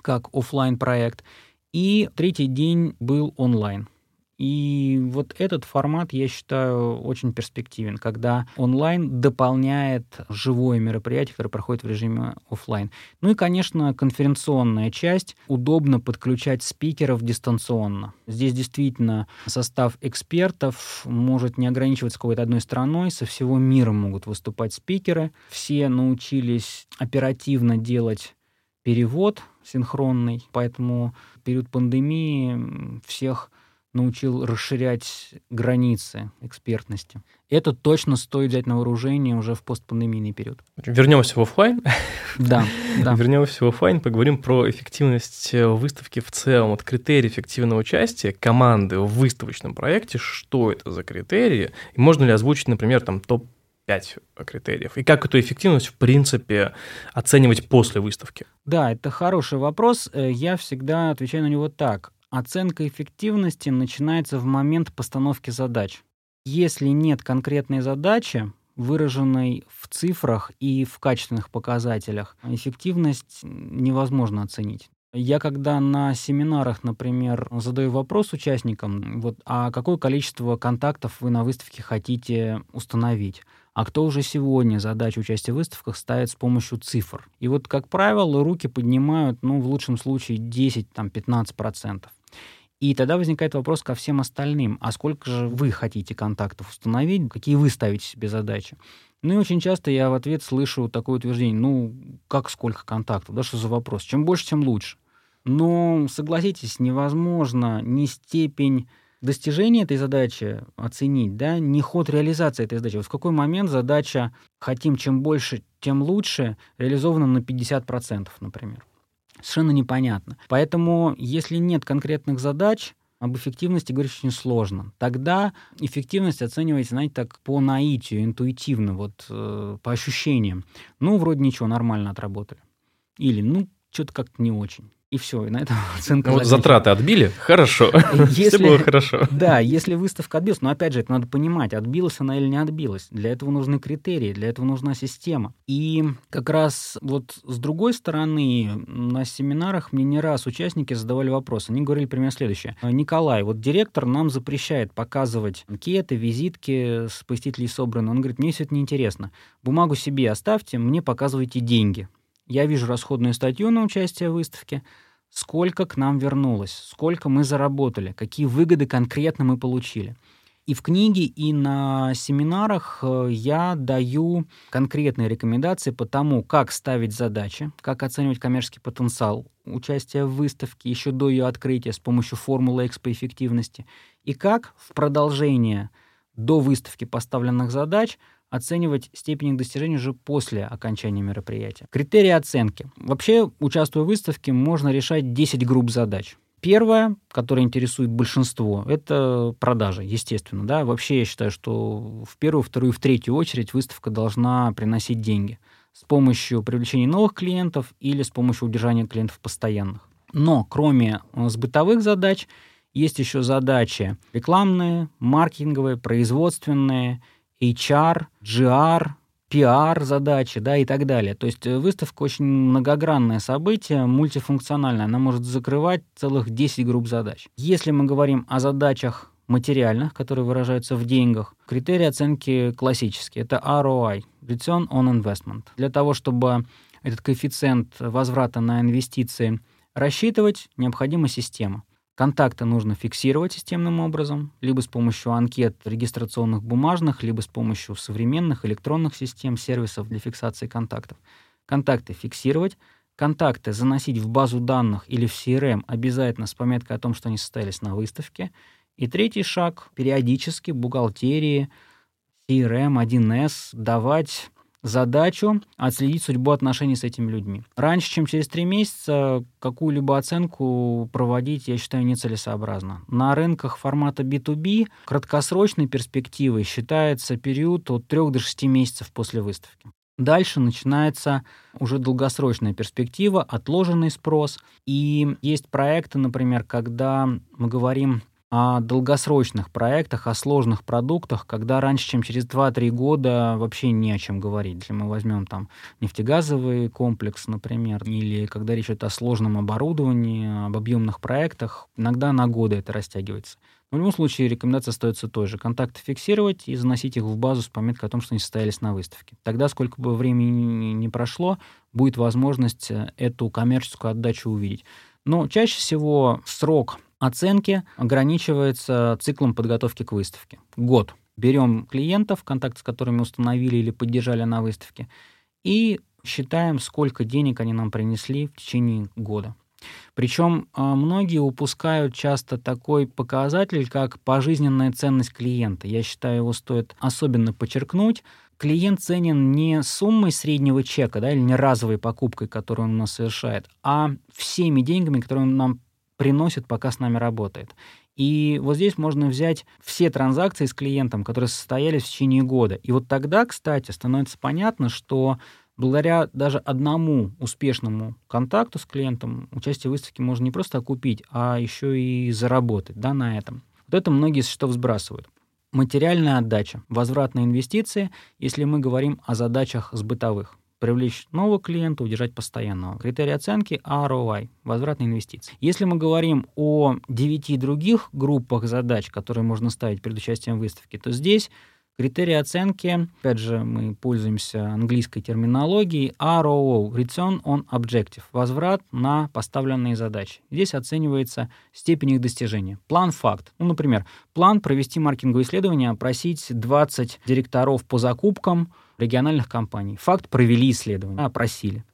как 0.00 0.34
офлайн 0.34 0.78
проект 0.78 1.24
и 1.72 2.08
третий 2.14 2.46
день 2.46 2.96
был 3.00 3.34
онлайн. 3.36 3.88
И 4.38 4.98
вот 5.00 5.34
этот 5.38 5.64
формат, 5.64 6.12
я 6.12 6.28
считаю, 6.28 6.98
очень 6.98 7.32
перспективен, 7.32 7.96
когда 7.96 8.46
онлайн 8.56 9.20
дополняет 9.20 10.04
живое 10.28 10.78
мероприятие, 10.78 11.32
которое 11.32 11.50
проходит 11.50 11.84
в 11.84 11.88
режиме 11.88 12.34
офлайн. 12.50 12.90
Ну 13.22 13.30
и, 13.30 13.34
конечно, 13.34 13.94
конференционная 13.94 14.90
часть. 14.90 15.36
Удобно 15.48 16.00
подключать 16.00 16.62
спикеров 16.62 17.22
дистанционно. 17.22 18.12
Здесь 18.26 18.52
действительно 18.52 19.26
состав 19.46 19.96
экспертов 20.02 21.02
может 21.06 21.56
не 21.56 21.66
ограничиваться 21.66 22.18
какой-то 22.18 22.42
одной 22.42 22.60
страной, 22.60 23.10
со 23.10 23.24
всего 23.24 23.58
мира 23.58 23.92
могут 23.92 24.26
выступать 24.26 24.74
спикеры. 24.74 25.32
Все 25.48 25.88
научились 25.88 26.86
оперативно 26.98 27.78
делать 27.78 28.34
перевод 28.82 29.42
синхронный, 29.64 30.46
поэтому 30.52 31.14
в 31.34 31.40
период 31.40 31.68
пандемии 31.68 33.00
всех 33.04 33.50
научил 33.96 34.44
расширять 34.44 35.34
границы 35.50 36.30
экспертности. 36.40 37.20
Это 37.48 37.72
точно 37.72 38.16
стоит 38.16 38.50
взять 38.50 38.66
на 38.66 38.76
вооружение 38.76 39.36
уже 39.36 39.54
в 39.54 39.62
постпандемийный 39.62 40.32
период. 40.32 40.60
Вернемся 40.84 41.38
в 41.38 41.42
офлайн. 41.42 41.80
Да, 42.38 42.64
да. 43.02 43.14
Вернемся 43.14 43.64
в 43.64 43.68
офлайн, 43.68 44.00
поговорим 44.00 44.38
про 44.38 44.68
эффективность 44.68 45.54
э, 45.54 45.66
выставки 45.66 46.20
в 46.20 46.30
целом. 46.30 46.70
Вот 46.70 46.82
критерии 46.82 47.28
эффективного 47.28 47.80
участия 47.80 48.32
команды 48.32 48.98
в 48.98 49.06
выставочном 49.06 49.74
проекте, 49.74 50.18
что 50.18 50.70
это 50.70 50.90
за 50.90 51.02
критерии? 51.02 51.72
И 51.94 52.00
можно 52.00 52.24
ли 52.24 52.32
озвучить, 52.32 52.68
например, 52.68 53.00
там 53.00 53.20
топ 53.20 53.46
5 53.86 54.16
критериев? 54.44 54.96
И 54.98 55.04
как 55.04 55.24
эту 55.24 55.40
эффективность, 55.40 55.86
в 55.86 55.94
принципе, 55.94 56.74
оценивать 57.14 57.68
после 57.68 58.00
выставки? 58.00 58.44
Да, 58.64 58.92
это 58.92 59.10
хороший 59.10 59.58
вопрос. 59.58 60.10
Э, 60.12 60.30
я 60.30 60.56
всегда 60.56 61.10
отвечаю 61.10 61.44
на 61.44 61.48
него 61.48 61.68
так. 61.68 62.12
Оценка 62.30 62.86
эффективности 62.86 63.70
начинается 63.70 64.38
в 64.38 64.44
момент 64.44 64.92
постановки 64.92 65.50
задач. 65.50 66.02
Если 66.44 66.88
нет 66.88 67.22
конкретной 67.22 67.80
задачи, 67.80 68.52
выраженной 68.74 69.64
в 69.68 69.88
цифрах 69.88 70.52
и 70.60 70.84
в 70.84 70.98
качественных 70.98 71.50
показателях, 71.50 72.36
эффективность 72.42 73.40
невозможно 73.42 74.42
оценить. 74.42 74.90
Я 75.12 75.38
когда 75.38 75.80
на 75.80 76.14
семинарах, 76.14 76.84
например, 76.84 77.48
задаю 77.50 77.90
вопрос 77.90 78.32
участникам, 78.32 79.20
вот, 79.20 79.38
а 79.46 79.70
какое 79.70 79.96
количество 79.96 80.56
контактов 80.56 81.20
вы 81.20 81.30
на 81.30 81.42
выставке 81.42 81.82
хотите 81.82 82.62
установить? 82.72 83.42
А 83.76 83.84
кто 83.84 84.04
уже 84.06 84.22
сегодня 84.22 84.78
задачу 84.78 85.20
участия 85.20 85.52
в 85.52 85.56
выставках 85.56 85.98
ставит 85.98 86.30
с 86.30 86.34
помощью 86.34 86.78
цифр. 86.78 87.28
И 87.40 87.46
вот, 87.46 87.68
как 87.68 87.90
правило, 87.90 88.42
руки 88.42 88.68
поднимают, 88.68 89.40
ну, 89.42 89.60
в 89.60 89.66
лучшем 89.66 89.98
случае 89.98 90.38
10-15%. 90.38 92.06
И 92.80 92.94
тогда 92.94 93.18
возникает 93.18 93.52
вопрос 93.52 93.82
ко 93.82 93.94
всем 93.94 94.18
остальным. 94.20 94.78
А 94.80 94.92
сколько 94.92 95.30
же 95.30 95.48
вы 95.48 95.70
хотите 95.70 96.14
контактов 96.14 96.70
установить? 96.70 97.28
Какие 97.28 97.56
вы 97.56 97.68
ставите 97.68 98.06
себе 98.06 98.30
задачи? 98.30 98.78
Ну 99.20 99.34
и 99.34 99.36
очень 99.36 99.60
часто 99.60 99.90
я 99.90 100.08
в 100.08 100.14
ответ 100.14 100.42
слышу 100.42 100.88
такое 100.88 101.18
утверждение, 101.18 101.60
ну, 101.60 101.94
как 102.28 102.48
сколько 102.48 102.82
контактов, 102.86 103.34
да, 103.34 103.42
что 103.42 103.58
за 103.58 103.68
вопрос? 103.68 104.04
Чем 104.04 104.24
больше, 104.24 104.46
тем 104.46 104.64
лучше. 104.64 104.96
Но, 105.44 106.06
согласитесь, 106.08 106.80
невозможно 106.80 107.82
ни 107.82 108.06
степень 108.06 108.88
достижения 109.26 109.82
этой 109.82 109.98
задачи 109.98 110.64
оценить, 110.76 111.36
да, 111.36 111.58
не 111.58 111.82
ход 111.82 112.08
реализации 112.08 112.64
этой 112.64 112.78
задачи. 112.78 112.96
Вот 112.96 113.04
в 113.04 113.10
какой 113.10 113.32
момент 113.32 113.68
задача 113.68 114.32
«хотим 114.58 114.96
чем 114.96 115.22
больше, 115.22 115.62
тем 115.80 116.02
лучше» 116.02 116.56
реализована 116.78 117.26
на 117.26 117.38
50%, 117.38 118.28
например. 118.40 118.86
Совершенно 119.42 119.72
непонятно. 119.72 120.38
Поэтому, 120.48 121.14
если 121.18 121.56
нет 121.56 121.84
конкретных 121.84 122.40
задач, 122.40 122.94
об 123.18 123.36
эффективности 123.36 123.92
говорить 123.92 124.12
очень 124.18 124.30
сложно. 124.30 124.92
Тогда 124.98 125.52
эффективность 125.80 126.42
оценивается, 126.42 126.94
знаете, 126.94 127.14
так 127.14 127.38
по 127.40 127.60
наитию, 127.60 128.24
интуитивно, 128.24 128.94
вот 128.94 129.26
э, 129.28 129.78
по 129.82 129.92
ощущениям. 129.92 130.64
Ну, 131.00 131.18
вроде 131.18 131.40
ничего, 131.40 131.66
нормально 131.66 132.10
отработали. 132.10 132.60
Или, 133.18 133.42
ну, 133.42 133.68
что-то 133.90 134.12
как-то 134.12 134.42
не 134.42 134.52
очень 134.52 134.90
и 135.10 135.18
все, 135.18 135.46
и 135.46 135.50
на 135.50 135.58
этом 135.58 135.76
оценка 135.98 136.30
ну, 136.30 136.38
вот 136.38 136.46
затраты 136.46 136.90
отбили, 136.90 137.30
хорошо, 137.38 137.90
если, 138.30 138.48
все 138.48 138.58
было 138.58 138.78
хорошо. 138.78 139.28
Да, 139.30 139.60
если 139.60 139.94
выставка 139.94 140.38
отбилась, 140.38 140.62
но 140.62 140.70
опять 140.70 140.92
же, 140.92 141.00
это 141.00 141.12
надо 141.12 141.26
понимать, 141.26 141.74
отбилась 141.74 142.20
она 142.20 142.36
или 142.36 142.46
не 142.46 142.56
отбилась. 142.56 143.08
Для 143.10 143.30
этого 143.30 143.50
нужны 143.50 143.78
критерии, 143.78 144.32
для 144.32 144.48
этого 144.48 144.66
нужна 144.66 144.94
система. 144.94 145.54
И 145.66 146.04
как 146.30 146.50
раз 146.50 146.98
вот 147.00 147.38
с 147.44 147.58
другой 147.58 147.94
стороны, 147.94 148.84
на 148.86 149.24
семинарах 149.24 149.92
мне 149.92 150.04
не 150.04 150.20
раз 150.20 150.46
участники 150.46 150.94
задавали 150.94 151.28
вопрос. 151.28 151.70
Они 151.70 151.82
говорили 151.82 152.06
примерно 152.06 152.32
следующее. 152.32 152.76
Николай, 152.82 153.42
вот 153.42 153.60
директор 153.60 154.06
нам 154.06 154.30
запрещает 154.30 154.92
показывать 154.92 155.64
анкеты, 155.68 156.16
визитки 156.16 157.06
с 157.06 157.22
посетителей 157.24 157.68
собраны. 157.68 158.10
Он 158.10 158.20
говорит, 158.20 158.38
мне 158.38 158.52
все 158.52 158.64
это 158.64 158.74
неинтересно. 158.74 159.30
Бумагу 159.62 159.94
себе 159.94 160.30
оставьте, 160.30 160.78
мне 160.78 161.02
показывайте 161.02 161.60
деньги 161.60 162.08
я 162.46 162.66
вижу 162.66 162.86
расходную 162.86 163.34
статью 163.34 163.70
на 163.70 163.82
участие 163.82 164.30
в 164.30 164.34
выставке, 164.34 164.82
сколько 165.30 165.84
к 165.86 165.96
нам 165.96 166.18
вернулось, 166.18 166.72
сколько 166.72 167.28
мы 167.28 167.44
заработали, 167.44 168.12
какие 168.12 168.46
выгоды 168.46 168.86
конкретно 168.86 169.44
мы 169.44 169.58
получили. 169.58 170.16
И 170.66 170.74
в 170.74 170.82
книге, 170.82 171.22
и 171.22 171.52
на 171.52 172.12
семинарах 172.14 172.98
э, 173.02 173.28
я 173.30 173.76
даю 173.76 174.46
конкретные 174.70 175.28
рекомендации 175.28 175.92
по 175.92 176.06
тому, 176.06 176.42
как 176.42 176.72
ставить 176.72 177.12
задачи, 177.12 177.70
как 177.80 178.02
оценивать 178.02 178.40
коммерческий 178.40 178.80
потенциал 178.80 179.46
участия 179.64 180.24
в 180.24 180.34
выставке 180.34 180.90
еще 180.90 181.12
до 181.12 181.28
ее 181.28 181.46
открытия 181.46 181.92
с 181.92 182.00
помощью 182.00 182.36
формулы 182.36 182.86
X 182.86 182.98
по 182.98 183.12
эффективности, 183.12 183.86
и 184.24 184.34
как 184.34 184.74
в 184.76 184.92
продолжение 184.92 185.90
до 186.34 186.58
выставки 186.58 187.04
поставленных 187.04 187.70
задач– 187.70 188.18
оценивать 188.50 189.10
степень 189.12 189.48
их 189.50 189.56
достижения 189.56 189.96
уже 189.96 190.12
после 190.12 190.64
окончания 190.64 191.22
мероприятия. 191.22 191.86
Критерии 191.90 192.30
оценки. 192.30 192.90
Вообще, 192.96 193.50
участвуя 193.60 194.04
в 194.04 194.08
выставке, 194.08 194.52
можно 194.52 194.88
решать 194.90 195.32
10 195.32 195.66
групп 195.66 195.90
задач. 195.90 196.36
Первое, 196.60 197.16
которое 197.30 197.62
интересует 197.62 198.10
большинство, 198.10 198.84
это 198.88 199.54
продажи, 199.60 200.02
естественно. 200.02 200.66
Да? 200.66 200.84
Вообще 200.84 201.20
я 201.20 201.24
считаю, 201.24 201.50
что 201.50 202.24
в 202.26 202.36
первую, 202.38 202.62
вторую, 202.62 202.92
в 202.92 202.98
третью 202.98 203.34
очередь 203.34 203.74
выставка 203.74 204.10
должна 204.10 204.72
приносить 204.72 205.20
деньги 205.20 205.58
с 205.92 206.04
помощью 206.04 206.62
привлечения 206.62 207.06
новых 207.06 207.34
клиентов 207.34 207.94
или 208.00 208.22
с 208.22 208.30
помощью 208.30 208.68
удержания 208.68 209.06
клиентов 209.06 209.38
постоянных. 209.40 210.08
Но 210.32 210.64
кроме 210.64 211.20
э, 211.32 211.48
бытовых 211.56 212.02
задач, 212.02 212.48
есть 212.92 213.18
еще 213.18 213.42
задачи 213.42 214.16
рекламные, 214.32 215.08
маркетинговые, 215.18 215.96
производственные– 215.96 217.22
HR, 217.60 218.26
GR, 218.42 219.10
PR 219.50 220.04
задачи, 220.04 220.60
да, 220.60 220.76
и 220.76 220.84
так 220.84 221.06
далее. 221.06 221.34
То 221.34 221.46
есть 221.46 221.66
э, 221.66 221.78
выставка 221.78 222.22
очень 222.24 222.44
многогранное 222.44 223.38
событие, 223.38 224.06
мультифункциональное. 224.06 225.04
Она 225.04 225.18
может 225.18 225.44
закрывать 225.44 226.02
целых 226.14 226.50
10 226.50 226.86
групп 226.86 227.06
задач. 227.06 227.48
Если 227.56 227.90
мы 227.92 228.04
говорим 228.04 228.44
о 228.48 228.60
задачах 228.60 229.30
материальных, 229.46 230.12
которые 230.12 230.44
выражаются 230.44 230.96
в 230.96 231.04
деньгах, 231.04 231.54
критерии 231.66 232.06
оценки 232.06 232.72
классические. 232.72 233.44
Это 233.44 233.62
ROI, 233.64 234.24
Return 234.42 234.88
on 234.88 235.22
Investment. 235.22 235.62
Для 235.76 235.90
того, 235.90 236.14
чтобы 236.14 236.66
этот 237.02 237.20
коэффициент 237.20 237.94
возврата 238.00 238.60
на 238.60 238.80
инвестиции 238.80 239.60
рассчитывать, 239.94 240.68
необходима 240.76 241.28
система. 241.28 241.84
Контакты 242.16 242.64
нужно 242.64 242.94
фиксировать 242.94 243.52
системным 243.52 244.00
образом, 244.00 244.50
либо 244.62 244.80
с 244.80 244.86
помощью 244.86 245.32
анкет 245.32 245.76
регистрационных 245.84 246.62
бумажных, 246.62 247.22
либо 247.22 247.42
с 247.42 247.46
помощью 247.46 247.94
современных 247.94 248.64
электронных 248.64 249.14
систем, 249.14 249.58
сервисов 249.58 250.08
для 250.08 250.18
фиксации 250.18 250.66
контактов. 250.66 251.18
Контакты 251.66 252.14
фиксировать, 252.14 252.78
контакты 253.16 253.74
заносить 253.74 254.16
в 254.16 254.30
базу 254.30 254.60
данных 254.60 255.04
или 255.08 255.26
в 255.26 255.32
CRM 255.32 255.84
обязательно 255.86 256.46
с 256.46 256.54
пометкой 256.54 256.96
о 256.96 256.98
том, 256.98 257.12
что 257.12 257.28
они 257.28 257.36
состоялись 257.36 257.82
на 257.82 257.94
выставке. 257.94 258.50
И 258.96 259.08
третий 259.08 259.42
шаг— 259.42 259.90
периодически 259.94 260.70
бухгалтерии, 260.70 261.68
CRM, 262.48 262.98
1С 262.98 263.74
давать 263.74 264.50
задачу 264.88 265.60
отследить 265.76 266.22
судьбу 266.22 266.50
отношений 266.50 266.96
с 266.96 267.04
этими 267.04 267.30
людьми. 267.30 267.62
Раньше, 267.76 268.10
чем 268.10 268.26
через 268.26 268.48
три 268.48 268.64
месяца, 268.64 269.44
какую-либо 269.58 270.16
оценку 270.16 271.08
проводить, 271.12 271.68
я 271.68 271.76
считаю, 271.76 272.04
нецелесообразно. 272.04 273.02
На 273.08 273.34
рынках 273.34 273.78
формата 273.78 274.22
B2B 274.22 274.86
краткосрочной 275.04 275.86
перспективой 275.86 276.62
считается 276.62 277.36
период 277.36 277.90
от 277.90 278.06
3 278.06 278.30
до 278.30 278.38
6 278.38 278.62
месяцев 278.64 279.12
после 279.12 279.42
выставки. 279.42 279.90
Дальше 280.18 280.60
начинается 280.60 281.42
уже 281.78 281.98
долгосрочная 281.98 282.72
перспектива, 282.72 283.42
отложенный 283.42 284.10
спрос. 284.10 284.58
И 284.86 285.36
есть 285.42 285.68
проекты, 285.68 286.18
например, 286.18 286.64
когда 286.64 287.26
мы 287.26 287.68
говорим 287.68 288.22
о 288.48 288.80
долгосрочных 288.80 289.70
проектах, 289.70 290.28
о 290.28 290.34
сложных 290.34 290.84
продуктах, 290.84 291.46
когда 291.46 291.80
раньше, 291.80 292.08
чем 292.08 292.22
через 292.22 292.46
2-3 292.46 292.90
года 292.90 293.56
вообще 293.58 293.90
не 293.90 294.12
о 294.12 294.18
чем 294.18 294.38
говорить. 294.38 294.76
Если 294.82 294.92
мы 294.92 295.08
возьмем 295.08 295.46
там 295.46 295.68
нефтегазовый 296.00 296.88
комплекс, 296.88 297.48
например, 297.48 298.04
или 298.04 298.46
когда 298.46 298.74
речь 298.74 298.86
идет 298.86 299.02
о 299.02 299.10
сложном 299.10 299.58
оборудовании, 299.58 300.66
об 300.66 300.76
объемных 300.76 301.20
проектах, 301.20 301.88
иногда 301.96 302.32
на 302.32 302.46
годы 302.46 302.76
это 302.76 302.92
растягивается. 302.92 303.58
Но 303.90 303.98
в 303.98 304.00
любом 304.00 304.12
случае 304.12 304.48
рекомендация 304.48 304.92
остается 304.92 305.28
той 305.28 305.46
же. 305.46 305.58
Контакты 305.58 306.00
фиксировать 306.04 306.66
и 306.66 306.76
заносить 306.76 307.16
их 307.16 307.24
в 307.24 307.36
базу 307.36 307.62
с 307.62 307.68
пометкой 307.68 308.08
о 308.08 308.10
том, 308.10 308.20
что 308.20 308.34
они 308.34 308.40
состоялись 308.40 308.80
на 308.80 308.94
выставке. 308.94 309.36
Тогда, 309.42 309.68
сколько 309.68 310.00
бы 310.00 310.14
времени 310.14 310.92
не 310.92 311.08
прошло, 311.08 311.58
будет 311.92 312.16
возможность 312.16 312.90
э, 312.90 313.12
эту 313.16 313.48
коммерческую 313.48 314.10
отдачу 314.12 314.50
увидеть. 314.50 314.84
Но 315.24 315.46
чаще 315.48 315.78
всего 315.78 316.42
срок 316.44 316.98
оценки 317.18 317.82
ограничивается 317.96 319.16
циклом 319.20 319.54
подготовки 319.54 320.02
к 320.02 320.12
выставке. 320.12 320.58
Год. 320.76 321.14
Берем 321.36 321.86
клиентов, 321.86 322.44
контакт 322.44 322.78
с 322.78 322.82
которыми 322.82 323.20
установили 323.20 323.76
или 323.76 323.90
поддержали 323.90 324.44
на 324.44 324.62
выставке, 324.62 325.08
и 325.64 326.00
считаем, 326.24 326.78
сколько 326.78 327.24
денег 327.24 327.60
они 327.60 327.72
нам 327.72 327.90
принесли 327.90 328.48
в 328.48 328.56
течение 328.56 329.08
года. 329.16 329.54
Причем 330.14 330.68
а, 330.72 330.94
многие 330.94 331.38
упускают 331.38 332.14
часто 332.14 332.58
такой 332.58 333.06
показатель, 333.06 333.88
как 333.88 334.18
пожизненная 334.20 334.92
ценность 334.92 335.32
клиента. 335.32 335.86
Я 335.86 336.02
считаю, 336.02 336.36
его 336.38 336.52
стоит 336.52 336.96
особенно 336.98 337.52
подчеркнуть. 337.52 338.24
Клиент 338.56 339.00
ценен 339.00 339.52
не 339.52 339.82
суммой 339.82 340.32
среднего 340.32 340.82
чека 340.82 341.20
да, 341.20 341.30
или 341.30 341.40
не 341.40 341.54
разовой 341.54 341.98
покупкой, 341.98 342.48
которую 342.48 342.88
он 342.88 342.94
у 342.94 342.98
нас 343.00 343.12
совершает, 343.12 343.68
а 343.82 344.12
всеми 344.32 344.80
деньгами, 344.80 345.20
которые 345.20 345.42
он 345.42 345.56
нам 345.56 345.80
приносит, 346.16 346.66
пока 346.66 346.90
с 346.90 346.98
нами 346.98 347.18
работает. 347.18 347.74
И 348.16 348.58
вот 348.62 348.76
здесь 348.76 348.96
можно 348.96 349.26
взять 349.28 349.66
все 349.82 350.10
транзакции 350.10 350.64
с 350.66 350.74
клиентом, 350.74 351.22
которые 351.22 351.48
состоялись 351.48 352.04
в 352.04 352.08
течение 352.08 352.42
года. 352.42 352.76
И 352.76 352.90
вот 352.92 353.06
тогда, 353.08 353.44
кстати, 353.44 353.90
становится 353.90 354.38
понятно, 354.38 354.88
что 354.88 355.38
благодаря 355.76 356.28
даже 356.32 356.58
одному 356.58 357.32
успешному 357.38 358.16
контакту 358.26 358.78
с 358.78 358.86
клиентом 358.86 359.48
участие 359.52 359.90
в 359.90 359.92
выставке 359.92 360.22
можно 360.22 360.44
не 360.44 360.50
просто 360.50 360.78
окупить, 360.78 361.22
а 361.30 361.58
еще 361.58 362.00
и 362.00 362.32
заработать 362.32 362.98
да, 362.98 363.12
на 363.12 363.36
этом. 363.36 363.62
Вот 363.86 363.98
это 363.98 364.10
многие 364.10 364.40
из 364.40 364.48
счетов 364.48 364.72
сбрасывают. 364.72 365.28
Материальная 365.72 366.38
отдача, 366.38 366.82
возвратные 366.88 367.44
инвестиции, 367.44 368.10
если 368.38 368.64
мы 368.64 368.78
говорим 368.78 369.20
о 369.26 369.34
задачах 369.34 369.90
с 369.92 370.02
бытовых 370.02 370.56
привлечь 370.78 371.26
нового 371.32 371.60
клиента, 371.60 372.04
удержать 372.04 372.34
постоянного. 372.34 372.98
Критерий 372.98 373.32
оценки 373.32 373.80
ROI, 373.84 374.48
возвратные 374.64 375.08
инвестиции. 375.08 375.54
Если 375.60 375.84
мы 375.84 375.96
говорим 375.96 376.46
о 376.54 376.96
девяти 377.08 377.56
других 377.56 378.08
группах 378.12 378.64
задач, 378.64 379.10
которые 379.10 379.44
можно 379.44 379.70
ставить 379.70 380.02
перед 380.02 380.18
участием 380.18 380.56
в 380.56 380.60
выставке, 380.60 380.98
то 380.98 381.10
здесь 381.10 381.50
Критерии 381.98 382.34
оценки, 382.34 383.08
опять 383.20 383.38
же, 383.38 383.64
мы 383.64 383.94
пользуемся 383.94 384.66
английской 384.66 385.22
терминологией, 385.22 386.12
ROO, 386.18 386.92
Return 386.92 387.42
on 387.42 387.64
Objective, 387.70 388.22
возврат 388.32 388.82
на 388.92 389.28
поставленные 389.32 389.96
задачи. 389.96 390.42
Здесь 390.50 390.74
оценивается 390.74 391.50
степень 391.72 392.10
их 392.10 392.20
достижения. 392.20 392.78
План-факт. 392.86 393.54
Ну, 393.58 393.68
например, 393.68 394.04
план 394.34 394.60
провести 394.60 395.00
маркетинговое 395.00 395.44
исследование, 395.44 395.88
опросить 395.88 396.46
20 396.50 397.20
директоров 397.24 397.82
по 397.86 397.96
закупкам 397.96 398.74
региональных 398.98 399.48
компаний. 399.48 399.96
Факт 399.96 400.28
провели 400.28 400.70
исследование, 400.70 401.24
опросили. 401.24 401.84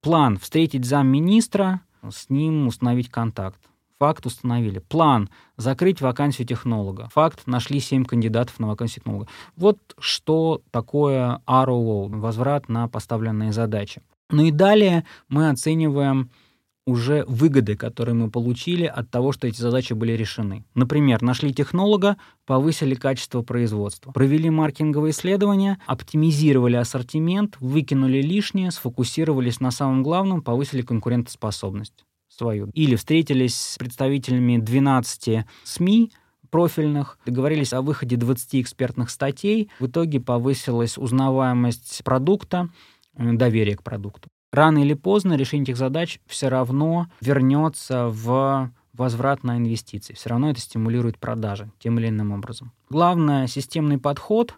План 0.00 0.38
встретить 0.38 0.84
замминистра, 0.84 1.80
с 2.08 2.30
ним 2.30 2.66
установить 2.66 3.10
контакт. 3.10 3.60
Факт 3.98 4.26
установили. 4.26 4.78
План– 4.78 5.28
закрыть 5.56 6.00
вакансию 6.00 6.46
технолога. 6.46 7.08
Факт– 7.12 7.42
нашли 7.46 7.80
7 7.80 8.04
кандидатов 8.04 8.60
на 8.60 8.68
вакансию 8.68 9.02
технолога. 9.02 9.26
Вот 9.56 9.78
что 9.98 10.62
такое 10.70 11.40
ROO– 11.48 12.08
возврат 12.20 12.68
на 12.68 12.86
поставленные 12.86 13.52
задачи. 13.52 14.00
Ну 14.30 14.44
и 14.44 14.52
далее 14.52 15.04
мы 15.28 15.48
оцениваем 15.48 16.30
уже 16.88 17.24
выгоды, 17.28 17.76
которые 17.76 18.14
мы 18.14 18.30
получили 18.30 18.86
от 18.86 19.10
того, 19.10 19.32
что 19.32 19.46
эти 19.46 19.60
задачи 19.60 19.92
были 19.92 20.12
решены. 20.12 20.64
Например, 20.74 21.20
нашли 21.20 21.52
технолога, 21.52 22.16
повысили 22.46 22.94
качество 22.94 23.42
производства, 23.42 24.10
провели 24.10 24.48
маркетинговые 24.48 25.10
исследования, 25.10 25.78
оптимизировали 25.86 26.76
ассортимент, 26.76 27.58
выкинули 27.60 28.22
лишнее, 28.22 28.70
сфокусировались 28.70 29.60
на 29.60 29.70
самом 29.70 30.02
главном, 30.02 30.40
повысили 30.40 30.80
конкурентоспособность 30.80 32.06
свою. 32.28 32.70
Или 32.72 32.96
встретились 32.96 33.56
с 33.56 33.76
представителями 33.76 34.56
12 34.56 35.44
СМИ, 35.64 36.10
профильных, 36.50 37.18
договорились 37.26 37.74
о 37.74 37.82
выходе 37.82 38.16
20 38.16 38.62
экспертных 38.62 39.10
статей. 39.10 39.70
В 39.78 39.88
итоге 39.88 40.20
повысилась 40.20 40.96
узнаваемость 40.96 42.02
продукта, 42.02 42.70
э, 43.14 43.32
доверие 43.34 43.76
к 43.76 43.82
продукту. 43.82 44.30
Рано 44.52 44.78
или 44.78 44.94
поздно 44.94 45.34
решение 45.34 45.64
этих 45.64 45.76
задач 45.76 46.20
все 46.26 46.48
равно 46.48 47.08
вернется 47.20 48.08
в 48.08 48.70
возврат 48.94 49.44
на 49.44 49.56
инвестиции. 49.56 50.14
Все 50.14 50.30
равно 50.30 50.50
это 50.50 50.60
стимулирует 50.60 51.18
продажи 51.18 51.70
тем 51.78 51.98
или 51.98 52.08
иным 52.08 52.32
образом. 52.32 52.72
Главное— 52.90 53.46
системный 53.48 53.98
подход 53.98 54.54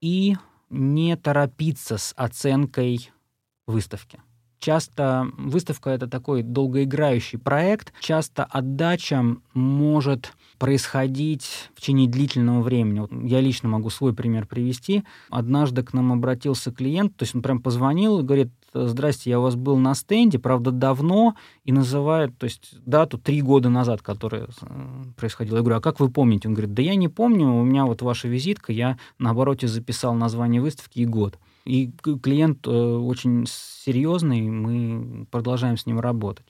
и 0.00 0.36
не 0.70 1.16
торопиться 1.16 1.96
с 1.98 2.12
оценкой 2.16 3.10
выставки. 3.66 4.20
Часто 4.58 5.28
выставка— 5.38 5.90
это 5.90 6.08
такой 6.08 6.42
долгоиграющий 6.42 7.38
проект. 7.38 7.92
Часто 8.00 8.44
отдача 8.44 9.24
может 9.54 10.32
происходить 10.58 11.70
в 11.74 11.80
течение 11.80 12.08
длительного 12.08 12.62
времени. 12.62 13.00
Вот 13.00 13.12
я 13.12 13.40
лично 13.40 13.68
могу 13.68 13.90
свой 13.90 14.12
пример 14.12 14.46
привести. 14.46 15.04
Однажды 15.30 15.84
к 15.84 15.92
нам 15.92 16.12
обратился 16.12 16.72
клиент, 16.72 17.16
то 17.16 17.22
есть 17.22 17.34
он 17.34 17.42
прям 17.42 17.60
позвонил 17.60 18.18
и 18.18 18.24
говорит, 18.24 18.50
здрасте, 18.74 19.30
я 19.30 19.38
у 19.38 19.42
вас 19.42 19.54
был 19.54 19.76
на 19.78 19.94
стенде, 19.94 20.38
правда, 20.38 20.70
давно, 20.70 21.34
и 21.64 21.72
называет, 21.72 22.36
то 22.38 22.44
есть 22.44 22.74
дату 22.84 23.18
три 23.18 23.40
года 23.40 23.68
назад, 23.68 24.02
которая 24.02 24.48
э, 24.60 24.66
происходила. 25.16 25.56
Я 25.56 25.62
говорю, 25.62 25.78
а 25.78 25.80
как 25.80 26.00
вы 26.00 26.10
помните? 26.10 26.48
Он 26.48 26.54
говорит, 26.54 26.74
да 26.74 26.82
я 26.82 26.96
не 26.96 27.08
помню, 27.08 27.46
у 27.46 27.62
меня 27.62 27.86
вот 27.86 28.02
ваша 28.02 28.28
визитка, 28.28 28.72
я 28.72 28.98
на 29.18 29.30
обороте 29.30 29.68
записал 29.68 30.14
название 30.14 30.60
выставки 30.60 30.98
и 30.98 31.06
год. 31.06 31.38
И 31.68 31.92
клиент 32.22 32.66
э, 32.66 32.70
очень 32.70 33.44
серьезный, 33.46 34.40
мы 34.40 35.26
продолжаем 35.26 35.76
с 35.76 35.84
ним 35.84 36.00
работать. 36.00 36.46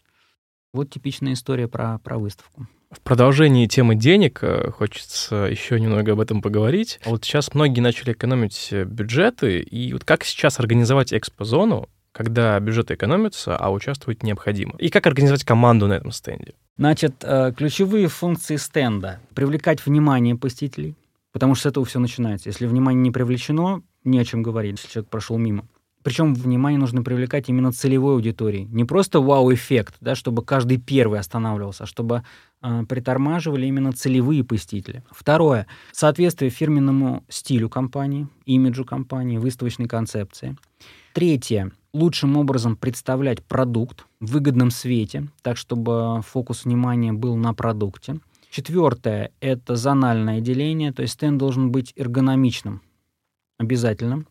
Вот 0.73 0.91
типичная 0.91 1.33
история 1.33 1.67
про, 1.67 1.99
про 1.99 2.19
выставку. 2.19 2.69
В 2.93 3.01
продолжении 3.01 3.67
темы 3.67 3.97
денег 3.97 4.39
э, 4.43 4.71
хочется 4.71 5.49
еще 5.51 5.81
немного 5.81 6.13
об 6.13 6.21
этом 6.21 6.41
поговорить. 6.41 7.01
Вот 7.05 7.25
сейчас 7.25 7.53
многие 7.53 7.81
начали 7.81 8.13
экономить 8.13 8.69
э, 8.71 8.85
бюджеты, 8.85 9.59
и 9.59 9.93
вот 9.93 10.05
как 10.05 10.23
сейчас 10.23 10.61
организовать 10.61 11.13
экспозону, 11.13 11.89
когда 12.13 12.59
бюджеты 12.61 12.95
экономятся, 12.95 13.57
а 13.57 13.73
участвовать 13.73 14.23
необходимо? 14.23 14.75
И 14.79 14.89
как 14.89 15.05
организовать 15.09 15.43
команду 15.43 15.89
на 15.89 15.95
этом 15.95 16.13
стенде? 16.13 16.55
Значит, 16.77 17.25
ключевые 17.57 18.07
функции 18.07 18.55
стенда— 18.55 19.19
привлекать 19.35 19.85
внимание 19.85 20.37
посетителей, 20.37 20.95
потому 21.33 21.57
что 21.57 21.65
с 21.65 21.71
этого 21.73 21.85
все 21.85 21.99
начинается. 21.99 22.51
Если 22.51 22.67
внимание 22.67 23.03
не 23.03 23.11
привлечено, 23.11 23.83
не 24.05 24.19
о 24.19 24.25
чем 24.25 24.43
говорить, 24.43 24.79
если 24.79 24.89
человек 24.89 25.11
прошел 25.11 25.39
мимо. 25.39 25.67
Причем 26.03 26.35
внимание 26.35 26.79
нужно 26.79 27.03
привлекать 27.03 27.49
именно 27.49 27.73
целевой 27.73 28.15
аудитории. 28.15 28.69
Не 28.71 28.85
просто 28.85 29.21
вау-эффект, 29.21 29.97
да, 30.01 30.15
чтобы 30.15 30.45
каждый 30.45 30.79
первый 30.79 31.19
останавливался, 31.19 31.85
а 31.85 31.87
чтобы 31.87 32.23
э, 32.63 32.85
притормаживали 32.89 33.67
именно 33.67 33.93
целевые 33.93 34.45
посетители. 34.45 35.03
Второе. 35.11 35.67
Соответствие 35.93 36.51
фирменному 36.51 37.25
стилю 37.29 37.69
компании, 37.69 38.29
имиджу 38.47 38.85
компании, 38.85 39.39
выставочной 39.39 39.87
концепции. 39.87 40.57
Третье. 41.15 41.73
Лучшим 41.93 42.37
образом 42.37 42.77
представлять 42.77 43.43
продукт 43.45 44.07
в 44.21 44.33
выгодном 44.33 44.71
свете, 44.71 45.29
так 45.43 45.57
чтобы 45.57 46.23
фокус 46.23 46.65
внимания 46.65 47.13
был 47.13 47.35
на 47.37 47.55
продукте. 47.55 48.21
Четвертое— 48.51 49.33
это 49.41 49.77
зональное 49.77 50.41
деление, 50.41 50.93
то 50.93 51.03
есть 51.03 51.15
стенд 51.15 51.39
должен 51.39 51.71
быть 51.71 51.93
эргономичным, 51.97 52.83
обязательно, 53.59 54.25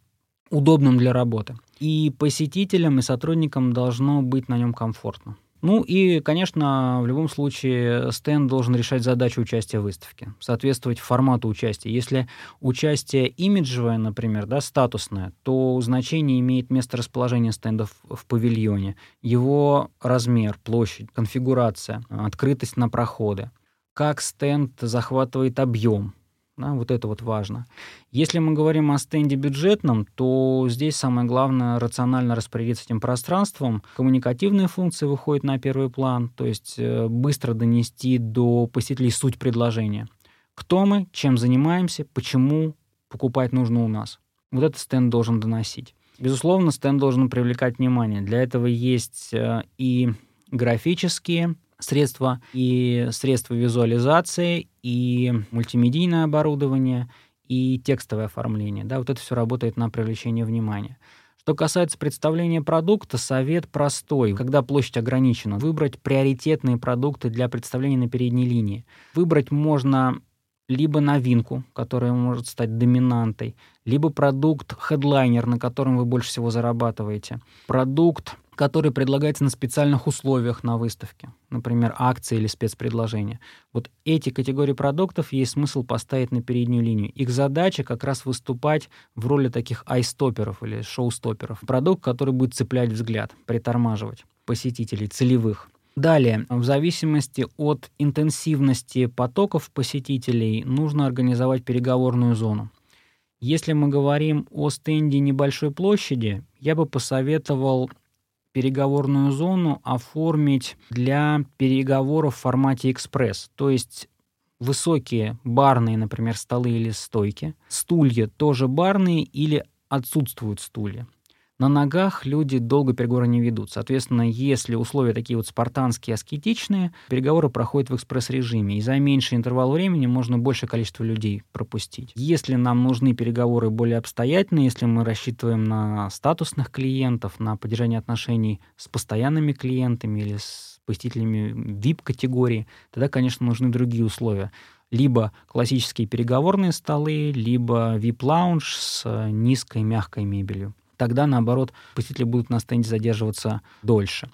удобным 0.49 0.97
для 0.97 1.13
работы. 1.13 1.55
И 1.79 2.13
посетителям 2.17 2.99
и 2.99 3.01
сотрудникам 3.01 3.73
должно 3.73 4.21
быть 4.21 4.49
на 4.49 4.57
нем 4.57 4.73
комфортно. 4.73 5.37
Ну 5.61 5.81
и, 5.81 6.19
конечно, 6.19 6.99
в 7.01 7.07
любом 7.07 7.27
случае 7.27 8.11
стенд 8.11 8.47
должен 8.47 8.75
решать 8.75 9.03
задачу 9.03 9.41
участия 9.41 9.79
в 9.79 9.83
выставке, 9.83 10.33
соответствовать 10.39 10.99
формату 10.99 11.47
участия. 11.47 11.91
Если 11.91 12.27
участие 12.59 13.27
имиджевое, 13.27 13.97
например, 13.97 14.45
да, 14.45 14.61
статусное, 14.61 15.33
то 15.41 15.79
значение 15.81 16.39
имеет 16.39 16.69
место 16.69 16.97
расположения 16.97 17.51
стендов 17.51 17.95
в 18.07 18.25
павильоне, 18.27 18.97
его 19.23 19.89
размер, 19.99 20.59
площадь, 20.63 21.07
конфигурация, 21.11 22.03
открытость 22.09 22.77
на 22.77 22.87
проходы, 22.87 23.49
как 23.93 24.21
стенд 24.21 24.73
захватывает 24.79 25.59
объем, 25.59 26.13
да, 26.57 26.73
вот 26.73 26.89
это 26.89 27.07
вот 27.07 27.21
важно. 27.21 27.67
Если 28.11 28.39
мы 28.39 28.53
говорим 28.53 28.91
о 28.91 28.97
стенде 28.97 29.35
бюджетном, 29.35 30.05
то 30.15 30.65
здесь 30.69 30.95
самое 30.95 31.27
главное 31.27 31.79
рационально 31.79 32.35
распорядиться 32.35 32.85
этим 32.85 32.99
пространством. 32.99 33.83
Коммуникативные 33.95 34.67
функции 34.67 35.05
выходят 35.05 35.43
на 35.43 35.59
первый 35.59 35.89
план, 35.89 36.29
то 36.29 36.45
есть 36.45 36.75
э, 36.77 37.07
быстро 37.07 37.53
донести 37.53 38.17
до 38.17 38.65
посетителей 38.65 39.11
суть 39.11 39.37
предложения. 39.37 40.07
Кто 40.55 40.85
мы, 40.85 41.07
чем 41.11 41.37
занимаемся, 41.37 42.05
почему 42.05 42.75
покупать 43.09 43.53
нужно 43.53 43.85
у 43.85 43.87
нас. 43.87 44.19
Вот 44.51 44.63
этот 44.63 44.79
стенд 44.79 45.11
должен 45.11 45.39
доносить. 45.39 45.93
Безусловно, 46.17 46.71
стенд 46.71 46.99
должен 46.99 47.29
привлекать 47.29 47.77
внимание. 47.77 48.21
Для 48.21 48.41
этого 48.41 48.65
есть 48.65 49.31
э, 49.33 49.61
и 49.77 50.09
графические 50.49 51.55
средства, 51.79 52.41
и 52.53 53.07
средства 53.11 53.53
визуализации, 53.53 54.69
и 54.81 55.33
мультимедийное 55.51 56.23
оборудование, 56.25 57.09
и 57.47 57.79
текстовое 57.79 58.25
оформление. 58.25 58.83
Да, 58.83 58.99
вот 58.99 59.09
это 59.09 59.19
все 59.19 59.35
работает 59.35 59.77
на 59.77 59.89
привлечение 59.89 60.45
внимания. 60.45 60.97
Что 61.37 61.55
касается 61.55 61.97
представления 61.97 62.61
продукта, 62.61 63.17
совет 63.17 63.69
простой. 63.69 64.35
Когда 64.35 64.61
площадь 64.61 64.97
ограничена, 64.97 65.57
выбрать 65.57 65.97
приоритетные 65.97 66.77
продукты 66.77 67.29
для 67.29 67.47
представления 67.47 67.97
на 67.97 68.09
передней 68.09 68.45
линии. 68.45 68.85
Выбрать 69.13 69.49
можно 69.49 70.19
либо 70.67 70.99
новинку, 70.99 71.63
которая 71.73 72.13
может 72.13 72.47
стать 72.47 72.77
доминантой, 72.77 73.55
либо 73.85 74.09
продукт 74.09 74.75
хедлайнер, 74.79 75.45
на 75.45 75.59
котором 75.59 75.97
вы 75.97 76.05
больше 76.05 76.29
всего 76.29 76.49
зарабатываете. 76.49 77.39
Продукт 77.67 78.37
который 78.57 78.91
предлагается 78.91 79.43
на 79.43 79.51
специальных 79.51 80.07
условиях 80.07 80.63
на 80.63 80.77
выставке, 80.77 81.31
например, 81.51 81.93
акции 81.97 82.37
или 82.37 82.47
спецпредложения. 82.47 83.39
Вот 83.71 83.91
эти 84.03 84.31
категории 84.31 84.73
продуктов 84.73 85.31
есть 85.31 85.51
смысл 85.51 85.83
поставить 85.83 86.31
на 86.31 86.41
переднюю 86.41 86.83
линию. 86.83 87.11
Их 87.13 87.29
задача 87.29 87.83
как 87.83 88.03
раз 88.03 88.25
выступать 88.25 88.89
в 89.15 89.27
роли 89.27 89.49
таких 89.49 89.83
айстоперов 89.85 90.63
или 90.63 90.81
шоу-стоперов. 90.81 91.59
Продукт, 91.67 92.03
который 92.03 92.33
будет 92.33 92.55
цеплять 92.55 92.89
взгляд, 92.89 93.31
притормаживать 93.45 94.25
посетителей 94.45 95.07
целевых. 95.07 95.69
Далее, 95.97 96.45
в 96.49 96.63
зависимости 96.63 97.47
от 97.57 97.89
интенсивности 97.97 99.07
потоков 99.07 99.71
посетителей, 99.71 100.63
нужно 100.63 101.07
организовать 101.07 101.65
переговорную 101.65 102.35
зону. 102.35 102.69
Если 103.39 103.73
мы 103.73 103.87
говорим 103.87 104.47
о 104.51 104.69
стенде 104.69 105.17
небольшой 105.17 105.71
площади, 105.71 106.43
я 106.59 106.75
бы 106.75 106.85
посоветовал 106.85 107.89
переговорную 108.51 109.31
зону 109.31 109.81
оформить 109.83 110.77
для 110.91 111.43
переговоров 111.57 112.35
в 112.35 112.41
формате 112.41 112.91
экспресс, 112.91 113.49
то 113.55 113.71
есть 113.71 114.07
высокие 114.59 115.39
барные, 115.43 115.97
например, 115.97 116.37
столы 116.37 116.69
или 116.69 116.91
стойки, 116.91 117.55
стулья 117.69 118.27
тоже 118.27 118.67
барные 118.67 119.23
или 119.23 119.65
отсутствуют 119.89 120.59
стулья. 120.59 121.07
На 121.59 121.69
ногах 121.69 122.23
люди 122.27 122.59
долго 122.59 122.93
переговоры 122.93 123.27
не 123.27 123.41
ведут. 123.41 123.71
Соответственно, 123.71 124.29
если 124.29 124.75
условия 124.75 125.13
такие 125.13 125.37
вот 125.37 125.47
спартанские, 125.47 126.13
аскетичные, 126.13 126.93
переговоры 127.09 127.49
проходят 127.49 127.89
в 127.89 127.95
экспресс-режиме, 127.95 128.77
и 128.77 128.81
за 128.81 128.99
меньший 128.99 129.37
интервал 129.37 129.71
времени 129.71 130.05
можно 130.05 130.37
большее 130.37 130.69
количество 130.69 131.03
людей 131.03 131.41
пропустить. 131.51 132.11
Если 132.13 132.53
нам 132.53 132.83
нужны 132.83 133.15
переговоры 133.15 133.71
более 133.71 133.97
обстоятельные, 133.97 134.65
если 134.65 134.85
мы 134.85 135.03
рассчитываем 135.03 135.63
на 135.63 136.11
статусных 136.11 136.69
клиентов, 136.69 137.39
на 137.39 137.57
поддержание 137.57 137.97
отношений 137.97 138.61
с 138.75 138.87
постоянными 138.87 139.51
клиентами 139.51 140.19
или 140.19 140.37
с 140.37 140.79
посетителями 140.85 141.53
VIP-категории, 141.53 142.67
тогда, 142.91 143.09
конечно, 143.09 143.47
нужны 143.47 143.69
другие 143.69 144.05
условия 144.05 144.51
либо 144.89 145.33
классические 145.47 146.07
переговорные 146.07 146.71
столы, 146.71 147.31
либо 147.31 147.97
VIP-лаунж 147.97 148.75
с 148.75 149.27
низкой 149.29 149.83
мягкой 149.83 150.23
мебелью 150.23 150.75
тогда, 150.97 151.27
наоборот, 151.27 151.71
посетители 151.95 152.25
будут 152.25 152.49
на 152.49 152.59
стенде 152.59 152.89
задерживаться 152.89 153.61
дольше. 153.83 154.29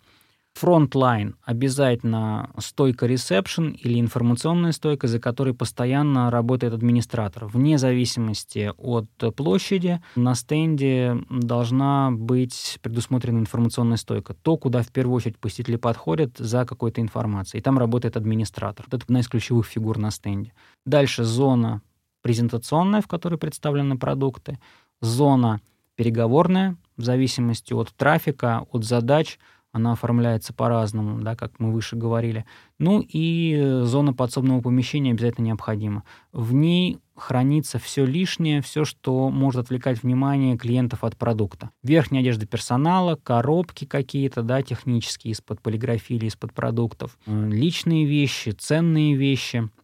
Frontline— 0.54 1.36
обязательно 1.43 2.51
стойка 2.59 3.07
ресепшн 3.07 3.70
или 3.70 3.99
информационная 3.99 4.72
стойка, 4.72 5.07
за 5.07 5.20
которой 5.20 5.55
постоянно 5.55 6.30
работает 6.30 6.74
администратор. 6.74 7.47
Вне 7.47 7.80
зависимости 7.80 8.72
от 8.78 9.07
площади 9.36 9.99
на 10.16 10.36
стенде 10.36 11.18
должна 11.32 12.11
быть 12.11 12.78
предусмотрена 12.84 13.39
информационная 13.39 13.97
стойка. 13.97 14.36
То, 14.36 14.55
куда 14.57 14.84
в 14.84 14.89
первую 14.89 15.16
очередь 15.16 15.39
посетители 15.39 15.76
подходят 15.76 16.38
за 16.38 16.66
какой-то 16.66 17.01
информацией. 17.01 17.59
И 17.59 17.64
там 17.64 17.80
работает 17.80 18.16
администратор. 18.16 18.86
Это 18.88 18.97
одна 18.97 19.22
из 19.22 19.28
ключевых 19.28 19.66
фигур 19.66 19.97
на 19.97 20.11
стенде. 20.11 20.53
Дальше 20.86 21.24
зона 21.24 21.82
презентационная, 22.22 23.01
в 23.01 23.07
которой 23.07 23.38
представлены 23.38 23.97
продукты. 23.97 24.59
Зона 25.01 25.61
переговорная, 25.96 26.78
в 26.98 27.04
зависимости 27.04 27.74
от 27.74 27.94
трафика, 27.96 28.66
от 28.72 28.84
задач, 28.84 29.39
она 29.74 29.94
оформляется 29.94 30.54
по-разному, 30.54 31.20
да, 31.22 31.36
как 31.36 31.60
мы 31.60 31.72
выше 31.72 31.96
говорили. 31.96 32.46
Ну 32.78 33.04
и 33.06 33.82
зона 33.84 34.14
подсобного 34.14 34.62
помещения 34.62 35.12
обязательно 35.12 35.46
необходима. 35.46 36.04
В 36.32 36.54
ней 36.54 37.00
хранится 37.16 37.80
все 37.80 38.06
лишнее, 38.06 38.62
все, 38.62 38.86
что 38.86 39.30
может 39.30 39.66
отвлекать 39.66 40.04
внимание 40.04 40.58
клиентов 40.58 41.04
от 41.04 41.18
продукта. 41.18 41.72
Верхняя 41.82 42.22
одежда 42.22 42.46
персонала, 42.46 43.16
коробки 43.16 43.86
какие-то, 43.86 44.44
да, 44.44 44.62
технические 44.62 45.32
из-под 45.32 45.60
полиграфии 45.60 46.18
или 46.18 46.28
из-под 46.28 46.54
продуктов, 46.54 47.18
э, 47.26 47.50
личные 47.50 48.06
вещи, 48.06 48.52
ценные 48.52 49.16
вещи— 49.16 49.70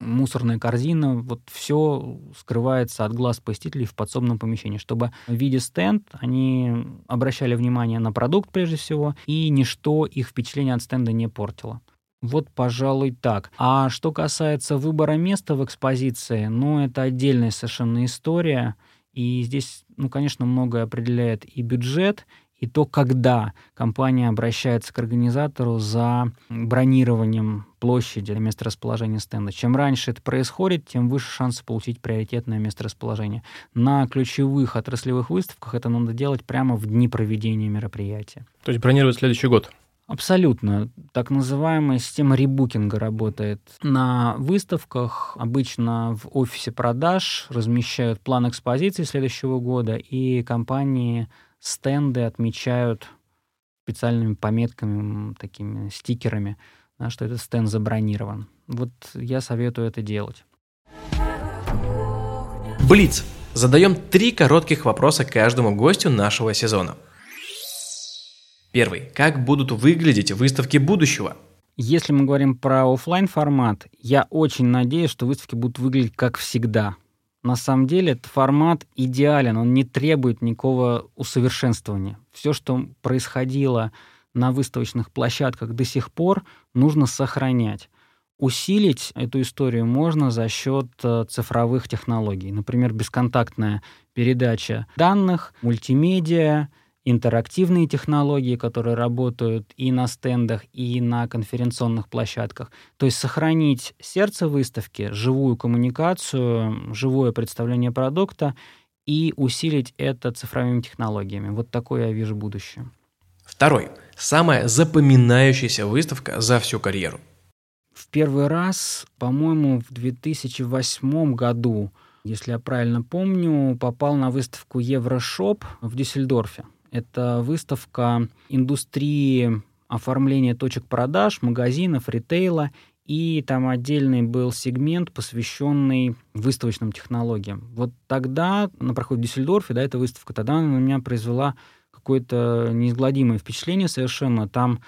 мусорная 0.00 0.58
корзина, 0.58 1.16
вот 1.16 1.40
все 1.50 2.20
скрывается 2.38 3.04
от 3.04 3.12
глаз 3.12 3.40
посетителей 3.40 3.84
в 3.84 3.94
подсобном 3.94 4.38
помещении, 4.38 4.78
чтобы 4.78 5.12
в 5.26 5.34
виде 5.34 5.58
стенд 5.58 6.08
они 6.12 6.86
обращали 7.06 7.54
внимание 7.54 7.98
на 7.98 8.12
продукт 8.12 8.50
прежде 8.50 8.76
всего, 8.76 9.14
и 9.26 9.48
ничто 9.50 10.06
их 10.06 10.28
впечатление 10.28 10.74
от 10.74 10.82
стенда 10.82 11.12
не 11.12 11.28
портило. 11.28 11.80
Вот, 12.20 12.50
пожалуй, 12.50 13.12
так. 13.12 13.52
А 13.58 13.88
что 13.90 14.12
касается 14.12 14.76
выбора 14.76 15.12
места 15.12 15.54
в 15.54 15.64
экспозиции, 15.64 16.46
ну, 16.46 16.84
это 16.84 17.02
отдельная 17.02 17.50
совершенно 17.50 18.04
история. 18.04 18.74
И 19.12 19.42
здесь, 19.42 19.84
ну, 19.96 20.08
конечно, 20.08 20.44
многое 20.44 20.82
определяет 20.82 21.44
и 21.44 21.62
бюджет, 21.62 22.26
и 22.58 22.66
то, 22.66 22.84
когда 22.84 23.52
компания 23.74 24.28
обращается 24.28 24.92
к 24.92 24.98
организатору 24.98 25.78
за 25.78 26.32
бронированием 26.48 27.66
площади 27.78 28.32
или 28.32 28.38
места 28.38 28.64
расположения 28.64 29.20
стенда. 29.20 29.52
Чем 29.52 29.76
раньше 29.76 30.10
это 30.10 30.20
происходит, 30.22 30.86
тем 30.86 31.08
выше 31.08 31.30
шансы 31.30 31.64
получить 31.64 32.00
приоритетное 32.00 32.58
место 32.58 32.84
расположения. 32.84 33.42
На 33.74 34.06
ключевых 34.06 34.76
отраслевых 34.76 35.30
выставках 35.30 35.74
это 35.74 35.88
надо 35.88 36.12
делать 36.12 36.44
прямо 36.44 36.76
в 36.76 36.86
дни 36.86 37.08
проведения 37.08 37.68
мероприятия. 37.68 38.44
То 38.64 38.72
есть 38.72 38.82
бронировать 38.82 39.16
следующий 39.16 39.46
год? 39.46 39.70
Абсолютно. 40.08 40.88
Так 41.12 41.28
называемая 41.28 41.98
система 41.98 42.34
ребукинга 42.34 42.98
работает. 42.98 43.60
На 43.82 44.36
выставках 44.38 45.36
обычно 45.38 46.16
в 46.16 46.30
офисе 46.32 46.72
продаж 46.72 47.46
размещают 47.50 48.18
план 48.20 48.48
экспозиции 48.48 49.02
следующего 49.02 49.60
года, 49.60 49.96
и 49.96 50.42
компании 50.42 51.28
стенды 51.60 52.22
отмечают 52.22 53.08
специальными 53.84 54.34
пометками, 54.34 55.34
такими 55.34 55.88
стикерами, 55.88 56.56
да, 56.98 57.10
что 57.10 57.24
этот 57.24 57.40
стенд 57.40 57.68
забронирован. 57.68 58.48
Вот 58.66 58.90
я 59.14 59.40
советую 59.40 59.88
это 59.88 60.02
делать. 60.02 60.44
Блиц. 62.88 63.24
Задаем 63.54 63.96
три 63.96 64.30
коротких 64.30 64.84
вопроса 64.84 65.24
каждому 65.24 65.74
гостю 65.74 66.10
нашего 66.10 66.54
сезона. 66.54 66.96
Первый. 68.72 69.10
Как 69.14 69.44
будут 69.44 69.72
выглядеть 69.72 70.30
выставки 70.32 70.76
будущего? 70.76 71.36
Если 71.76 72.12
мы 72.12 72.24
говорим 72.24 72.56
про 72.56 72.92
офлайн 72.92 73.26
формат, 73.26 73.86
я 73.98 74.26
очень 74.30 74.66
надеюсь, 74.66 75.10
что 75.10 75.26
выставки 75.26 75.54
будут 75.54 75.78
выглядеть 75.78 76.14
как 76.14 76.36
всегда– 76.36 76.96
на 77.48 77.56
самом 77.56 77.86
деле 77.86 78.12
этот 78.12 78.26
формат 78.26 78.86
идеален, 78.94 79.56
он 79.56 79.72
не 79.72 79.82
требует 79.82 80.42
никакого 80.42 81.08
усовершенствования. 81.16 82.18
Все, 82.30 82.52
что 82.52 82.86
происходило 83.00 83.90
на 84.34 84.52
выставочных 84.52 85.10
площадках 85.10 85.72
до 85.72 85.84
сих 85.84 86.12
пор, 86.12 86.44
нужно 86.74 87.06
сохранять. 87.06 87.88
Усилить 88.38 89.12
эту 89.14 89.40
историю 89.40 89.86
можно 89.86 90.30
за 90.30 90.46
счет 90.48 90.88
э, 91.02 91.24
цифровых 91.30 91.88
технологий. 91.88 92.52
Например, 92.52 92.92
бесконтактная 92.92 93.82
передача 94.12 94.86
данных, 94.96 95.54
мультимедиа, 95.62 96.68
интерактивные 97.04 97.86
технологии, 97.86 98.56
которые 98.56 98.94
работают 98.94 99.72
и 99.76 99.90
на 99.92 100.06
стендах, 100.06 100.64
и 100.72 101.00
на 101.00 101.26
конференционных 101.28 102.08
площадках. 102.08 102.70
То 102.96 103.06
есть 103.06 103.18
сохранить 103.18 103.94
сердце 104.00 104.48
выставки, 104.48 105.10
живую 105.12 105.56
коммуникацию, 105.56 106.94
живое 106.94 107.32
представление 107.32 107.92
продукта 107.92 108.54
и 109.06 109.32
усилить 109.36 109.94
это 109.96 110.32
цифровыми 110.32 110.82
технологиями. 110.82 111.48
Вот 111.48 111.70
такое 111.70 112.08
я 112.08 112.12
вижу 112.12 112.36
будущее. 112.36 112.90
Второй. 113.44 113.88
Самая 114.16 114.68
запоминающаяся 114.68 115.86
выставка 115.86 116.40
за 116.40 116.58
всю 116.60 116.78
карьеру. 116.78 117.20
В 117.94 118.06
первый 118.08 118.46
раз, 118.46 119.06
по-моему, 119.18 119.80
в 119.80 119.92
2008 119.92 121.34
году, 121.34 121.90
если 122.22 122.52
я 122.52 122.58
правильно 122.58 123.02
помню, 123.02 123.76
попал 123.76 124.14
на 124.14 124.30
выставку 124.30 124.78
Еврошоп 124.78 125.64
в 125.80 125.96
Дюссельдорфе. 125.96 126.64
Это 126.90 127.42
выставка 127.42 128.28
индустрии 128.48 129.62
оформления 129.88 130.54
точек 130.54 130.84
продаж, 130.84 131.42
магазинов, 131.42 132.08
ритейла, 132.08 132.70
и 133.04 133.42
там 133.46 133.68
отдельный 133.68 134.22
был 134.22 134.52
сегмент, 134.52 135.12
посвященный 135.12 136.14
выставочным 136.34 136.92
технологиям. 136.92 137.70
Вот 137.74 137.90
тогда, 138.06 138.70
на 138.78 138.92
проходе 138.92 139.20
в 139.20 139.24
Дюссельдорфе, 139.24 139.72
да, 139.72 139.82
эта 139.82 139.98
выставка, 139.98 140.34
тогда 140.34 140.58
она 140.58 140.68
на 140.68 140.78
меня 140.78 140.98
произвела 140.98 141.54
какое-то 141.90 142.70
неизгладимое 142.72 143.38
впечатление 143.38 143.88
совершенно. 143.88 144.46
Там 144.46 144.80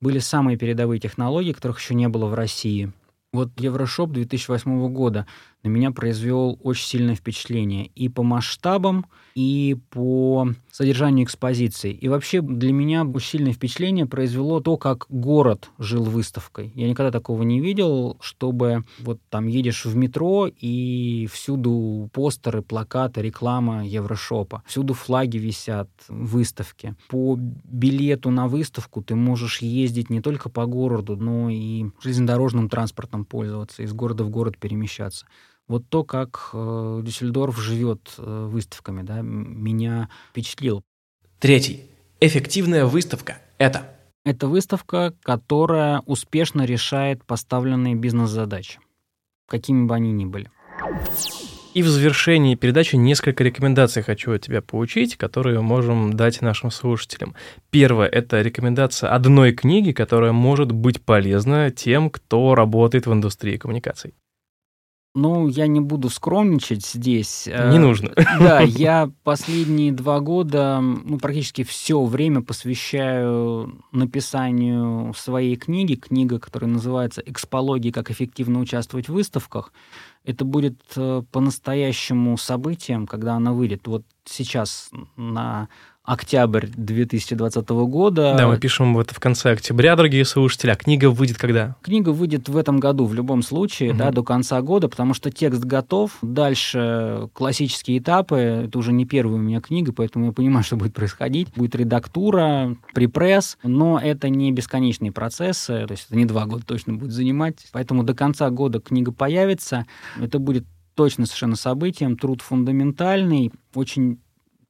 были 0.00 0.20
самые 0.20 0.56
передовые 0.56 1.00
технологии, 1.00 1.52
которых 1.52 1.80
еще 1.80 1.94
не 1.94 2.08
было 2.08 2.26
в 2.26 2.34
России. 2.34 2.92
Вот 3.32 3.50
Еврошоп 3.58 4.12
2008 4.12 4.88
года 4.92 5.26
на 5.64 5.68
меня 5.68 5.90
произвел 5.90 6.58
очень 6.62 6.86
сильное 6.86 7.14
впечатление 7.14 7.86
и 7.94 8.10
по 8.10 8.22
масштабам, 8.22 9.06
и 9.34 9.76
по 9.90 10.48
содержанию 10.70 11.24
экспозиции. 11.24 11.90
И 11.90 12.08
вообще 12.08 12.42
для 12.42 12.72
меня 12.72 13.04
очень 13.04 13.30
сильное 13.30 13.52
впечатление 13.54 14.04
произвело 14.04 14.60
то, 14.60 14.76
как 14.76 15.06
город 15.08 15.70
жил 15.78 16.04
выставкой. 16.04 16.70
Я 16.74 16.88
никогда 16.88 17.10
такого 17.10 17.42
не 17.42 17.60
видел, 17.60 18.18
чтобы 18.20 18.84
вот 18.98 19.20
там 19.30 19.46
едешь 19.46 19.86
в 19.86 19.96
метро 19.96 20.46
и 20.46 21.26
всюду 21.32 22.10
постеры, 22.12 22.60
плакаты, 22.60 23.22
реклама 23.22 23.86
Еврошопа. 23.86 24.62
Всюду 24.66 24.92
флаги 24.92 25.38
висят, 25.38 25.88
выставки. 26.08 26.94
По 27.08 27.36
билету 27.38 28.30
на 28.30 28.48
выставку 28.48 29.02
ты 29.02 29.14
можешь 29.14 29.62
ездить 29.62 30.10
не 30.10 30.20
только 30.20 30.50
по 30.50 30.66
городу, 30.66 31.16
но 31.16 31.48
и 31.48 31.86
железнодорожным 32.02 32.68
транспортом 32.68 33.24
пользоваться, 33.24 33.82
из 33.82 33.94
города 33.94 34.24
в 34.24 34.30
город 34.30 34.58
перемещаться 34.58 35.24
вот 35.68 35.88
то, 35.88 36.04
как 36.04 36.50
э, 36.52 37.00
Дюссельдорф 37.02 37.58
живет 37.58 38.14
э, 38.18 38.46
выставками, 38.50 39.02
да, 39.02 39.20
меня 39.22 40.08
впечатлил. 40.30 40.82
Третий. 41.38 41.84
Эффективная 42.20 42.86
выставка– 42.86 43.38
это? 43.58 43.88
Это 44.24 44.46
выставка, 44.46 45.14
которая 45.22 46.00
успешно 46.06 46.62
решает 46.62 47.24
поставленные 47.24 47.94
бизнес-задачи, 47.94 48.80
какими 49.46 49.86
бы 49.86 49.94
они 49.94 50.12
ни 50.12 50.24
были. 50.24 50.50
И 51.74 51.82
в 51.82 51.88
завершении 51.88 52.54
передачи 52.54 52.94
несколько 52.94 53.42
рекомендаций 53.42 54.02
хочу 54.02 54.32
от 54.32 54.42
тебя 54.42 54.62
поучить, 54.62 55.16
которые 55.16 55.60
можем 55.60 56.14
дать 56.14 56.40
нашим 56.40 56.70
слушателям. 56.70 57.34
Первое— 57.70 58.06
это 58.08 58.40
рекомендация 58.40 59.10
одной 59.10 59.52
книги, 59.52 59.90
которая 59.90 60.30
может 60.30 60.70
быть 60.70 61.02
полезна 61.02 61.70
тем, 61.72 62.10
кто 62.10 62.54
работает 62.54 63.06
в 63.06 63.12
индустрии 63.12 63.56
коммуникаций. 63.56 64.14
Ну, 65.14 65.46
я 65.46 65.68
не 65.68 65.80
буду 65.80 66.10
скромничать 66.10 66.84
здесь. 66.84 67.46
Не 67.46 67.78
нужно. 67.78 68.10
Да, 68.40 68.60
я 68.62 69.10
последние 69.22 69.92
два 69.92 70.18
года, 70.18 70.80
ну, 70.80 71.18
практически 71.18 71.62
все 71.62 72.02
время 72.04 72.42
посвящаю 72.42 73.80
написанию 73.92 75.14
своей 75.14 75.56
книги. 75.56 75.94
Книга, 75.94 76.40
которая 76.40 76.70
называется 76.70 77.22
«Экспология. 77.24 77.92
Как 77.92 78.10
эффективно 78.10 78.58
участвовать 78.58 79.08
в 79.08 79.12
выставках». 79.12 79.72
Это 80.24 80.44
будет 80.44 80.80
э, 80.96 81.22
по-настоящему 81.30 82.36
событием, 82.36 83.06
когда 83.06 83.34
она 83.34 83.52
выйдет. 83.52 83.86
Вот 83.86 84.04
сейчас 84.24 84.90
на 85.16 85.68
октябрь 86.04 86.66
2020 86.76 87.68
года. 87.68 88.34
Да, 88.36 88.46
мы 88.46 88.58
пишем 88.58 88.98
это 88.98 89.14
в 89.14 89.20
конце 89.20 89.52
октября, 89.52 89.96
дорогие 89.96 90.24
слушатели. 90.26 90.70
А 90.70 90.76
книга 90.76 91.10
выйдет 91.10 91.38
когда? 91.38 91.76
Книга 91.82 92.10
выйдет 92.10 92.48
в 92.48 92.56
этом 92.58 92.78
году 92.78 93.06
в 93.06 93.14
любом 93.14 93.42
случае, 93.42 93.90
угу. 93.90 93.98
да, 93.98 94.10
до 94.10 94.22
конца 94.22 94.60
года, 94.60 94.88
потому 94.88 95.14
что 95.14 95.30
текст 95.30 95.64
готов. 95.64 96.12
Дальше 96.20 97.30
классические 97.32 97.98
этапы. 97.98 98.36
Это 98.66 98.78
уже 98.78 98.92
не 98.92 99.06
первая 99.06 99.36
у 99.36 99.42
меня 99.42 99.62
книга, 99.62 99.92
поэтому 99.92 100.26
я 100.26 100.32
понимаю, 100.32 100.62
что 100.64 100.76
будет 100.76 100.92
происходить. 100.92 101.48
Будет 101.56 101.74
редактура, 101.74 102.76
припресс, 102.92 103.56
но 103.62 103.98
это 103.98 104.28
не 104.28 104.52
бесконечные 104.52 105.10
процессы, 105.10 105.86
то 105.86 105.92
есть 105.92 106.06
это 106.08 106.16
не 106.16 106.26
два 106.26 106.44
года 106.44 106.64
точно 106.66 106.92
будет 106.94 107.12
занимать. 107.12 107.56
Поэтому 107.72 108.02
до 108.02 108.14
конца 108.14 108.50
года 108.50 108.78
книга 108.78 109.10
появится. 109.10 109.86
Это 110.20 110.38
будет 110.38 110.66
точно 110.94 111.26
совершенно 111.26 111.56
событием, 111.56 112.16
труд 112.16 112.40
фундаментальный, 112.40 113.52
очень 113.74 114.18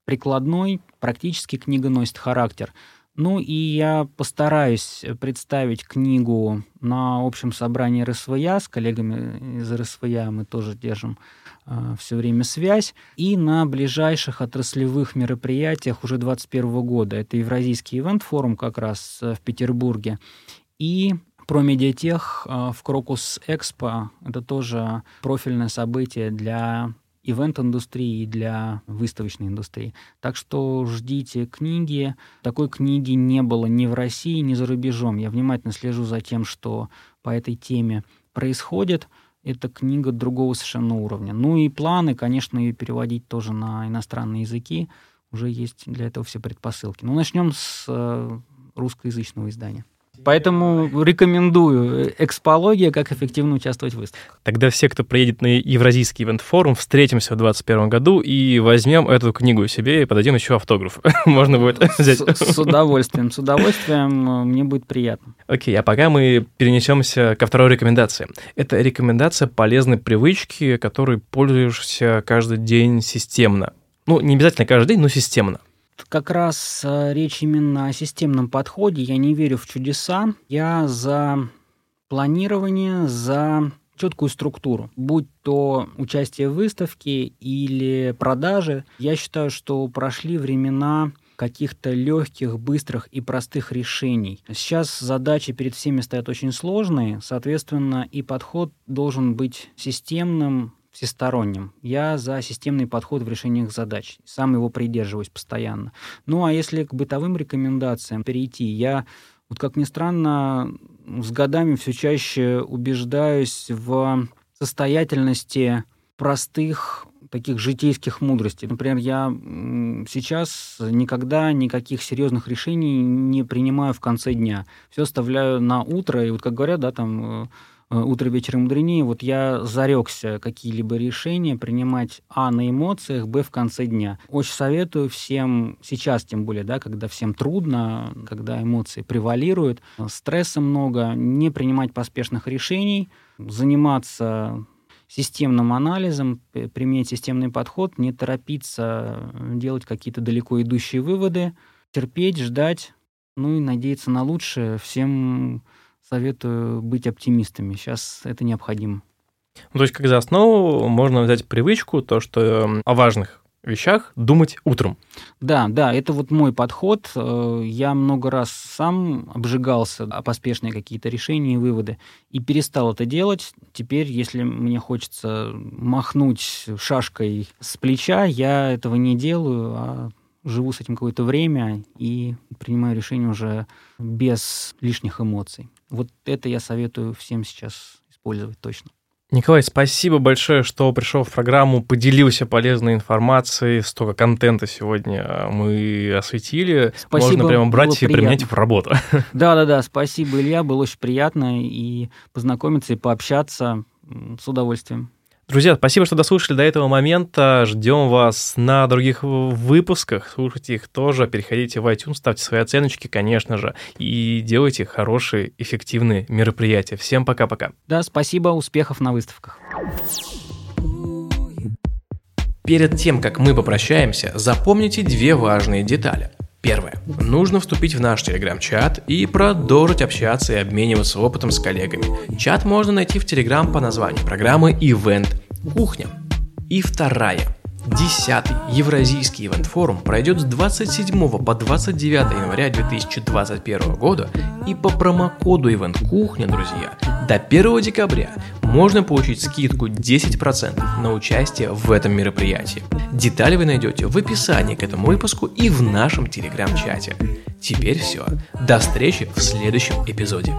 прикладной, 0.04 0.80
практически 1.00 1.56
книга 1.56 1.88
носит 1.88 2.18
характер. 2.18 2.72
Ну 3.16 3.38
и 3.38 3.52
я 3.52 4.08
постараюсь 4.16 5.04
представить 5.20 5.84
книгу 5.86 6.64
на 6.80 7.24
общем 7.24 7.52
собрании 7.52 8.02
РСВЯ. 8.02 8.58
С 8.58 8.68
коллегами 8.68 9.60
из 9.60 9.72
РСВЯ 9.72 10.32
мы 10.32 10.44
тоже 10.44 10.74
держим 10.74 11.16
э, 11.66 11.94
все 11.96 12.16
время 12.16 12.42
связь. 12.42 12.92
И 13.16 13.36
на 13.36 13.66
ближайших 13.66 14.40
отраслевых 14.40 15.14
мероприятиях 15.14 16.02
уже 16.02 16.18
2021 16.18 16.82
года. 16.82 17.16
Это 17.16 17.36
Евразийский 17.36 17.98
ивент-форум 17.98 18.56
как 18.56 18.78
раз 18.78 19.20
в 19.22 19.40
Петербурге. 19.44 20.18
И 20.80 21.14
про 21.46 21.62
медиатех 21.62 22.48
э, 22.48 22.72
в 22.74 22.82
Крокус 22.82 23.38
Экспо. 23.46 24.10
Это 24.24 24.42
тоже 24.42 25.04
профильное 25.22 25.68
событие 25.68 26.32
для 26.32 26.94
ивент-индустрии, 27.24 28.26
для 28.26 28.82
выставочной 28.86 29.48
индустрии. 29.48 29.94
Так 30.20 30.36
что 30.36 30.84
ждите 30.84 31.46
книги. 31.46 32.14
Такой 32.42 32.68
книги 32.68 33.12
не 33.12 33.42
было 33.42 33.66
ни 33.66 33.86
в 33.86 33.94
России, 33.94 34.40
ни 34.40 34.54
за 34.54 34.66
рубежом. 34.66 35.16
Я 35.16 35.30
внимательно 35.30 35.72
слежу 35.72 36.04
за 36.04 36.20
тем, 36.20 36.44
что 36.44 36.90
по 37.22 37.30
этой 37.30 37.56
теме 37.56 38.04
происходит. 38.32 39.08
Это 39.42 39.68
книга 39.68 40.12
другого 40.12 40.54
совершенно 40.54 40.96
уровня. 40.96 41.32
Ну 41.32 41.56
и 41.56 41.68
планы, 41.68 42.14
конечно, 42.14 42.58
ее 42.58 42.72
переводить 42.72 43.26
тоже 43.26 43.52
на 43.52 43.88
иностранные 43.88 44.42
языки. 44.42 44.88
Уже 45.32 45.50
есть 45.50 45.84
для 45.86 46.06
этого 46.06 46.24
все 46.24 46.40
предпосылки. 46.40 47.04
Ну, 47.04 47.14
начнем 47.14 47.52
с 47.52 47.86
э, 47.88 48.38
русскоязычного 48.74 49.48
издания. 49.48 49.84
Поэтому 50.22 51.02
рекомендую 51.02 52.14
экспология, 52.18 52.90
как 52.90 53.12
эффективно 53.12 53.54
участвовать 53.54 53.94
в 53.94 53.98
выставках. 53.98 54.38
Тогда 54.42 54.70
все, 54.70 54.88
кто 54.88 55.04
приедет 55.04 55.42
на 55.42 55.58
Евразийский 55.58 56.24
ивент-форум, 56.24 56.74
встретимся 56.74 57.34
в 57.34 57.38
2021 57.38 57.88
году 57.88 58.20
и 58.20 58.58
возьмем 58.58 59.08
эту 59.08 59.32
книгу 59.32 59.66
себе 59.66 60.02
и 60.02 60.04
подадим 60.04 60.34
еще 60.34 60.56
автограф. 60.56 61.00
Можно 61.26 61.58
будет 61.58 61.82
взять. 61.98 62.18
С, 62.18 62.54
с 62.54 62.58
удовольствием, 62.58 63.30
с 63.30 63.38
удовольствием. 63.38 64.48
Мне 64.48 64.64
будет 64.64 64.86
приятно. 64.86 65.34
Окей, 65.46 65.76
а 65.78 65.82
пока 65.82 66.10
мы 66.10 66.46
перенесемся 66.56 67.36
ко 67.38 67.46
второй 67.46 67.70
рекомендации. 67.70 68.28
Это 68.56 68.80
рекомендация 68.80 69.48
полезной 69.48 69.98
привычки, 69.98 70.76
которой 70.76 71.18
пользуешься 71.18 72.22
каждый 72.26 72.58
день 72.58 73.02
системно. 73.02 73.72
Ну, 74.06 74.20
не 74.20 74.34
обязательно 74.34 74.66
каждый 74.66 74.94
день, 74.94 75.00
но 75.00 75.08
системно 75.08 75.60
как 76.08 76.30
раз 76.30 76.82
э, 76.84 77.12
речь 77.12 77.42
именно 77.42 77.86
о 77.86 77.92
системном 77.92 78.48
подходе. 78.48 79.02
Я 79.02 79.16
не 79.16 79.34
верю 79.34 79.56
в 79.56 79.66
чудеса. 79.66 80.34
Я 80.48 80.88
за 80.88 81.48
планирование, 82.08 83.08
за 83.08 83.72
четкую 83.96 84.28
структуру. 84.28 84.90
Будь 84.96 85.28
то 85.42 85.88
участие 85.96 86.48
в 86.48 86.54
выставке 86.54 87.26
или 87.26 88.14
продажи, 88.18 88.84
я 88.98 89.16
считаю, 89.16 89.50
что 89.50 89.86
прошли 89.88 90.38
времена 90.38 91.12
каких-то 91.36 91.90
легких, 91.90 92.58
быстрых 92.58 93.08
и 93.08 93.20
простых 93.20 93.72
решений. 93.72 94.40
Сейчас 94.48 94.98
задачи 94.98 95.52
перед 95.52 95.74
всеми 95.74 96.00
стоят 96.00 96.28
очень 96.28 96.52
сложные, 96.52 97.20
соответственно, 97.22 98.08
и 98.10 98.22
подход 98.22 98.72
должен 98.86 99.34
быть 99.34 99.70
системным, 99.76 100.74
всесторонним. 100.94 101.72
Я 101.82 102.16
за 102.18 102.40
системный 102.40 102.86
подход 102.86 103.22
в 103.22 103.28
решениях 103.28 103.72
задач. 103.72 104.18
Сам 104.24 104.54
его 104.54 104.70
придерживаюсь 104.70 105.28
постоянно. 105.28 105.92
Ну 106.24 106.44
а 106.44 106.52
если 106.52 106.84
к 106.84 106.94
бытовым 106.94 107.36
рекомендациям 107.36 108.22
перейти, 108.22 108.64
я, 108.64 109.04
вот 109.48 109.58
как 109.58 109.76
ни 109.76 109.84
странно, 109.84 110.72
с 111.06 111.32
годами 111.32 111.74
все 111.74 111.92
чаще 111.92 112.60
убеждаюсь 112.60 113.66
в 113.70 114.28
состоятельности 114.56 115.82
простых 116.16 117.06
таких 117.30 117.58
житейских 117.58 118.20
мудростей. 118.20 118.68
Например, 118.68 118.96
я 118.96 119.34
сейчас 120.08 120.76
никогда 120.78 121.52
никаких 121.52 122.00
серьезных 122.04 122.46
решений 122.46 123.02
не 123.02 123.42
принимаю 123.42 123.92
в 123.92 123.98
конце 123.98 124.34
дня. 124.34 124.66
Все 124.90 125.02
оставляю 125.02 125.60
на 125.60 125.82
утро, 125.82 126.24
и 126.24 126.30
вот 126.30 126.40
как 126.40 126.54
говорят, 126.54 126.78
да, 126.78 126.92
там 126.92 127.42
э, 127.42 127.46
утро 128.02 128.28
вечером 128.28 128.62
мудренее, 128.62 129.04
вот 129.04 129.22
я 129.22 129.64
зарекся 129.64 130.38
какие-либо 130.38 130.96
решения 130.96 131.56
принимать 131.56 132.22
А 132.28 132.50
на 132.50 132.68
эмоциях, 132.68 133.28
Б 133.28 133.42
в 133.42 133.50
конце 133.50 133.86
дня. 133.86 134.18
Очень 134.28 134.52
советую 134.52 135.08
всем, 135.08 135.78
сейчас 135.82 136.24
тем 136.24 136.44
более, 136.44 136.64
да, 136.64 136.78
когда 136.80 137.08
всем 137.08 137.34
трудно, 137.34 138.12
когда 138.26 138.62
эмоции 138.62 139.02
превалируют, 139.02 139.80
стресса 140.08 140.60
много, 140.60 141.12
не 141.14 141.50
принимать 141.50 141.92
поспешных 141.92 142.48
решений, 142.48 143.08
заниматься 143.38 144.66
системным 145.08 145.72
анализом, 145.72 146.40
применять 146.52 147.08
системный 147.08 147.50
подход, 147.50 147.98
не 147.98 148.12
торопиться 148.12 149.32
делать 149.54 149.84
какие-то 149.84 150.20
далеко 150.20 150.60
идущие 150.60 151.02
выводы, 151.02 151.54
терпеть, 151.92 152.38
ждать, 152.38 152.94
ну 153.36 153.56
и 153.56 153.60
надеяться 153.60 154.10
на 154.10 154.22
лучшее. 154.22 154.78
Всем 154.78 155.62
советую 156.14 156.80
быть 156.80 157.08
оптимистами. 157.08 157.74
Сейчас 157.74 158.20
это 158.22 158.44
необходимо. 158.44 159.02
Ну, 159.72 159.78
то 159.78 159.82
есть, 159.82 159.92
как 159.92 160.06
за 160.06 160.16
основу 160.16 160.88
можно 160.88 161.22
взять 161.22 161.44
привычку, 161.44 162.02
то, 162.02 162.20
что 162.20 162.40
эм, 162.40 162.82
о 162.84 162.94
важных 162.94 163.40
вещах 163.64 164.12
думать 164.14 164.58
утром. 164.64 164.96
Да, 165.40 165.66
да, 165.68 165.92
это 165.92 166.12
вот 166.12 166.30
мой 166.30 166.52
подход. 166.52 167.10
Э, 167.16 167.62
я 167.64 167.94
много 167.94 168.30
раз 168.30 168.50
сам 168.50 169.28
обжигался 169.34 170.04
о 170.04 170.22
поспешные 170.22 170.72
какие-то 170.72 171.08
решения 171.08 171.54
и 171.54 171.56
выводы 171.56 171.98
и 172.30 172.38
перестал 172.38 172.92
это 172.92 173.06
делать. 173.06 173.52
Теперь, 173.72 174.06
если 174.06 174.42
мне 174.42 174.78
хочется 174.78 175.50
махнуть 175.54 176.66
шашкой 176.78 177.48
с 177.58 177.76
плеча, 177.76 178.24
я 178.24 178.70
этого 178.70 178.94
не 178.94 179.16
делаю, 179.16 179.74
а 179.76 180.10
живу 180.44 180.72
с 180.72 180.80
этим 180.80 180.94
какое-то 180.94 181.24
время 181.24 181.82
и 181.98 182.34
принимаю 182.58 182.94
решение 182.94 183.28
уже 183.28 183.66
без 183.98 184.76
лишних 184.80 185.20
эмоций. 185.20 185.68
Вот 185.90 186.08
это 186.24 186.48
я 186.48 186.60
советую 186.60 187.14
всем 187.14 187.44
сейчас 187.44 188.02
использовать 188.10 188.58
точно. 188.58 188.90
Николай, 189.30 189.62
спасибо 189.62 190.18
большое, 190.18 190.62
что 190.62 190.92
пришел 190.92 191.24
в 191.24 191.32
программу, 191.32 191.82
поделился 191.82 192.46
полезной 192.46 192.94
информацией, 192.94 193.80
столько 193.80 194.14
контента 194.14 194.66
сегодня 194.66 195.48
мы 195.50 196.14
осветили. 196.16 196.92
Спасибо, 196.96 197.32
Можно 197.32 197.48
прямо 197.48 197.66
брать 197.66 198.02
и 198.02 198.06
применять 198.06 198.44
в 198.44 198.52
работу. 198.52 198.94
Да-да-да, 199.32 199.82
спасибо, 199.82 200.40
Илья, 200.40 200.62
было 200.62 200.82
очень 200.82 200.98
приятно 200.98 201.60
и 201.60 202.10
познакомиться, 202.32 202.92
и 202.92 202.96
пообщаться 202.96 203.84
с 204.40 204.46
удовольствием. 204.46 205.10
Друзья, 205.46 205.76
спасибо, 205.76 206.06
что 206.06 206.16
дослушали 206.16 206.56
до 206.56 206.62
этого 206.62 206.88
момента. 206.88 207.64
Ждем 207.66 208.08
вас 208.08 208.54
на 208.56 208.86
других 208.86 209.22
выпусках. 209.22 210.30
Слушайте 210.34 210.74
их 210.74 210.88
тоже. 210.88 211.26
Переходите 211.26 211.80
в 211.80 211.86
iTunes, 211.86 212.14
ставьте 212.14 212.42
свои 212.42 212.60
оценочки, 212.60 213.08
конечно 213.08 213.58
же, 213.58 213.74
и 213.98 214.40
делайте 214.40 214.86
хорошие, 214.86 215.52
эффективные 215.58 216.24
мероприятия. 216.28 216.96
Всем 216.96 217.26
пока-пока. 217.26 217.72
Да, 217.86 218.02
спасибо, 218.02 218.48
успехов 218.48 219.00
на 219.00 219.12
выставках. 219.12 219.58
Перед 222.66 222.96
тем, 222.96 223.20
как 223.20 223.38
мы 223.38 223.54
попрощаемся, 223.54 224.32
запомните 224.34 225.02
две 225.02 225.34
важные 225.34 225.82
детали– 225.82 226.30
Первое. 226.64 226.94
Нужно 227.06 227.60
вступить 227.60 227.94
в 227.94 228.00
наш 228.00 228.22
телеграм-чат 228.22 229.00
и 229.06 229.26
продолжить 229.26 230.00
общаться 230.00 230.54
и 230.54 230.56
обмениваться 230.56 231.20
опытом 231.20 231.50
с 231.50 231.58
коллегами. 231.58 232.04
Чат 232.38 232.64
можно 232.64 232.90
найти 232.90 233.18
в 233.18 233.26
телеграм 233.26 233.70
по 233.70 233.80
названию 233.80 234.24
программы 234.24 234.72
Event 234.72 235.28
Кухня. 235.74 236.06
И 236.70 236.80
вторая. 236.80 237.40
Десятый 237.86 238.56
Евразийский 238.70 239.46
ивент-форум 239.46 239.98
пройдет 239.98 240.40
с 240.40 240.44
27 240.44 241.44
по 241.44 241.54
29 241.54 242.32
января 242.32 242.70
2021 242.70 243.94
года 243.94 244.30
и 244.66 244.74
по 244.74 244.88
промокоду 244.88 245.70
Event 245.70 246.08
Кухня, 246.08 246.46
друзья, 246.46 246.96
до 247.28 247.34
1 247.34 247.80
декабря 247.80 248.30
можно 248.62 249.02
получить 249.02 249.42
скидку 249.42 249.88
10% 249.88 251.00
на 251.02 251.12
участие 251.12 251.72
в 251.72 251.92
этом 251.92 252.12
мероприятии. 252.12 252.82
Детали 253.12 253.56
вы 253.56 253.66
найдете 253.66 254.06
в 254.06 254.16
описании 254.16 254.74
к 254.74 254.82
этому 254.82 255.06
выпуску 255.06 255.46
и 255.46 255.68
в 255.68 255.82
нашем 255.82 256.26
телеграм-чате. 256.26 257.14
Теперь 257.60 257.98
все. 257.98 258.24
До 258.66 258.78
встречи 258.78 259.28
в 259.34 259.40
следующем 259.40 259.94
эпизоде. 260.06 260.54